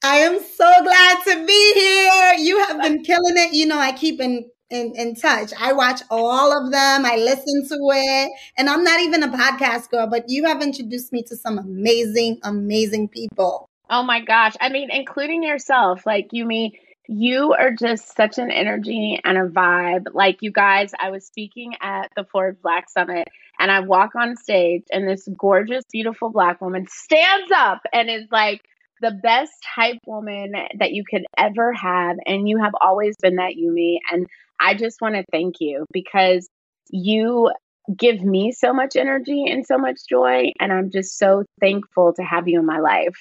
I 0.04 0.18
am 0.18 0.38
so 0.40 0.72
glad 0.82 1.18
to 1.24 1.46
be 1.46 1.72
here. 1.74 2.34
You 2.38 2.64
have 2.64 2.80
been 2.80 3.02
killing 3.02 3.34
it. 3.36 3.52
You 3.54 3.66
know, 3.66 3.78
I 3.78 3.90
keep 3.92 4.20
in, 4.20 4.48
in, 4.70 4.92
in 4.96 5.14
touch. 5.14 5.52
I 5.58 5.72
watch 5.72 6.02
all 6.10 6.52
of 6.52 6.72
them. 6.72 7.04
I 7.04 7.16
listen 7.16 7.66
to 7.68 7.78
it. 7.92 8.32
And 8.58 8.68
I'm 8.68 8.84
not 8.84 9.00
even 9.00 9.22
a 9.22 9.28
podcast 9.28 9.90
girl, 9.90 10.06
but 10.06 10.24
you 10.28 10.44
have 10.46 10.62
introduced 10.62 11.12
me 11.12 11.22
to 11.24 11.36
some 11.36 11.58
amazing, 11.58 12.40
amazing 12.42 13.08
people. 13.08 13.68
Oh 13.88 14.02
my 14.02 14.20
gosh. 14.20 14.54
I 14.60 14.68
mean, 14.68 14.90
including 14.90 15.42
yourself. 15.42 16.04
Like, 16.04 16.28
you 16.32 16.44
Youmie, 16.46 16.72
you 17.08 17.52
are 17.52 17.70
just 17.70 18.16
such 18.16 18.38
an 18.38 18.50
energy 18.50 19.20
and 19.24 19.38
a 19.38 19.46
vibe. 19.46 20.06
Like, 20.12 20.38
you 20.40 20.50
guys, 20.50 20.90
I 20.98 21.10
was 21.10 21.24
speaking 21.24 21.74
at 21.80 22.10
the 22.16 22.24
Ford 22.24 22.60
Black 22.62 22.90
Summit 22.90 23.28
and 23.58 23.70
I 23.70 23.80
walk 23.80 24.14
on 24.14 24.36
stage, 24.36 24.82
and 24.92 25.08
this 25.08 25.26
gorgeous, 25.38 25.84
beautiful 25.90 26.30
black 26.30 26.60
woman 26.60 26.86
stands 26.90 27.50
up 27.54 27.80
and 27.90 28.10
is 28.10 28.26
like 28.30 28.60
the 29.00 29.12
best 29.12 29.64
hype 29.64 30.00
woman 30.06 30.52
that 30.78 30.92
you 30.92 31.04
could 31.08 31.24
ever 31.38 31.72
have. 31.72 32.16
And 32.26 32.48
you 32.48 32.58
have 32.58 32.74
always 32.80 33.14
been 33.16 33.36
that, 33.36 33.52
Youmie. 33.58 33.98
And 34.12 34.26
I 34.60 34.74
just 34.74 35.00
want 35.00 35.14
to 35.14 35.24
thank 35.32 35.56
you 35.60 35.84
because 35.92 36.48
you 36.90 37.52
give 37.96 38.22
me 38.22 38.52
so 38.52 38.72
much 38.72 38.96
energy 38.96 39.44
and 39.46 39.66
so 39.66 39.78
much 39.78 40.00
joy. 40.08 40.52
And 40.60 40.72
I'm 40.72 40.90
just 40.90 41.18
so 41.18 41.44
thankful 41.60 42.12
to 42.14 42.22
have 42.22 42.48
you 42.48 42.58
in 42.58 42.66
my 42.66 42.78
life. 42.78 43.16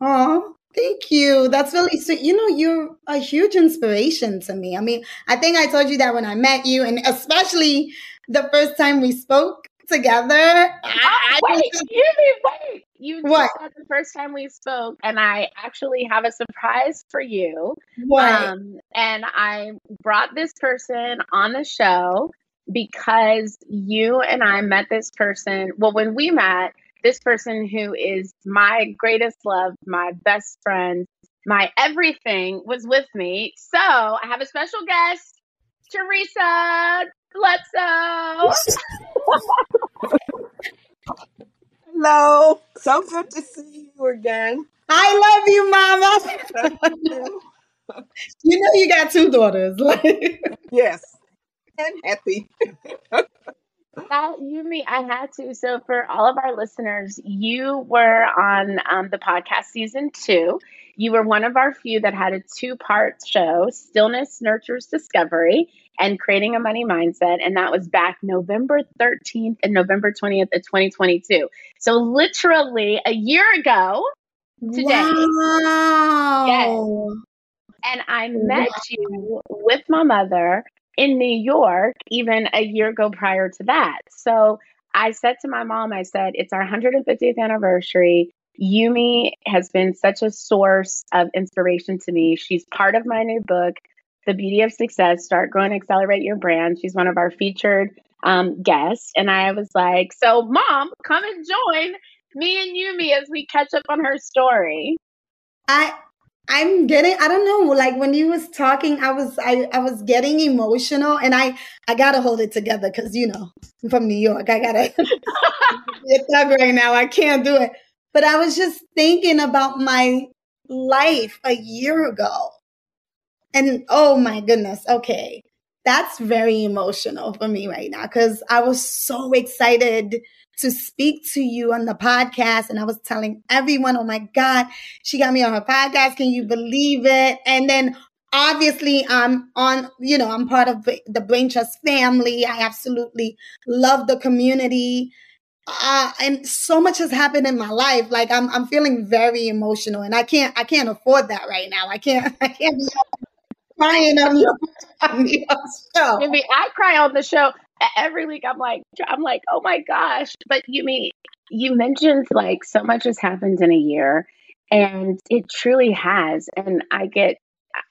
Oh, 0.00 0.54
Thank 0.74 1.10
you. 1.10 1.48
That's 1.48 1.72
really 1.72 1.98
sweet. 1.98 2.20
You 2.20 2.36
know, 2.36 2.56
you're 2.56 2.96
a 3.06 3.18
huge 3.18 3.54
inspiration 3.56 4.40
to 4.42 4.54
me. 4.54 4.76
I 4.76 4.80
mean, 4.80 5.04
I 5.26 5.36
think 5.36 5.56
I 5.56 5.66
told 5.66 5.88
you 5.88 5.98
that 5.98 6.14
when 6.14 6.24
I 6.24 6.34
met 6.34 6.66
you, 6.66 6.84
and 6.84 7.00
especially 7.06 7.92
the 8.28 8.48
first 8.52 8.76
time 8.76 9.00
we 9.00 9.12
spoke 9.12 9.66
together. 9.88 10.34
Oh, 10.34 10.70
I, 10.84 11.40
wait, 11.42 11.64
just, 11.72 11.90
you 11.90 12.04
wait. 12.44 12.84
You 12.98 13.22
what? 13.22 13.50
said 13.60 13.70
the 13.76 13.84
first 13.86 14.12
time 14.14 14.32
we 14.34 14.48
spoke, 14.48 14.98
and 15.02 15.18
I 15.18 15.48
actually 15.56 16.08
have 16.10 16.24
a 16.24 16.32
surprise 16.32 17.04
for 17.10 17.20
you. 17.20 17.74
What? 18.06 18.24
Um, 18.24 18.78
and 18.94 19.24
I 19.24 19.72
brought 20.02 20.34
this 20.34 20.52
person 20.60 21.18
on 21.32 21.52
the 21.52 21.64
show 21.64 22.30
because 22.70 23.56
you 23.68 24.20
and 24.20 24.42
I 24.42 24.60
met 24.62 24.86
this 24.90 25.10
person. 25.16 25.72
Well, 25.78 25.92
when 25.92 26.14
we 26.14 26.30
met, 26.30 26.72
this 27.04 27.20
person 27.20 27.68
who 27.68 27.94
is 27.94 28.34
my 28.44 28.94
greatest 28.98 29.38
love, 29.44 29.74
my 29.86 30.12
best 30.24 30.58
friend, 30.62 31.06
my 31.46 31.70
everything 31.78 32.62
was 32.64 32.84
with 32.86 33.06
me. 33.14 33.54
So 33.56 33.78
I 33.78 34.20
have 34.24 34.40
a 34.40 34.46
special 34.46 34.80
guest, 34.86 35.40
Teresa 35.92 37.04
Bledsoe. 37.32 38.52
Hello. 42.00 42.60
So 42.76 43.02
good 43.02 43.28
to 43.32 43.42
see 43.42 43.90
you 43.98 44.06
again. 44.06 44.64
I 44.88 45.36
love 45.36 45.48
you, 45.48 45.68
Mama. 45.68 47.40
you 48.44 48.60
know 48.60 48.68
you 48.74 48.88
got 48.88 49.10
two 49.10 49.32
daughters. 49.32 49.76
yes. 50.70 51.02
And 51.76 51.94
happy. 52.04 52.48
That 53.10 54.36
you 54.40 54.62
me, 54.62 54.84
I 54.86 55.02
had 55.02 55.32
to. 55.40 55.56
So 55.56 55.80
for 55.86 56.08
all 56.08 56.30
of 56.30 56.38
our 56.38 56.56
listeners, 56.56 57.18
you 57.24 57.78
were 57.78 58.22
on 58.22 58.78
um, 58.88 59.08
the 59.10 59.18
podcast 59.18 59.64
season 59.72 60.12
two. 60.12 60.60
You 60.94 61.10
were 61.10 61.24
one 61.24 61.42
of 61.42 61.56
our 61.56 61.74
few 61.74 61.98
that 62.02 62.14
had 62.14 62.32
a 62.32 62.42
two-part 62.56 63.16
show, 63.26 63.70
Stillness 63.72 64.40
Nurtures 64.40 64.86
Discovery 64.86 65.68
and 65.98 66.18
Creating 66.18 66.54
a 66.54 66.60
Money 66.60 66.84
Mindset. 66.84 67.38
And 67.44 67.56
that 67.56 67.70
was 67.70 67.88
back 67.88 68.18
November 68.22 68.80
13th 69.00 69.56
and 69.62 69.72
November 69.72 70.12
20th 70.12 70.54
of 70.54 70.62
2022. 70.62 71.48
So 71.78 71.94
literally 71.94 73.00
a 73.04 73.12
year 73.12 73.44
ago 73.54 74.04
today. 74.72 75.12
Wow. 75.12 76.46
Yes. 76.46 77.24
And 77.84 78.02
I 78.08 78.28
met 78.28 78.68
wow. 78.68 78.82
you 78.90 79.40
with 79.48 79.82
my 79.88 80.02
mother 80.02 80.64
in 80.96 81.16
New 81.16 81.36
York 81.36 81.96
even 82.10 82.48
a 82.52 82.62
year 82.62 82.88
ago 82.88 83.10
prior 83.10 83.48
to 83.48 83.64
that. 83.64 84.00
So 84.10 84.58
I 84.94 85.12
said 85.12 85.36
to 85.42 85.48
my 85.48 85.64
mom, 85.64 85.92
I 85.92 86.02
said, 86.02 86.32
it's 86.34 86.52
our 86.52 86.66
150th 86.66 87.38
anniversary. 87.38 88.34
Youmie 88.60 89.32
has 89.46 89.68
been 89.68 89.94
such 89.94 90.22
a 90.22 90.30
source 90.30 91.04
of 91.12 91.28
inspiration 91.34 91.98
to 92.00 92.12
me. 92.12 92.34
She's 92.34 92.64
part 92.64 92.96
of 92.96 93.06
my 93.06 93.22
new 93.22 93.40
book, 93.40 93.74
The 94.28 94.34
Beauty 94.34 94.60
of 94.60 94.74
Success 94.74 95.24
Start, 95.24 95.50
Grow, 95.50 95.64
and 95.64 95.72
Accelerate 95.72 96.22
Your 96.22 96.36
Brand. 96.36 96.78
She's 96.78 96.94
one 96.94 97.06
of 97.06 97.16
our 97.16 97.30
featured 97.30 97.98
um, 98.22 98.62
guests. 98.62 99.10
And 99.16 99.30
I 99.30 99.52
was 99.52 99.70
like, 99.74 100.12
So, 100.12 100.42
mom, 100.42 100.92
come 101.02 101.24
and 101.24 101.46
join 101.46 101.94
me 102.34 102.60
and 102.60 102.76
Youmie 102.76 103.16
as 103.16 103.26
we 103.30 103.46
catch 103.46 103.72
up 103.74 103.84
on 103.88 104.04
her 104.04 104.18
story. 104.18 104.98
I 105.66 105.94
I'm 106.50 106.86
getting 106.86 107.16
I 107.18 107.26
don't 107.26 107.46
know 107.46 107.72
like 107.72 107.96
when 107.96 108.12
you 108.12 108.28
was 108.28 108.48
talking 108.50 109.02
I 109.02 109.12
was 109.12 109.38
I, 109.38 109.66
I 109.72 109.78
was 109.78 110.02
getting 110.02 110.40
emotional 110.40 111.18
and 111.18 111.34
I 111.34 111.58
I 111.88 111.94
gotta 111.94 112.20
hold 112.20 112.40
it 112.40 112.52
together 112.52 112.90
because 112.90 113.14
you 113.14 113.28
know 113.28 113.50
I'm 113.82 113.90
from 113.90 114.08
New 114.08 114.16
York 114.16 114.48
I 114.48 114.58
gotta 114.58 114.94
get 114.96 116.26
thug 116.30 116.50
right 116.58 116.74
now 116.74 116.94
I 116.94 117.06
can't 117.06 117.44
do 117.44 117.56
it 117.56 117.72
but 118.14 118.24
I 118.24 118.36
was 118.36 118.56
just 118.56 118.82
thinking 118.94 119.40
about 119.40 119.78
my 119.78 120.26
life 120.68 121.38
a 121.44 121.54
year 121.54 122.06
ago 122.06 122.50
and 123.54 123.84
oh 123.88 124.16
my 124.16 124.40
goodness 124.40 124.84
okay 124.88 125.42
that's 125.84 126.18
very 126.18 126.64
emotional 126.64 127.32
for 127.32 127.48
me 127.48 127.66
right 127.66 127.90
now 127.90 128.02
because 128.02 128.42
I 128.50 128.60
was 128.60 128.86
so 128.86 129.32
excited 129.32 130.20
to 130.58 130.70
speak 130.70 131.22
to 131.32 131.40
you 131.40 131.72
on 131.72 131.84
the 131.84 131.94
podcast. 131.94 132.68
And 132.68 132.78
I 132.78 132.84
was 132.84 132.98
telling 133.00 133.42
everyone, 133.48 133.96
oh 133.96 134.04
my 134.04 134.18
God, 134.34 134.66
she 135.02 135.18
got 135.18 135.32
me 135.32 135.42
on 135.42 135.52
her 135.52 135.60
podcast. 135.60 136.16
Can 136.16 136.26
you 136.28 136.44
believe 136.44 137.06
it? 137.06 137.38
And 137.46 137.70
then 137.70 137.96
obviously 138.32 139.06
I'm 139.08 139.50
on, 139.56 139.88
you 140.00 140.18
know, 140.18 140.30
I'm 140.30 140.48
part 140.48 140.68
of 140.68 140.84
the 140.84 141.24
Brain 141.26 141.48
Trust 141.48 141.78
family. 141.86 142.44
I 142.44 142.60
absolutely 142.60 143.36
love 143.66 144.08
the 144.08 144.18
community. 144.18 145.12
Uh, 145.66 146.12
and 146.20 146.46
so 146.46 146.80
much 146.80 146.98
has 146.98 147.10
happened 147.10 147.46
in 147.46 147.56
my 147.56 147.70
life. 147.70 148.10
Like 148.10 148.30
I'm, 148.30 148.50
I'm 148.50 148.66
feeling 148.66 149.06
very 149.06 149.48
emotional 149.48 150.02
and 150.02 150.14
I 150.14 150.22
can't, 150.22 150.58
I 150.58 150.64
can't 150.64 150.88
afford 150.88 151.28
that 151.28 151.46
right 151.48 151.68
now. 151.70 151.88
I 151.88 151.98
can't, 151.98 152.36
I 152.40 152.48
can't 152.48 152.78
be 152.78 152.88
crying 153.78 154.18
on 154.18 154.38
your, 154.38 154.54
on 155.02 155.26
your 155.26 155.46
show. 155.96 156.18
Maybe 156.18 156.44
I 156.50 156.68
cry 156.74 156.98
on 156.98 157.12
the 157.14 157.22
show 157.22 157.52
every 157.96 158.26
week 158.26 158.44
I'm 158.48 158.58
like 158.58 158.82
I'm 159.06 159.22
like, 159.22 159.42
oh 159.50 159.60
my 159.62 159.80
gosh. 159.80 160.32
But 160.48 160.62
you 160.66 160.84
mean 160.84 161.10
you 161.50 161.74
mentioned 161.76 162.26
like 162.32 162.64
so 162.64 162.82
much 162.82 163.04
has 163.04 163.18
happened 163.18 163.60
in 163.60 163.72
a 163.72 163.76
year 163.76 164.26
and 164.70 165.18
it 165.30 165.48
truly 165.50 165.92
has. 165.92 166.48
And 166.56 166.84
I 166.90 167.06
get 167.06 167.36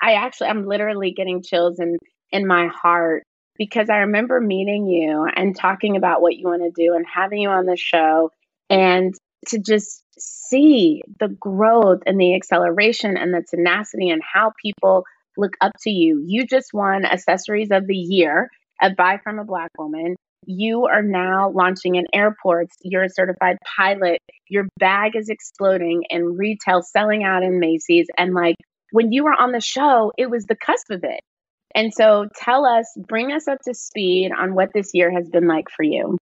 I 0.01 0.13
actually 0.13 0.47
I'm 0.47 0.65
literally 0.65 1.13
getting 1.15 1.43
chills 1.43 1.79
in 1.79 1.97
in 2.31 2.45
my 2.45 2.67
heart 2.67 3.23
because 3.57 3.89
I 3.89 3.97
remember 3.97 4.39
meeting 4.39 4.87
you 4.87 5.27
and 5.35 5.57
talking 5.57 5.97
about 5.97 6.21
what 6.21 6.35
you 6.35 6.45
want 6.47 6.61
to 6.61 6.71
do 6.75 6.93
and 6.93 7.05
having 7.11 7.41
you 7.41 7.49
on 7.49 7.65
the 7.65 7.77
show 7.77 8.31
and 8.69 9.13
to 9.47 9.59
just 9.59 10.03
see 10.19 11.01
the 11.19 11.29
growth 11.29 12.01
and 12.05 12.19
the 12.19 12.35
acceleration 12.35 13.17
and 13.17 13.33
the 13.33 13.43
tenacity 13.49 14.09
and 14.09 14.21
how 14.21 14.51
people 14.61 15.05
look 15.37 15.53
up 15.61 15.73
to 15.81 15.89
you. 15.89 16.23
You 16.25 16.45
just 16.45 16.73
won 16.73 17.05
accessories 17.05 17.69
of 17.71 17.87
the 17.87 17.95
year 17.95 18.49
a 18.81 18.91
buy 18.91 19.17
from 19.23 19.39
a 19.39 19.45
black 19.45 19.71
woman. 19.77 20.15
You 20.45 20.85
are 20.85 21.01
now 21.01 21.49
launching 21.49 21.95
in 21.95 22.05
airports. 22.13 22.75
You're 22.81 23.03
a 23.03 23.09
certified 23.09 23.57
pilot. 23.75 24.19
Your 24.49 24.67
bag 24.79 25.15
is 25.15 25.29
exploding 25.29 26.03
in 26.09 26.37
retail, 26.37 26.81
selling 26.81 27.23
out 27.23 27.43
in 27.43 27.59
Macy's. 27.59 28.07
And 28.17 28.33
like 28.33 28.55
when 28.91 29.11
you 29.11 29.23
were 29.23 29.33
on 29.33 29.51
the 29.51 29.59
show, 29.59 30.11
it 30.17 30.29
was 30.29 30.45
the 30.45 30.55
cusp 30.55 30.89
of 30.91 31.03
it. 31.03 31.19
And 31.75 31.93
so 31.93 32.27
tell 32.35 32.65
us, 32.65 32.85
bring 33.07 33.31
us 33.31 33.47
up 33.47 33.59
to 33.65 33.73
speed 33.73 34.31
on 34.37 34.55
what 34.55 34.69
this 34.73 34.91
year 34.93 35.11
has 35.11 35.27
been 35.29 35.47
like 35.47 35.69
for 35.75 35.83
you. 35.83 36.17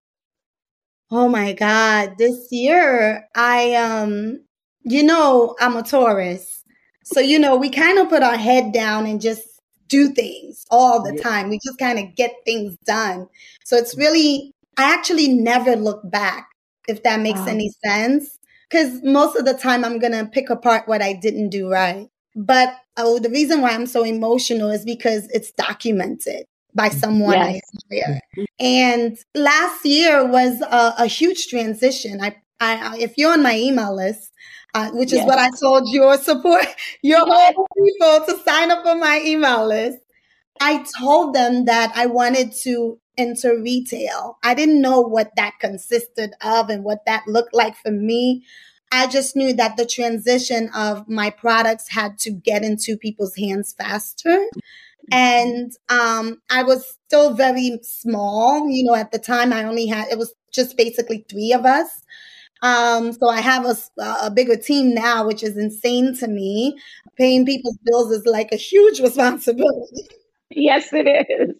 Oh 1.12 1.30
my 1.30 1.54
God. 1.54 2.16
This 2.18 2.48
year, 2.52 3.28
I, 3.36 3.76
um, 3.76 4.44
you 4.84 5.04
know, 5.04 5.56
I'm 5.60 5.78
a 5.78 5.84
Taurus. 5.84 6.64
So, 7.06 7.20
you 7.20 7.40
know, 7.40 7.56
we 7.56 7.70
kind 7.70 8.00
of 8.00 8.10
put 8.10 8.24
our 8.24 8.36
head 8.36 8.74
down 8.74 9.06
and 9.06 9.22
just 9.22 9.44
do 9.88 10.10
things 10.10 10.66
all 10.72 11.04
the 11.04 11.18
time. 11.18 11.50
We 11.50 11.60
just 11.64 11.78
kind 11.78 12.00
of 12.00 12.16
get 12.16 12.34
things 12.46 12.76
done. 12.86 13.28
So 13.64 13.78
it's 13.78 13.96
really, 13.96 14.52
I 14.78 14.92
actually 14.94 15.28
never 15.28 15.76
look 15.76 16.02
back, 16.04 16.48
if 16.88 17.04
that 17.04 17.20
makes 17.20 17.40
wow. 17.42 17.48
any 17.48 17.72
sense. 17.86 18.38
Because 18.70 19.04
most 19.04 19.36
of 19.36 19.46
the 19.46 19.54
time 19.54 19.86
I'm 19.86 20.00
going 20.00 20.14
to 20.14 20.26
pick 20.26 20.50
apart 20.50 20.88
what 20.88 21.04
I 21.04 21.14
didn't 21.14 21.50
do 21.50 21.70
right. 21.70 22.10
But 22.36 22.76
oh, 22.98 23.20
the 23.20 23.30
reason 23.30 23.62
why 23.62 23.70
I'm 23.70 23.86
so 23.86 24.04
emotional 24.04 24.72
is 24.72 24.84
because 24.84 25.30
it's 25.30 25.52
documented 25.52 26.46
by 26.74 26.90
mm-hmm. 26.90 26.98
someone 26.98 27.34
yes. 27.34 27.62
I 27.92 27.96
admire. 27.96 28.20
Mm-hmm. 28.36 28.44
And 28.60 29.18
last 29.36 29.86
year 29.86 30.26
was 30.26 30.62
a, 30.62 30.94
a 30.98 31.06
huge 31.06 31.48
transition. 31.48 32.20
I, 32.22 32.36
I, 32.60 32.98
if 32.98 33.18
you're 33.18 33.32
on 33.32 33.44
my 33.44 33.56
email 33.56 33.96
list, 33.96 34.32
uh, 34.76 34.92
which 34.92 35.14
is 35.14 35.20
yes. 35.20 35.26
what 35.26 35.40
I 35.40 35.50
told 35.60 35.90
your 35.90 36.18
support, 36.18 36.66
your 37.02 37.26
yes. 37.26 37.54
people 37.54 38.26
to 38.26 38.44
sign 38.44 38.72
up 38.72 38.86
on 38.86 39.00
my 39.00 39.22
email 39.26 39.66
list. 39.66 40.00
I 40.60 40.86
told 41.00 41.34
them 41.34 41.66
that 41.66 41.94
I 41.96 42.08
wanted 42.08 42.52
to 42.64 43.00
enter 43.18 43.58
retail. 43.58 44.38
I 44.44 44.54
didn't 44.54 44.82
know 44.82 45.00
what 45.00 45.32
that 45.38 45.54
consisted 45.62 46.32
of 46.42 46.70
and 46.70 46.84
what 46.84 47.06
that 47.06 47.24
looked 47.26 47.54
like 47.54 47.78
for 47.78 47.92
me. 47.92 48.44
I 48.92 49.08
just 49.08 49.36
knew 49.36 49.54
that 49.54 49.78
the 49.78 49.86
transition 49.86 50.70
of 50.76 51.08
my 51.08 51.30
products 51.30 51.90
had 51.90 52.20
to 52.20 52.32
get 52.32 52.64
into 52.64 52.98
people's 52.98 53.36
hands 53.36 53.74
faster. 53.78 54.46
And 55.12 55.72
um, 55.88 56.42
I 56.50 56.64
was 56.64 56.98
still 57.08 57.34
very 57.34 57.80
small. 57.82 58.70
You 58.70 58.84
know, 58.84 58.96
at 58.96 59.12
the 59.12 59.20
time, 59.20 59.54
I 59.54 59.64
only 59.64 59.88
had, 59.88 60.10
it 60.10 60.18
was 60.18 60.34
just 60.52 60.76
basically 60.76 61.26
three 61.30 61.54
of 61.54 61.66
us. 61.66 62.04
Um, 62.62 63.14
so 63.14 63.30
I 63.30 63.42
have 63.42 63.66
a, 63.66 63.76
a 64.24 64.32
bigger 64.32 64.56
team 64.56 64.94
now, 64.94 65.28
which 65.28 65.44
is 65.44 65.58
insane 65.58 66.16
to 66.18 66.28
me. 66.28 66.78
Paying 67.18 67.46
people's 67.46 67.78
bills 67.86 68.12
is 68.12 68.26
like 68.26 68.52
a 68.52 68.58
huge 68.58 69.00
responsibility. 69.02 70.08
Yes, 70.50 70.90
it 70.94 71.08
is. 71.30 71.56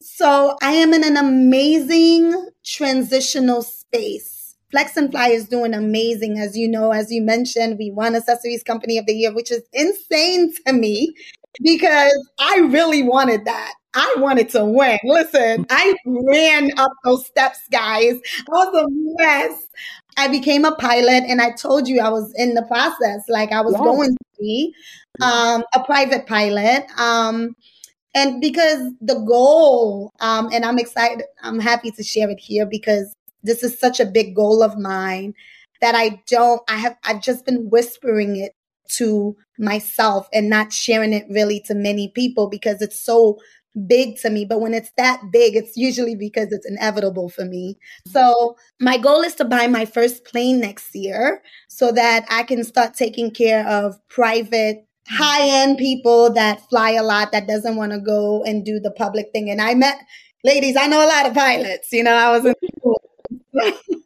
So 0.00 0.56
I 0.62 0.72
am 0.72 0.92
in 0.92 1.04
an 1.04 1.16
amazing 1.16 2.50
transitional 2.64 3.62
space. 3.62 4.56
Flex 4.70 4.96
and 4.96 5.10
Fly 5.10 5.28
is 5.28 5.48
doing 5.48 5.74
amazing. 5.74 6.38
As 6.38 6.56
you 6.56 6.68
know, 6.68 6.92
as 6.92 7.10
you 7.10 7.22
mentioned, 7.22 7.78
we 7.78 7.90
won 7.90 8.14
Accessories 8.14 8.62
Company 8.62 8.98
of 8.98 9.06
the 9.06 9.14
Year, 9.14 9.32
which 9.34 9.50
is 9.50 9.62
insane 9.72 10.52
to 10.66 10.72
me 10.72 11.14
because 11.62 12.28
I 12.38 12.58
really 12.70 13.02
wanted 13.02 13.44
that. 13.44 13.74
I 13.94 14.14
wanted 14.18 14.50
to 14.50 14.64
win. 14.64 14.98
Listen, 15.04 15.66
I 15.70 15.94
ran 16.04 16.70
up 16.78 16.92
those 17.04 17.26
steps, 17.26 17.60
guys. 17.70 18.14
I 18.40 18.42
was 18.50 18.84
a 18.84 18.86
mess. 18.90 19.66
I 20.16 20.28
became 20.28 20.64
a 20.64 20.74
pilot 20.74 21.24
and 21.28 21.40
I 21.40 21.52
told 21.52 21.88
you 21.88 22.00
I 22.00 22.08
was 22.08 22.32
in 22.36 22.54
the 22.54 22.62
process. 22.62 23.22
Like 23.28 23.52
I 23.52 23.60
was 23.60 23.74
yes. 23.74 23.82
going 23.82 24.10
to 24.10 24.24
be 24.40 24.74
um, 25.20 25.64
a 25.74 25.84
private 25.84 26.26
pilot. 26.26 26.86
Um, 26.98 27.54
and 28.14 28.40
because 28.40 28.92
the 29.00 29.18
goal, 29.26 30.12
um, 30.20 30.48
and 30.52 30.64
I'm 30.64 30.78
excited, 30.78 31.24
I'm 31.42 31.60
happy 31.60 31.90
to 31.90 32.02
share 32.02 32.30
it 32.30 32.40
here 32.40 32.64
because 32.64 33.14
this 33.42 33.62
is 33.62 33.78
such 33.78 34.00
a 34.00 34.06
big 34.06 34.34
goal 34.34 34.62
of 34.62 34.78
mine 34.78 35.34
that 35.82 35.94
I 35.94 36.22
don't, 36.26 36.62
I 36.68 36.76
have, 36.76 36.96
I've 37.04 37.20
just 37.20 37.44
been 37.44 37.68
whispering 37.68 38.36
it 38.36 38.52
to 38.88 39.36
myself 39.58 40.28
and 40.32 40.48
not 40.48 40.72
sharing 40.72 41.12
it 41.12 41.26
really 41.28 41.60
to 41.60 41.74
many 41.74 42.08
people 42.08 42.48
because 42.48 42.80
it's 42.80 43.00
so 43.00 43.38
big 43.86 44.16
to 44.18 44.30
me. 44.30 44.44
But 44.44 44.60
when 44.60 44.74
it's 44.74 44.92
that 44.96 45.20
big, 45.30 45.56
it's 45.56 45.76
usually 45.76 46.14
because 46.14 46.52
it's 46.52 46.66
inevitable 46.66 47.28
for 47.28 47.44
me. 47.44 47.78
So 48.06 48.56
my 48.80 48.98
goal 48.98 49.22
is 49.22 49.34
to 49.36 49.44
buy 49.44 49.66
my 49.66 49.84
first 49.84 50.24
plane 50.24 50.60
next 50.60 50.94
year 50.94 51.42
so 51.68 51.92
that 51.92 52.24
I 52.30 52.42
can 52.42 52.64
start 52.64 52.94
taking 52.94 53.30
care 53.30 53.66
of 53.66 53.96
private 54.08 54.86
high 55.08 55.48
end 55.48 55.78
people 55.78 56.32
that 56.32 56.60
fly 56.68 56.90
a 56.90 57.02
lot 57.02 57.30
that 57.32 57.46
doesn't 57.46 57.76
want 57.76 57.92
to 57.92 58.00
go 58.00 58.42
and 58.44 58.64
do 58.64 58.80
the 58.80 58.90
public 58.90 59.30
thing. 59.32 59.50
And 59.50 59.60
I 59.60 59.74
met 59.74 59.98
ladies, 60.42 60.76
I 60.76 60.86
know 60.86 61.04
a 61.04 61.08
lot 61.08 61.26
of 61.26 61.34
pilots, 61.34 61.92
you 61.92 62.02
know, 62.02 62.14
I 62.14 62.36
was 62.36 62.44
in 62.44 62.54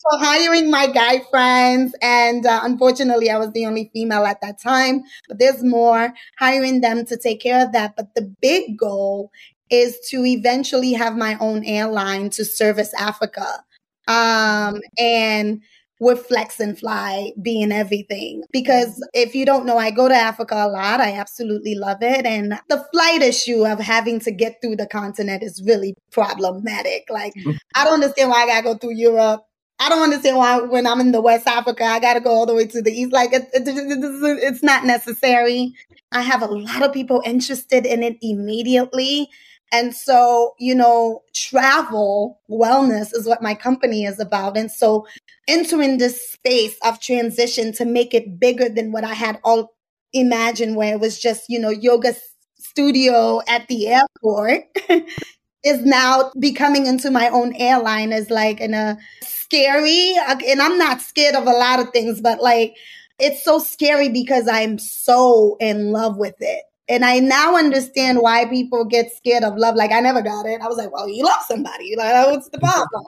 So 0.00 0.18
hiring 0.18 0.70
my 0.70 0.86
guy 0.86 1.20
friends, 1.30 1.94
and 2.00 2.46
uh, 2.46 2.60
unfortunately, 2.62 3.30
I 3.30 3.36
was 3.36 3.52
the 3.52 3.66
only 3.66 3.90
female 3.92 4.24
at 4.24 4.40
that 4.40 4.60
time. 4.60 5.02
But 5.28 5.38
there's 5.38 5.62
more 5.62 6.14
hiring 6.38 6.80
them 6.80 7.04
to 7.06 7.18
take 7.18 7.40
care 7.40 7.62
of 7.62 7.72
that. 7.72 7.96
But 7.96 8.14
the 8.14 8.22
big 8.40 8.78
goal 8.78 9.30
is 9.68 9.98
to 10.10 10.24
eventually 10.24 10.94
have 10.94 11.16
my 11.16 11.36
own 11.38 11.64
airline 11.64 12.30
to 12.30 12.44
service 12.46 12.94
Africa. 12.94 13.62
Um, 14.08 14.80
and 14.98 15.60
with 16.00 16.26
Flex 16.26 16.58
and 16.58 16.78
Fly 16.78 17.30
being 17.40 17.70
everything. 17.70 18.42
Because 18.50 19.06
if 19.12 19.34
you 19.34 19.44
don't 19.44 19.66
know, 19.66 19.76
I 19.76 19.90
go 19.90 20.08
to 20.08 20.14
Africa 20.14 20.54
a 20.54 20.66
lot. 20.66 20.98
I 20.98 21.12
absolutely 21.12 21.74
love 21.74 21.98
it. 22.00 22.24
And 22.24 22.58
the 22.70 22.84
flight 22.90 23.20
issue 23.20 23.66
of 23.66 23.78
having 23.78 24.18
to 24.20 24.32
get 24.32 24.56
through 24.62 24.76
the 24.76 24.86
continent 24.86 25.42
is 25.42 25.62
really 25.64 25.94
problematic. 26.10 27.04
Like, 27.10 27.34
I 27.76 27.84
don't 27.84 28.02
understand 28.02 28.30
why 28.30 28.44
I 28.44 28.46
gotta 28.46 28.62
go 28.62 28.74
through 28.76 28.94
Europe 28.94 29.44
I 29.80 29.88
don't 29.88 30.02
understand 30.02 30.36
why 30.36 30.60
when 30.60 30.86
I'm 30.86 31.00
in 31.00 31.12
the 31.12 31.22
West 31.22 31.46
Africa, 31.46 31.84
I 31.84 32.00
got 32.00 32.14
to 32.14 32.20
go 32.20 32.30
all 32.30 32.44
the 32.44 32.54
way 32.54 32.66
to 32.66 32.82
the 32.82 32.92
East. 32.92 33.12
Like 33.12 33.32
it, 33.32 33.48
it, 33.54 33.66
it, 33.66 34.38
it's 34.42 34.62
not 34.62 34.84
necessary. 34.84 35.72
I 36.12 36.20
have 36.20 36.42
a 36.42 36.46
lot 36.46 36.82
of 36.82 36.92
people 36.92 37.22
interested 37.24 37.86
in 37.86 38.02
it 38.02 38.18
immediately. 38.20 39.30
And 39.72 39.94
so, 39.94 40.54
you 40.58 40.74
know, 40.74 41.22
travel 41.34 42.40
wellness 42.50 43.14
is 43.14 43.26
what 43.26 43.40
my 43.40 43.54
company 43.54 44.04
is 44.04 44.20
about. 44.20 44.56
And 44.56 44.70
so 44.70 45.06
entering 45.48 45.96
this 45.96 46.30
space 46.30 46.76
of 46.84 47.00
transition 47.00 47.72
to 47.74 47.86
make 47.86 48.12
it 48.12 48.38
bigger 48.38 48.68
than 48.68 48.92
what 48.92 49.04
I 49.04 49.14
had 49.14 49.40
all 49.44 49.72
imagined, 50.12 50.76
where 50.76 50.94
it 50.94 51.00
was 51.00 51.18
just, 51.18 51.44
you 51.48 51.58
know, 51.58 51.70
yoga 51.70 52.14
studio 52.58 53.40
at 53.48 53.66
the 53.68 53.88
airport 53.88 54.64
is 55.64 55.80
now 55.84 56.32
becoming 56.38 56.86
into 56.86 57.10
my 57.10 57.28
own 57.28 57.54
airline 57.54 58.12
is 58.12 58.28
like 58.28 58.60
in 58.60 58.74
a 58.74 58.98
scary 59.50 60.14
and 60.46 60.62
I'm 60.62 60.78
not 60.78 61.00
scared 61.00 61.34
of 61.34 61.46
a 61.46 61.50
lot 61.50 61.80
of 61.80 61.90
things 61.90 62.20
but 62.20 62.40
like 62.40 62.76
it's 63.18 63.42
so 63.42 63.58
scary 63.58 64.08
because 64.08 64.48
I'm 64.48 64.78
so 64.78 65.56
in 65.60 65.92
love 65.92 66.16
with 66.16 66.36
it. 66.40 66.62
And 66.88 67.04
I 67.04 67.18
now 67.18 67.54
understand 67.54 68.20
why 68.20 68.46
people 68.46 68.84
get 68.84 69.12
scared 69.12 69.44
of 69.44 69.56
love. 69.56 69.76
Like 69.76 69.92
I 69.92 70.00
never 70.00 70.22
got 70.22 70.46
it. 70.46 70.62
I 70.62 70.68
was 70.68 70.78
like 70.78 70.92
well 70.92 71.08
you 71.08 71.24
love 71.24 71.42
somebody. 71.46 71.94
Like 71.96 72.28
what's 72.28 72.48
the 72.48 72.58
problem? 72.58 73.04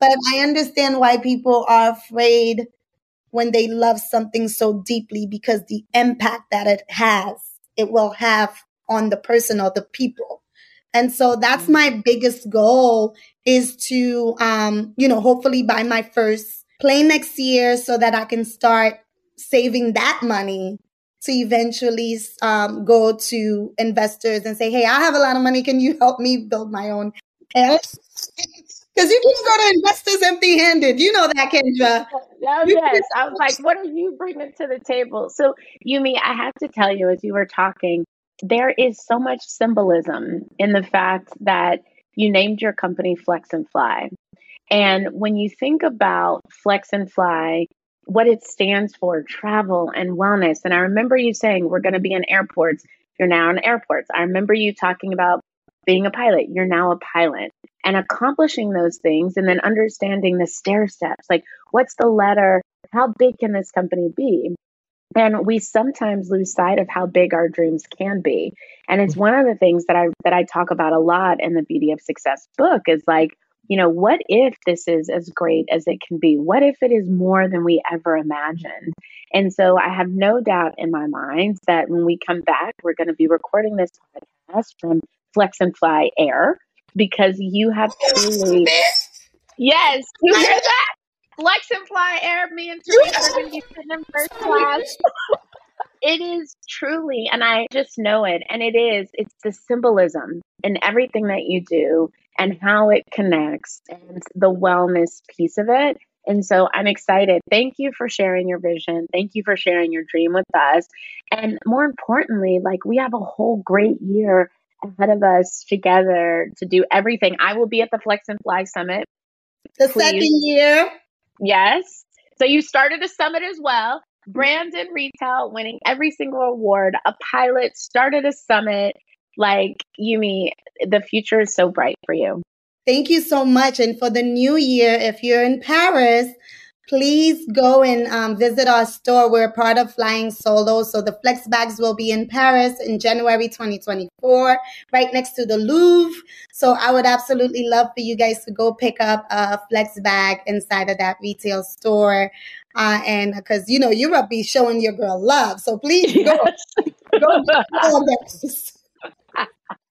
But 0.00 0.16
I 0.32 0.38
understand 0.38 1.00
why 1.00 1.18
people 1.18 1.66
are 1.68 1.90
afraid 1.90 2.68
when 3.30 3.50
they 3.50 3.66
love 3.66 3.98
something 3.98 4.46
so 4.46 4.82
deeply 4.86 5.26
because 5.26 5.64
the 5.66 5.84
impact 5.92 6.44
that 6.52 6.68
it 6.68 6.84
has 6.88 7.34
it 7.76 7.90
will 7.90 8.10
have 8.10 8.56
on 8.88 9.10
the 9.10 9.16
person 9.16 9.60
or 9.60 9.72
the 9.74 9.82
people. 9.82 10.42
And 10.92 11.12
so 11.12 11.34
that's 11.36 11.64
mm. 11.64 11.70
my 11.72 12.02
biggest 12.04 12.48
goal 12.48 13.16
is 13.44 13.76
to, 13.88 14.34
um, 14.40 14.94
you 14.96 15.08
know, 15.08 15.20
hopefully 15.20 15.62
buy 15.62 15.82
my 15.82 16.02
first 16.02 16.64
plane 16.80 17.08
next 17.08 17.38
year 17.38 17.76
so 17.76 17.98
that 17.98 18.14
I 18.14 18.24
can 18.24 18.44
start 18.44 18.94
saving 19.36 19.94
that 19.94 20.20
money 20.22 20.78
to 21.22 21.32
eventually 21.32 22.18
um, 22.42 22.84
go 22.84 23.16
to 23.16 23.74
investors 23.78 24.44
and 24.44 24.56
say, 24.56 24.70
hey, 24.70 24.84
I 24.84 25.00
have 25.00 25.14
a 25.14 25.18
lot 25.18 25.36
of 25.36 25.42
money. 25.42 25.62
Can 25.62 25.80
you 25.80 25.96
help 25.98 26.20
me 26.20 26.36
build 26.36 26.70
my 26.70 26.90
own? 26.90 27.12
Because 27.54 27.98
you 28.96 29.20
can't 29.24 29.46
go 29.46 29.56
to 29.56 29.74
investors 29.74 30.22
empty 30.22 30.58
handed. 30.58 31.00
You 31.00 31.12
know 31.12 31.28
that, 31.28 31.50
Kendra. 31.50 32.06
Oh, 32.46 32.64
yes. 32.66 33.02
I 33.16 33.28
was 33.28 33.38
like, 33.38 33.56
what 33.64 33.78
are 33.78 33.84
you 33.84 34.14
bringing 34.18 34.52
to 34.58 34.66
the 34.66 34.78
table? 34.84 35.30
So, 35.30 35.54
Youmie, 35.86 36.18
I 36.22 36.34
have 36.34 36.54
to 36.60 36.68
tell 36.68 36.94
you, 36.94 37.08
as 37.08 37.24
you 37.24 37.32
were 37.32 37.46
talking, 37.46 38.04
there 38.42 38.70
is 38.70 38.98
so 39.04 39.18
much 39.18 39.40
symbolism 39.42 40.50
in 40.58 40.72
the 40.72 40.82
fact 40.82 41.32
that 41.40 41.80
you 42.16 42.30
named 42.30 42.60
your 42.60 42.72
company 42.72 43.16
Flex 43.16 43.52
and 43.52 43.68
Fly. 43.68 44.10
And 44.70 45.08
when 45.12 45.36
you 45.36 45.50
think 45.50 45.82
about 45.82 46.40
Flex 46.50 46.88
and 46.92 47.10
Fly, 47.10 47.66
what 48.06 48.26
it 48.26 48.44
stands 48.44 48.94
for, 48.94 49.22
travel 49.22 49.92
and 49.94 50.18
wellness. 50.18 50.60
And 50.64 50.74
I 50.74 50.78
remember 50.78 51.16
you 51.16 51.34
saying, 51.34 51.68
we're 51.68 51.80
going 51.80 51.94
to 51.94 52.00
be 52.00 52.12
in 52.12 52.24
airports. 52.28 52.84
You're 53.18 53.28
now 53.28 53.50
in 53.50 53.64
airports. 53.64 54.08
I 54.14 54.22
remember 54.22 54.54
you 54.54 54.74
talking 54.74 55.12
about 55.12 55.40
being 55.86 56.06
a 56.06 56.10
pilot. 56.10 56.46
You're 56.50 56.66
now 56.66 56.92
a 56.92 56.98
pilot 56.98 57.52
and 57.84 57.96
accomplishing 57.96 58.70
those 58.70 58.98
things 58.98 59.36
and 59.36 59.46
then 59.46 59.60
understanding 59.60 60.38
the 60.38 60.46
stair 60.46 60.88
steps. 60.88 61.26
Like, 61.28 61.44
what's 61.70 61.94
the 61.96 62.08
letter? 62.08 62.62
How 62.92 63.12
big 63.18 63.38
can 63.38 63.52
this 63.52 63.70
company 63.70 64.08
be? 64.14 64.54
And 65.14 65.46
we 65.46 65.58
sometimes 65.58 66.30
lose 66.30 66.52
sight 66.52 66.78
of 66.78 66.88
how 66.88 67.06
big 67.06 67.34
our 67.34 67.48
dreams 67.48 67.84
can 67.98 68.20
be. 68.20 68.54
And 68.88 69.00
it's 69.00 69.16
one 69.16 69.34
of 69.34 69.46
the 69.46 69.54
things 69.54 69.86
that 69.86 69.96
i 69.96 70.08
that 70.24 70.32
i 70.32 70.44
talk 70.44 70.70
about 70.70 70.92
a 70.92 70.98
lot 70.98 71.42
in 71.42 71.54
the 71.54 71.62
beauty 71.62 71.92
of 71.92 72.00
success 72.00 72.48
book 72.56 72.82
is 72.88 73.02
like 73.06 73.30
you 73.68 73.78
know 73.78 73.88
what 73.88 74.20
if 74.28 74.56
this 74.66 74.86
is 74.88 75.08
as 75.08 75.30
great 75.30 75.66
as 75.72 75.84
it 75.86 75.98
can 76.06 76.18
be? 76.18 76.36
What 76.36 76.62
if 76.62 76.76
it 76.82 76.92
is 76.92 77.08
more 77.08 77.48
than 77.48 77.64
we 77.64 77.82
ever 77.90 78.16
imagined? 78.16 78.92
And 79.32 79.52
so 79.52 79.78
i 79.78 79.88
have 79.88 80.08
no 80.08 80.40
doubt 80.40 80.74
in 80.78 80.90
my 80.90 81.06
mind 81.06 81.58
that 81.66 81.88
when 81.88 82.04
we 82.04 82.18
come 82.18 82.40
back 82.40 82.74
we're 82.82 82.94
going 82.94 83.08
to 83.08 83.14
be 83.14 83.26
recording 83.26 83.76
this 83.76 83.90
podcast 84.14 84.74
from 84.80 85.00
flex 85.32 85.58
and 85.60 85.76
fly 85.76 86.10
air 86.18 86.58
because 86.94 87.36
you 87.38 87.70
have 87.70 87.92
oh, 88.02 88.12
truly 88.14 88.68
Yes, 89.56 90.04
you 90.20 90.34
hear 90.34 90.60
that? 90.60 90.93
Flex 91.36 91.70
and 91.70 91.86
Fly 91.86 92.18
Air. 92.22 92.48
Me 92.52 92.70
and 92.70 92.80
Teresa 92.84 93.20
are 93.20 93.30
going 93.30 93.46
to 93.46 93.50
be 93.50 93.62
sitting 93.68 93.90
in 93.90 94.04
first 94.12 94.30
class. 94.40 94.96
it 96.02 96.20
is 96.20 96.56
truly, 96.68 97.28
and 97.32 97.42
I 97.42 97.66
just 97.72 97.98
know 97.98 98.24
it. 98.24 98.42
And 98.48 98.62
it 98.62 98.76
is. 98.76 99.08
It's 99.12 99.34
the 99.42 99.52
symbolism 99.52 100.42
in 100.62 100.78
everything 100.82 101.28
that 101.28 101.42
you 101.42 101.62
do 101.64 102.10
and 102.38 102.58
how 102.60 102.90
it 102.90 103.04
connects 103.12 103.80
and 103.88 104.22
the 104.34 104.52
wellness 104.52 105.20
piece 105.36 105.58
of 105.58 105.66
it. 105.68 105.98
And 106.26 106.44
so 106.44 106.68
I'm 106.72 106.86
excited. 106.86 107.42
Thank 107.50 107.74
you 107.76 107.92
for 107.96 108.08
sharing 108.08 108.48
your 108.48 108.58
vision. 108.58 109.06
Thank 109.12 109.32
you 109.34 109.42
for 109.44 109.56
sharing 109.56 109.92
your 109.92 110.04
dream 110.10 110.32
with 110.32 110.46
us. 110.54 110.86
And 111.30 111.58
more 111.66 111.84
importantly, 111.84 112.60
like 112.62 112.84
we 112.84 112.96
have 112.96 113.12
a 113.12 113.18
whole 113.18 113.60
great 113.62 114.00
year 114.00 114.50
ahead 114.82 115.10
of 115.10 115.22
us 115.22 115.64
together 115.68 116.50
to 116.58 116.66
do 116.66 116.84
everything. 116.90 117.36
I 117.40 117.54
will 117.54 117.68
be 117.68 117.82
at 117.82 117.90
the 117.90 117.98
Flex 117.98 118.24
and 118.28 118.38
Fly 118.42 118.64
Summit. 118.64 119.04
The 119.78 119.88
Please. 119.88 120.04
second 120.04 120.22
year. 120.22 120.90
Yes. 121.40 122.04
So 122.38 122.44
you 122.44 122.62
started 122.62 123.02
a 123.02 123.08
summit 123.08 123.42
as 123.42 123.58
well. 123.60 124.02
Brandon 124.26 124.88
Retail 124.92 125.50
winning 125.52 125.78
every 125.84 126.10
single 126.10 126.40
award, 126.40 126.96
a 127.04 127.14
pilot, 127.30 127.76
started 127.76 128.24
a 128.24 128.32
summit. 128.32 128.96
Like 129.36 129.84
Youmie, 130.00 130.50
the 130.80 131.00
future 131.00 131.40
is 131.40 131.54
so 131.54 131.68
bright 131.68 131.96
for 132.06 132.14
you. 132.14 132.40
Thank 132.86 133.10
you 133.10 133.20
so 133.20 133.44
much. 133.44 133.80
And 133.80 133.98
for 133.98 134.10
the 134.10 134.22
new 134.22 134.56
year, 134.56 134.94
if 134.94 135.22
you're 135.22 135.42
in 135.42 135.60
Paris, 135.60 136.28
please 136.88 137.46
go 137.52 137.82
and 137.82 138.06
um, 138.08 138.36
visit 138.36 138.68
our 138.68 138.86
store. 138.86 139.30
We're 139.30 139.52
part 139.52 139.78
of 139.78 139.94
Flying 139.94 140.30
Solo. 140.30 140.82
So 140.82 141.00
the 141.00 141.18
Flex 141.22 141.46
bags 141.48 141.78
will 141.78 141.94
be 141.94 142.10
in 142.10 142.28
Paris 142.28 142.80
in 142.80 142.98
January 142.98 143.48
2024, 143.48 144.58
right 144.92 145.12
next 145.12 145.32
to 145.32 145.46
the 145.46 145.56
Louvre. 145.56 146.20
So 146.52 146.76
I 146.78 146.92
would 146.92 147.06
absolutely 147.06 147.66
love 147.68 147.88
for 147.96 148.00
you 148.00 148.16
guys 148.16 148.44
to 148.44 148.52
go 148.52 148.74
pick 148.74 148.96
up 149.00 149.26
a 149.30 149.58
Flex 149.68 149.98
bag 150.00 150.38
inside 150.46 150.90
of 150.90 150.98
that 150.98 151.16
retail 151.22 151.62
store. 151.62 152.30
Uh, 152.76 153.00
and 153.06 153.34
because, 153.34 153.68
you 153.68 153.78
know, 153.78 153.90
Europe 153.90 154.28
be 154.28 154.42
showing 154.42 154.80
your 154.80 154.92
girl 154.92 155.20
love. 155.20 155.60
So 155.60 155.78
please 155.78 156.12
go. 156.24 156.38
go 157.20 158.04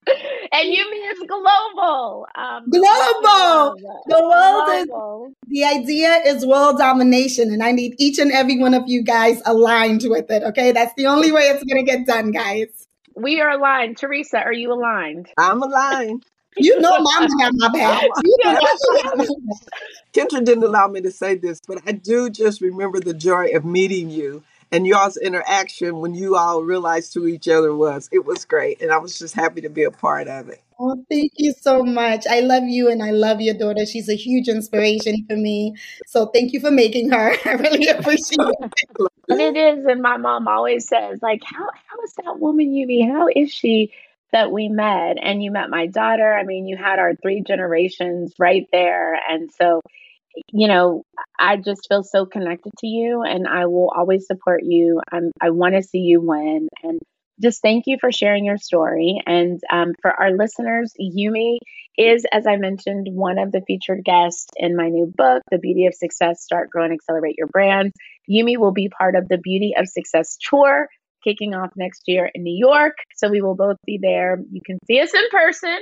and 0.52 0.68
Youmie 0.68 1.12
is 1.12 1.18
global. 1.26 2.26
Um, 2.34 2.68
global. 2.68 3.76
The 4.06 4.20
world 4.20 4.88
global. 4.88 5.26
is 5.28 5.48
the 5.48 5.64
idea 5.64 6.22
is 6.26 6.46
world 6.46 6.78
domination, 6.78 7.52
and 7.52 7.62
I 7.62 7.72
need 7.72 7.94
each 7.98 8.18
and 8.18 8.30
every 8.32 8.58
one 8.58 8.74
of 8.74 8.82
you 8.86 9.02
guys 9.02 9.40
aligned 9.46 10.02
with 10.04 10.30
it. 10.30 10.42
Okay, 10.42 10.72
that's 10.72 10.94
the 10.96 11.06
only 11.06 11.32
way 11.32 11.42
it's 11.42 11.64
gonna 11.64 11.82
get 11.82 12.06
done, 12.06 12.30
guys. 12.30 12.86
We 13.16 13.40
are 13.40 13.50
aligned. 13.50 13.96
Teresa, 13.96 14.38
are 14.38 14.52
you 14.52 14.72
aligned? 14.72 15.28
I'm 15.38 15.62
aligned. 15.62 16.24
You 16.56 16.80
know, 16.80 16.98
Mama 17.00 17.28
got 17.40 17.52
my 17.56 17.68
back. 17.72 18.04
Kendra 20.12 20.44
didn't 20.44 20.62
allow 20.64 20.86
me 20.88 21.00
to 21.00 21.10
say 21.10 21.34
this, 21.34 21.60
but 21.66 21.78
I 21.86 21.92
do 21.92 22.30
just 22.30 22.60
remember 22.60 23.00
the 23.00 23.14
joy 23.14 23.48
of 23.54 23.64
meeting 23.64 24.10
you 24.10 24.42
and 24.72 24.86
y'all's 24.86 25.16
interaction 25.16 25.98
when 25.98 26.14
you 26.14 26.36
all 26.36 26.62
realized 26.62 27.14
who 27.14 27.26
each 27.26 27.48
other 27.48 27.74
was. 27.74 28.08
It 28.12 28.24
was 28.24 28.44
great. 28.44 28.82
And 28.82 28.90
I 28.90 28.98
was 28.98 29.18
just 29.18 29.34
happy 29.34 29.60
to 29.62 29.68
be 29.68 29.84
a 29.84 29.90
part 29.90 30.28
of 30.28 30.48
it. 30.48 30.60
Oh, 30.78 31.04
thank 31.08 31.32
you 31.36 31.52
so 31.52 31.84
much. 31.84 32.26
I 32.28 32.40
love 32.40 32.64
you 32.64 32.90
and 32.90 33.02
I 33.02 33.10
love 33.10 33.40
your 33.40 33.54
daughter. 33.54 33.86
She's 33.86 34.08
a 34.08 34.16
huge 34.16 34.48
inspiration 34.48 35.24
for 35.28 35.36
me. 35.36 35.76
So 36.06 36.26
thank 36.26 36.52
you 36.52 36.60
for 36.60 36.70
making 36.70 37.10
her. 37.10 37.36
I 37.44 37.52
really 37.52 37.88
appreciate 37.88 38.38
it. 38.38 38.72
And 39.28 39.40
it 39.40 39.56
is. 39.56 39.86
And 39.86 40.02
my 40.02 40.16
mom 40.16 40.48
always 40.48 40.88
says, 40.88 41.20
like, 41.22 41.42
how 41.44 41.68
how 41.86 42.02
is 42.04 42.14
that 42.24 42.40
woman 42.40 42.70
Youmie? 42.70 43.10
How 43.10 43.28
is 43.34 43.52
she 43.52 43.92
that 44.32 44.50
we 44.50 44.68
met? 44.68 45.16
And 45.22 45.42
you 45.42 45.52
met 45.52 45.70
my 45.70 45.86
daughter. 45.86 46.34
I 46.34 46.42
mean, 46.42 46.66
you 46.66 46.76
had 46.76 46.98
our 46.98 47.14
three 47.14 47.40
generations 47.40 48.34
right 48.38 48.66
there. 48.72 49.14
And 49.14 49.50
so 49.52 49.80
you 50.52 50.68
know, 50.68 51.02
I 51.38 51.56
just 51.56 51.86
feel 51.88 52.02
so 52.02 52.26
connected 52.26 52.72
to 52.78 52.86
you 52.86 53.22
and 53.22 53.46
I 53.46 53.66
will 53.66 53.92
always 53.94 54.26
support 54.26 54.62
you. 54.64 55.00
I'm, 55.10 55.30
I 55.40 55.50
want 55.50 55.74
to 55.74 55.82
see 55.82 55.98
you 55.98 56.20
win. 56.20 56.68
And 56.82 57.00
just 57.42 57.62
thank 57.62 57.84
you 57.86 57.96
for 58.00 58.12
sharing 58.12 58.44
your 58.44 58.58
story. 58.58 59.20
And 59.26 59.60
um, 59.72 59.92
for 60.00 60.10
our 60.10 60.30
listeners, 60.30 60.92
Youmie 61.00 61.58
is, 61.98 62.24
as 62.32 62.46
I 62.46 62.56
mentioned, 62.56 63.08
one 63.10 63.38
of 63.38 63.52
the 63.52 63.62
featured 63.66 64.04
guests 64.04 64.46
in 64.56 64.76
my 64.76 64.88
new 64.88 65.12
book, 65.16 65.42
The 65.50 65.58
Beauty 65.58 65.86
of 65.86 65.94
Success 65.94 66.42
Start, 66.42 66.70
Grow, 66.70 66.84
and 66.84 66.92
Accelerate 66.92 67.34
Your 67.38 67.48
Brand. 67.48 67.92
Youmie 68.30 68.58
will 68.58 68.72
be 68.72 68.88
part 68.88 69.16
of 69.16 69.28
the 69.28 69.38
Beauty 69.38 69.74
of 69.76 69.88
Success 69.88 70.36
tour 70.48 70.88
kicking 71.24 71.54
off 71.54 71.70
next 71.76 72.02
year 72.06 72.30
in 72.34 72.42
New 72.42 72.54
York. 72.56 72.92
So 73.16 73.28
we 73.30 73.40
will 73.40 73.54
both 73.56 73.76
be 73.86 73.98
there. 74.00 74.38
You 74.50 74.60
can 74.64 74.78
see 74.86 75.00
us 75.00 75.12
in 75.14 75.22
person. 75.30 75.78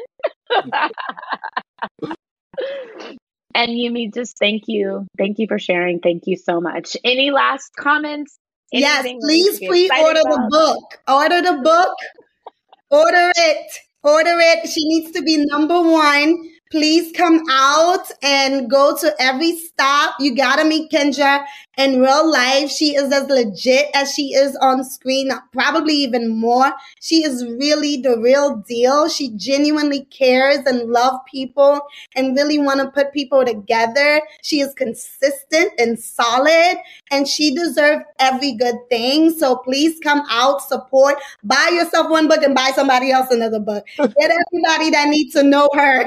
And 3.54 3.70
Youmie, 3.70 4.12
just 4.12 4.38
thank 4.38 4.64
you. 4.66 5.06
Thank 5.18 5.38
you 5.38 5.46
for 5.46 5.58
sharing. 5.58 6.00
Thank 6.00 6.26
you 6.26 6.36
so 6.36 6.60
much. 6.60 6.96
Any 7.04 7.30
last 7.30 7.70
comments? 7.76 8.38
Anything 8.72 9.18
yes, 9.20 9.58
please 9.58 9.58
pre-order 9.58 10.20
the 10.22 10.48
book. 10.50 10.98
Order 11.06 11.42
the 11.42 11.60
book. 11.62 11.94
Order 12.90 13.32
it. 13.36 13.72
Order 14.02 14.36
it. 14.38 14.68
She 14.68 14.80
needs 14.88 15.12
to 15.12 15.22
be 15.22 15.44
number 15.46 15.80
one 15.80 16.36
please 16.72 17.12
come 17.14 17.38
out 17.50 18.10
and 18.22 18.68
go 18.68 18.96
to 18.96 19.14
every 19.20 19.54
stop. 19.56 20.14
You 20.18 20.34
gotta 20.34 20.64
meet 20.64 20.90
Kendra 20.90 21.44
in 21.78 22.00
real 22.00 22.30
life. 22.30 22.70
She 22.70 22.94
is 22.94 23.12
as 23.12 23.28
legit 23.28 23.86
as 23.94 24.12
she 24.12 24.34
is 24.34 24.56
on 24.56 24.84
screen, 24.84 25.30
probably 25.52 25.94
even 25.94 26.28
more. 26.28 26.72
She 27.00 27.24
is 27.24 27.44
really 27.44 27.96
the 27.96 28.18
real 28.18 28.56
deal. 28.56 29.08
She 29.08 29.30
genuinely 29.30 30.04
cares 30.06 30.58
and 30.66 30.90
love 30.90 31.20
people 31.30 31.80
and 32.14 32.36
really 32.36 32.58
want 32.58 32.80
to 32.80 32.90
put 32.90 33.12
people 33.12 33.44
together. 33.44 34.20
She 34.42 34.60
is 34.60 34.74
consistent 34.74 35.72
and 35.78 35.98
solid 35.98 36.76
and 37.10 37.26
she 37.26 37.54
deserves 37.54 38.04
every 38.18 38.52
good 38.52 38.76
thing. 38.90 39.30
So 39.30 39.56
please 39.56 39.98
come 40.00 40.22
out, 40.30 40.62
support, 40.62 41.16
buy 41.42 41.70
yourself 41.72 42.10
one 42.10 42.28
book 42.28 42.42
and 42.42 42.54
buy 42.54 42.72
somebody 42.74 43.10
else 43.10 43.30
another 43.30 43.60
book. 43.60 43.84
Get 43.96 44.30
everybody 44.30 44.90
that 44.90 45.08
needs 45.08 45.32
to 45.34 45.42
know 45.42 45.68
her. 45.74 46.04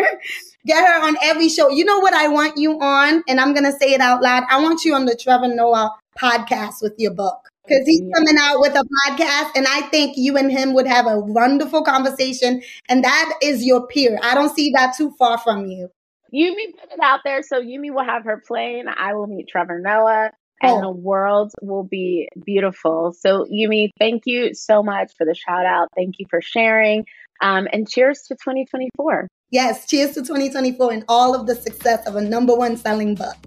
Get 0.66 0.86
her 0.86 1.08
on 1.08 1.16
every 1.22 1.50
show. 1.50 1.70
You 1.70 1.86
know 1.86 2.00
what 2.00 2.14
I 2.14 2.28
want 2.28 2.58
you 2.58 2.80
on? 2.80 3.24
And 3.28 3.40
I'm 3.40 3.54
going 3.54 3.66
to 3.66 3.72
say 3.72 3.94
it 3.94 4.02
out 4.02 4.22
loud. 4.22 4.44
I 4.50 4.62
want 4.62 4.84
you 4.84 4.96
on 4.96 5.06
the 5.06 5.16
Trevor 5.16 5.48
Noah 5.48 5.96
podcast 6.20 6.82
with 6.82 6.94
your 6.98 7.14
book 7.14 7.38
because 7.68 7.86
he's 7.86 8.02
coming 8.16 8.36
out 8.40 8.60
with 8.60 8.74
a 8.74 8.86
podcast 9.08 9.52
and 9.56 9.68
I 9.68 9.82
think 9.82 10.18
you 10.18 10.38
and 10.38 10.52
him 10.52 10.74
would 10.74 10.88
have 10.88 11.06
a 11.08 11.20
wonderful 11.20 11.84
conversation. 11.84 12.62
And 12.90 13.04
that 13.04 13.34
is 13.42 13.64
your 13.64 13.86
peer. 13.88 14.18
I 14.24 14.34
don't 14.34 14.56
see 14.56 14.72
that 14.72 14.96
too 14.98 15.12
far 15.18 15.38
from 15.38 15.68
you. 15.68 15.90
Youmie 16.34 16.78
put 16.80 16.92
it 16.92 17.00
out 17.02 17.22
there. 17.24 17.44
So 17.44 17.62
Youmie 17.62 17.94
will 17.94 18.04
have 18.04 18.26
her 18.26 18.42
plane. 18.46 18.86
I 18.88 19.14
will 19.14 19.28
meet 19.28 19.48
Trevor 19.48 19.80
Noah 19.80 20.32
and 20.62 20.72
oh. 20.72 20.82
the 20.82 20.92
world 20.92 21.52
will 21.62 21.84
be 21.84 22.30
beautiful. 22.44 23.14
So 23.14 23.46
Youmie, 23.46 23.90
thank 24.00 24.24
you 24.26 24.54
so 24.54 24.84
much 24.84 25.14
for 25.18 25.26
the 25.26 25.36
shout 25.36 25.66
out. 25.66 25.90
Thank 25.96 26.16
you 26.20 26.26
for 26.30 26.42
sharing. 26.42 27.06
Um, 27.42 27.68
and 27.72 27.88
cheers 27.88 28.24
to 28.28 28.36
2024. 28.36 29.28
Yes, 29.52 29.86
cheers 29.86 30.16
to 30.16 30.22
2024 30.22 30.92
and 30.92 31.04
all 31.08 31.36
of 31.36 31.46
the 31.46 31.56
success 31.56 32.06
of 32.08 32.16
a 32.16 32.22
number 32.22 32.56
one 32.56 32.76
selling 32.76 33.16
book. 33.16 33.38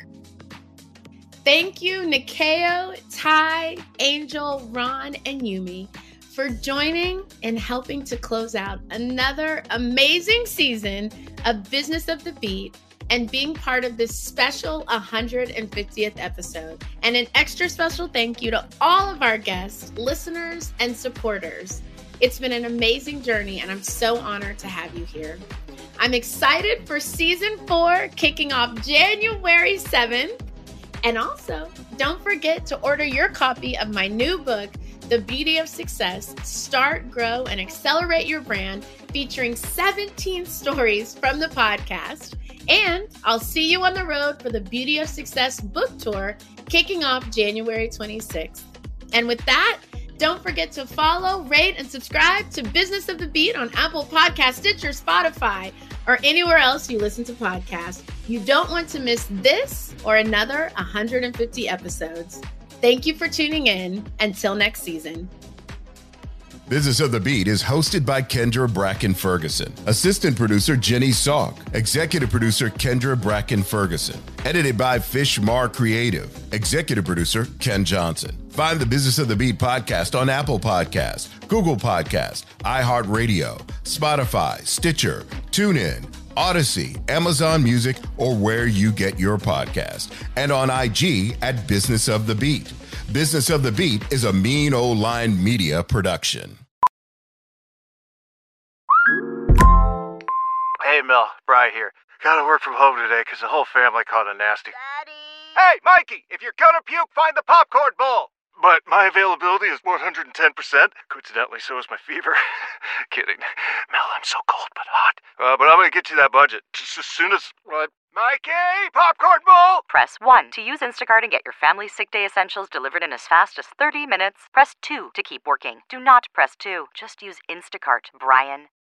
Thank 1.45 1.83
you, 1.83 2.03
Nyakio, 2.03 2.97
Tai, 3.11 3.77
Angel, 3.99 4.69
Ron, 4.71 5.17
and 5.27 5.41
Youmie 5.41 5.89
for 6.35 6.51
joining 6.51 7.25
and 7.43 7.59
helping 7.59 8.05
to 8.05 8.17
close 8.17 8.55
out 8.55 8.79
another 8.91 9.65
amazing 9.71 10.47
season 10.47 11.11
of 11.47 11.69
Business 11.69 12.07
of 12.09 12.23
the 12.23 12.33
Beat 12.33 12.77
and 13.11 13.31
being 13.31 13.55
part 13.55 13.85
of 13.85 13.97
this 13.97 14.15
special 14.15 14.85
150th 14.85 16.13
episode. 16.17 16.85
And 17.03 17.17
an 17.17 17.27
extra 17.35 17.69
special 17.69 18.07
thank 18.07 18.41
you 18.41 18.51
to 18.53 18.65
all 18.81 19.11
of 19.11 19.23
our 19.23 19.39
guests, 19.39 19.93
listeners, 19.97 20.73
and 20.79 20.97
supporters. 20.97 21.83
It's 22.21 22.41
been 22.41 22.51
an 22.51 22.65
amazing 22.65 23.23
journey, 23.23 23.61
and 23.61 23.71
I'm 23.71 23.83
so 23.83 24.17
honored 24.17 24.59
to 24.59 24.67
have 24.67 24.93
you 24.97 25.05
here. 25.05 25.39
I'm 26.01 26.15
excited 26.15 26.85
for 26.85 26.99
season 26.99 27.57
four 27.69 28.09
kicking 28.17 28.53
off 28.53 28.85
January 28.85 29.77
7th. 29.77 30.41
And 31.05 31.17
also, 31.17 31.69
don't 31.97 32.21
forget 32.21 32.67
to 32.67 32.81
order 32.81 33.05
your 33.05 33.29
copy 33.29 33.79
of 33.79 33.95
my 33.95 34.09
new 34.09 34.39
book, 34.39 34.71
The 35.09 35.21
Beauty 35.21 35.59
of 35.59 35.69
Success 35.69 36.35
Start, 36.43 37.09
Grow, 37.09 37.45
and 37.45 37.61
Accelerate 37.61 38.27
Your 38.27 38.41
Brand, 38.41 38.85
featuring 39.13 39.55
17 39.55 40.45
stories 40.45 41.15
from 41.15 41.39
the 41.39 41.47
podcast. 41.47 42.35
And 42.69 43.07
I'll 43.23 43.39
see 43.39 43.71
you 43.71 43.85
on 43.85 43.95
the 43.95 44.05
road 44.05 44.43
for 44.43 44.51
the 44.51 44.61
Beauty 44.61 44.99
of 44.99 45.09
Success 45.09 45.61
book 45.61 45.97
tour 45.99 46.37
kicking 46.69 47.05
off 47.05 47.31
January 47.31 47.89
26th. 47.89 48.63
And 49.13 49.29
with 49.29 49.45
that, 49.47 49.79
don't 50.19 50.43
forget 50.43 50.73
to 50.73 50.85
follow, 50.85 51.43
rate, 51.45 51.77
and 51.79 51.89
subscribe 51.89 52.51
to 52.51 52.63
Business 52.63 53.09
of 53.09 53.19
the 53.19 53.27
Beat 53.27 53.57
on 53.57 53.71
Apple 53.75 54.05
Podcast, 54.05 54.55
Stitcher, 54.55 54.89
Spotify, 54.89 55.73
or 56.07 56.19
anywhere 56.25 56.59
else 56.59 56.91
you 56.91 56.99
listen 56.99 57.25
to 57.25 57.33
podcasts. 57.33 58.03
You 58.27 58.41
don't 58.41 58.69
want 58.71 58.89
to 58.91 59.01
miss 59.01 59.29
this 59.31 59.95
or 60.05 60.17
another 60.17 60.71
150 60.77 61.69
episodes. 61.69 62.41
Thank 62.81 63.07
you 63.07 63.15
for 63.15 63.29
tuning 63.29 63.69
in. 63.69 64.05
Until 64.21 64.55
next 64.55 64.83
season. 64.83 65.29
Business 66.69 67.01
of 67.01 67.13
the 67.13 67.21
Beat 67.21 67.49
is 67.49 67.63
hosted 67.63 68.05
by 68.05 68.21
Kendra 68.21 68.73
Bracken 68.73 69.15
Ferguson, 69.15 69.73
assistant 69.87 70.37
producer 70.37 70.77
Jenny 70.77 71.09
Salk, 71.09 71.57
executive 71.75 72.29
producer 72.29 72.69
Kendra 72.69 73.19
Bracken 73.21 73.63
Ferguson, 73.63 74.21
edited 74.45 74.77
by 74.77 74.99
Fishmar 74.99 75.73
Creative, 75.73 76.31
executive 76.53 77.07
producer 77.07 77.47
Ken 77.59 77.87
Johnson. 77.87 78.37
Find 78.51 78.79
the 78.79 78.85
Business 78.85 79.19
of 79.19 79.29
the 79.29 79.37
Beat 79.37 79.59
podcast 79.59 80.19
on 80.19 80.29
Apple 80.29 80.61
Podcasts, 80.61 81.31
Google 81.49 81.77
Podcasts, 81.77 82.45
iHeartRadio, 82.65 83.59
Spotify, 83.85 84.65
Stitcher, 84.67 85.23
TuneIn, 85.51 86.05
Odyssey, 86.37 86.97
Amazon 87.09 87.65
Music, 87.65 87.97
or 88.19 88.37
where 88.37 88.67
you 88.67 88.93
get 88.93 89.19
your 89.19 89.39
podcast, 89.39 90.13
and 90.37 90.53
on 90.53 90.69
IG 90.69 91.39
at 91.41 91.67
Business 91.67 92.09
of 92.09 92.27
the 92.27 92.35
Beat. 92.35 92.71
Business 93.13 93.49
of 93.49 93.63
the 93.63 93.73
Beat 93.73 94.05
is 94.13 94.25
a 94.25 94.33
mean 94.35 94.75
old 94.75 94.99
line 94.99 95.43
media 95.43 95.83
production. 95.83 96.59
Hey, 100.85 101.01
Mel, 101.01 101.31
Bry 101.47 101.71
here. 101.73 101.93
Gotta 102.23 102.45
work 102.45 102.61
from 102.61 102.75
home 102.77 102.97
today 103.01 103.23
because 103.25 103.41
the 103.41 103.49
whole 103.49 103.65
family 103.65 104.05
caught 104.05 104.29
a 104.29 104.37
nasty. 104.37 104.73
Daddy! 104.77 105.17
Hey, 105.57 105.81
Mikey, 105.87 106.25
if 106.29 106.43
you're 106.43 106.53
gonna 106.59 106.85
puke, 106.85 107.09
find 107.15 107.33
the 107.35 107.43
popcorn 107.43 107.97
bowl! 107.99 108.29
But 108.61 108.83
my 108.87 109.07
availability 109.07 109.73
is 109.73 109.81
110%. 109.81 110.29
Coincidentally, 111.09 111.61
so 111.61 111.79
is 111.79 111.87
my 111.91 111.97
fever. 111.97 112.37
Kidding. 113.11 113.41
Mel, 113.91 114.05
I'm 114.17 114.25
so 114.25 114.37
cold 114.47 114.69
but 114.75 114.85
hot. 114.85 115.17
Uh, 115.41 115.57
but 115.57 115.65
I'm 115.65 115.79
gonna 115.79 115.89
get 115.91 116.11
you 116.11 116.17
that 116.17 116.33
budget 116.33 116.61
just 116.75 116.99
as 116.99 117.07
soon 117.07 117.33
as. 117.33 117.55
Uh, 117.73 117.87
Mikey, 118.15 118.91
popcorn 118.95 119.41
bowl! 119.45 119.83
Press 119.87 120.17
1 120.19 120.51
to 120.53 120.63
use 120.63 120.81
Instacart 120.81 121.23
and 121.23 121.31
get 121.31 121.43
your 121.45 121.53
family 121.53 121.89
sick 121.89 122.11
day 122.11 122.25
essentials 122.25 122.69
delivered 122.71 123.03
in 123.03 123.13
as 123.13 123.27
fast 123.27 123.59
as 123.59 123.67
30 123.79 124.07
minutes. 124.07 124.49
Press 124.53 124.75
2 124.81 125.11
to 125.15 125.23
keep 125.23 125.47
working. 125.47 125.83
Do 125.91 126.01
not 126.01 126.27
press 126.33 126.57
2. 126.59 126.87
Just 126.95 127.21
use 127.21 127.37
Instacart, 127.51 128.11
Brian. 128.19 128.69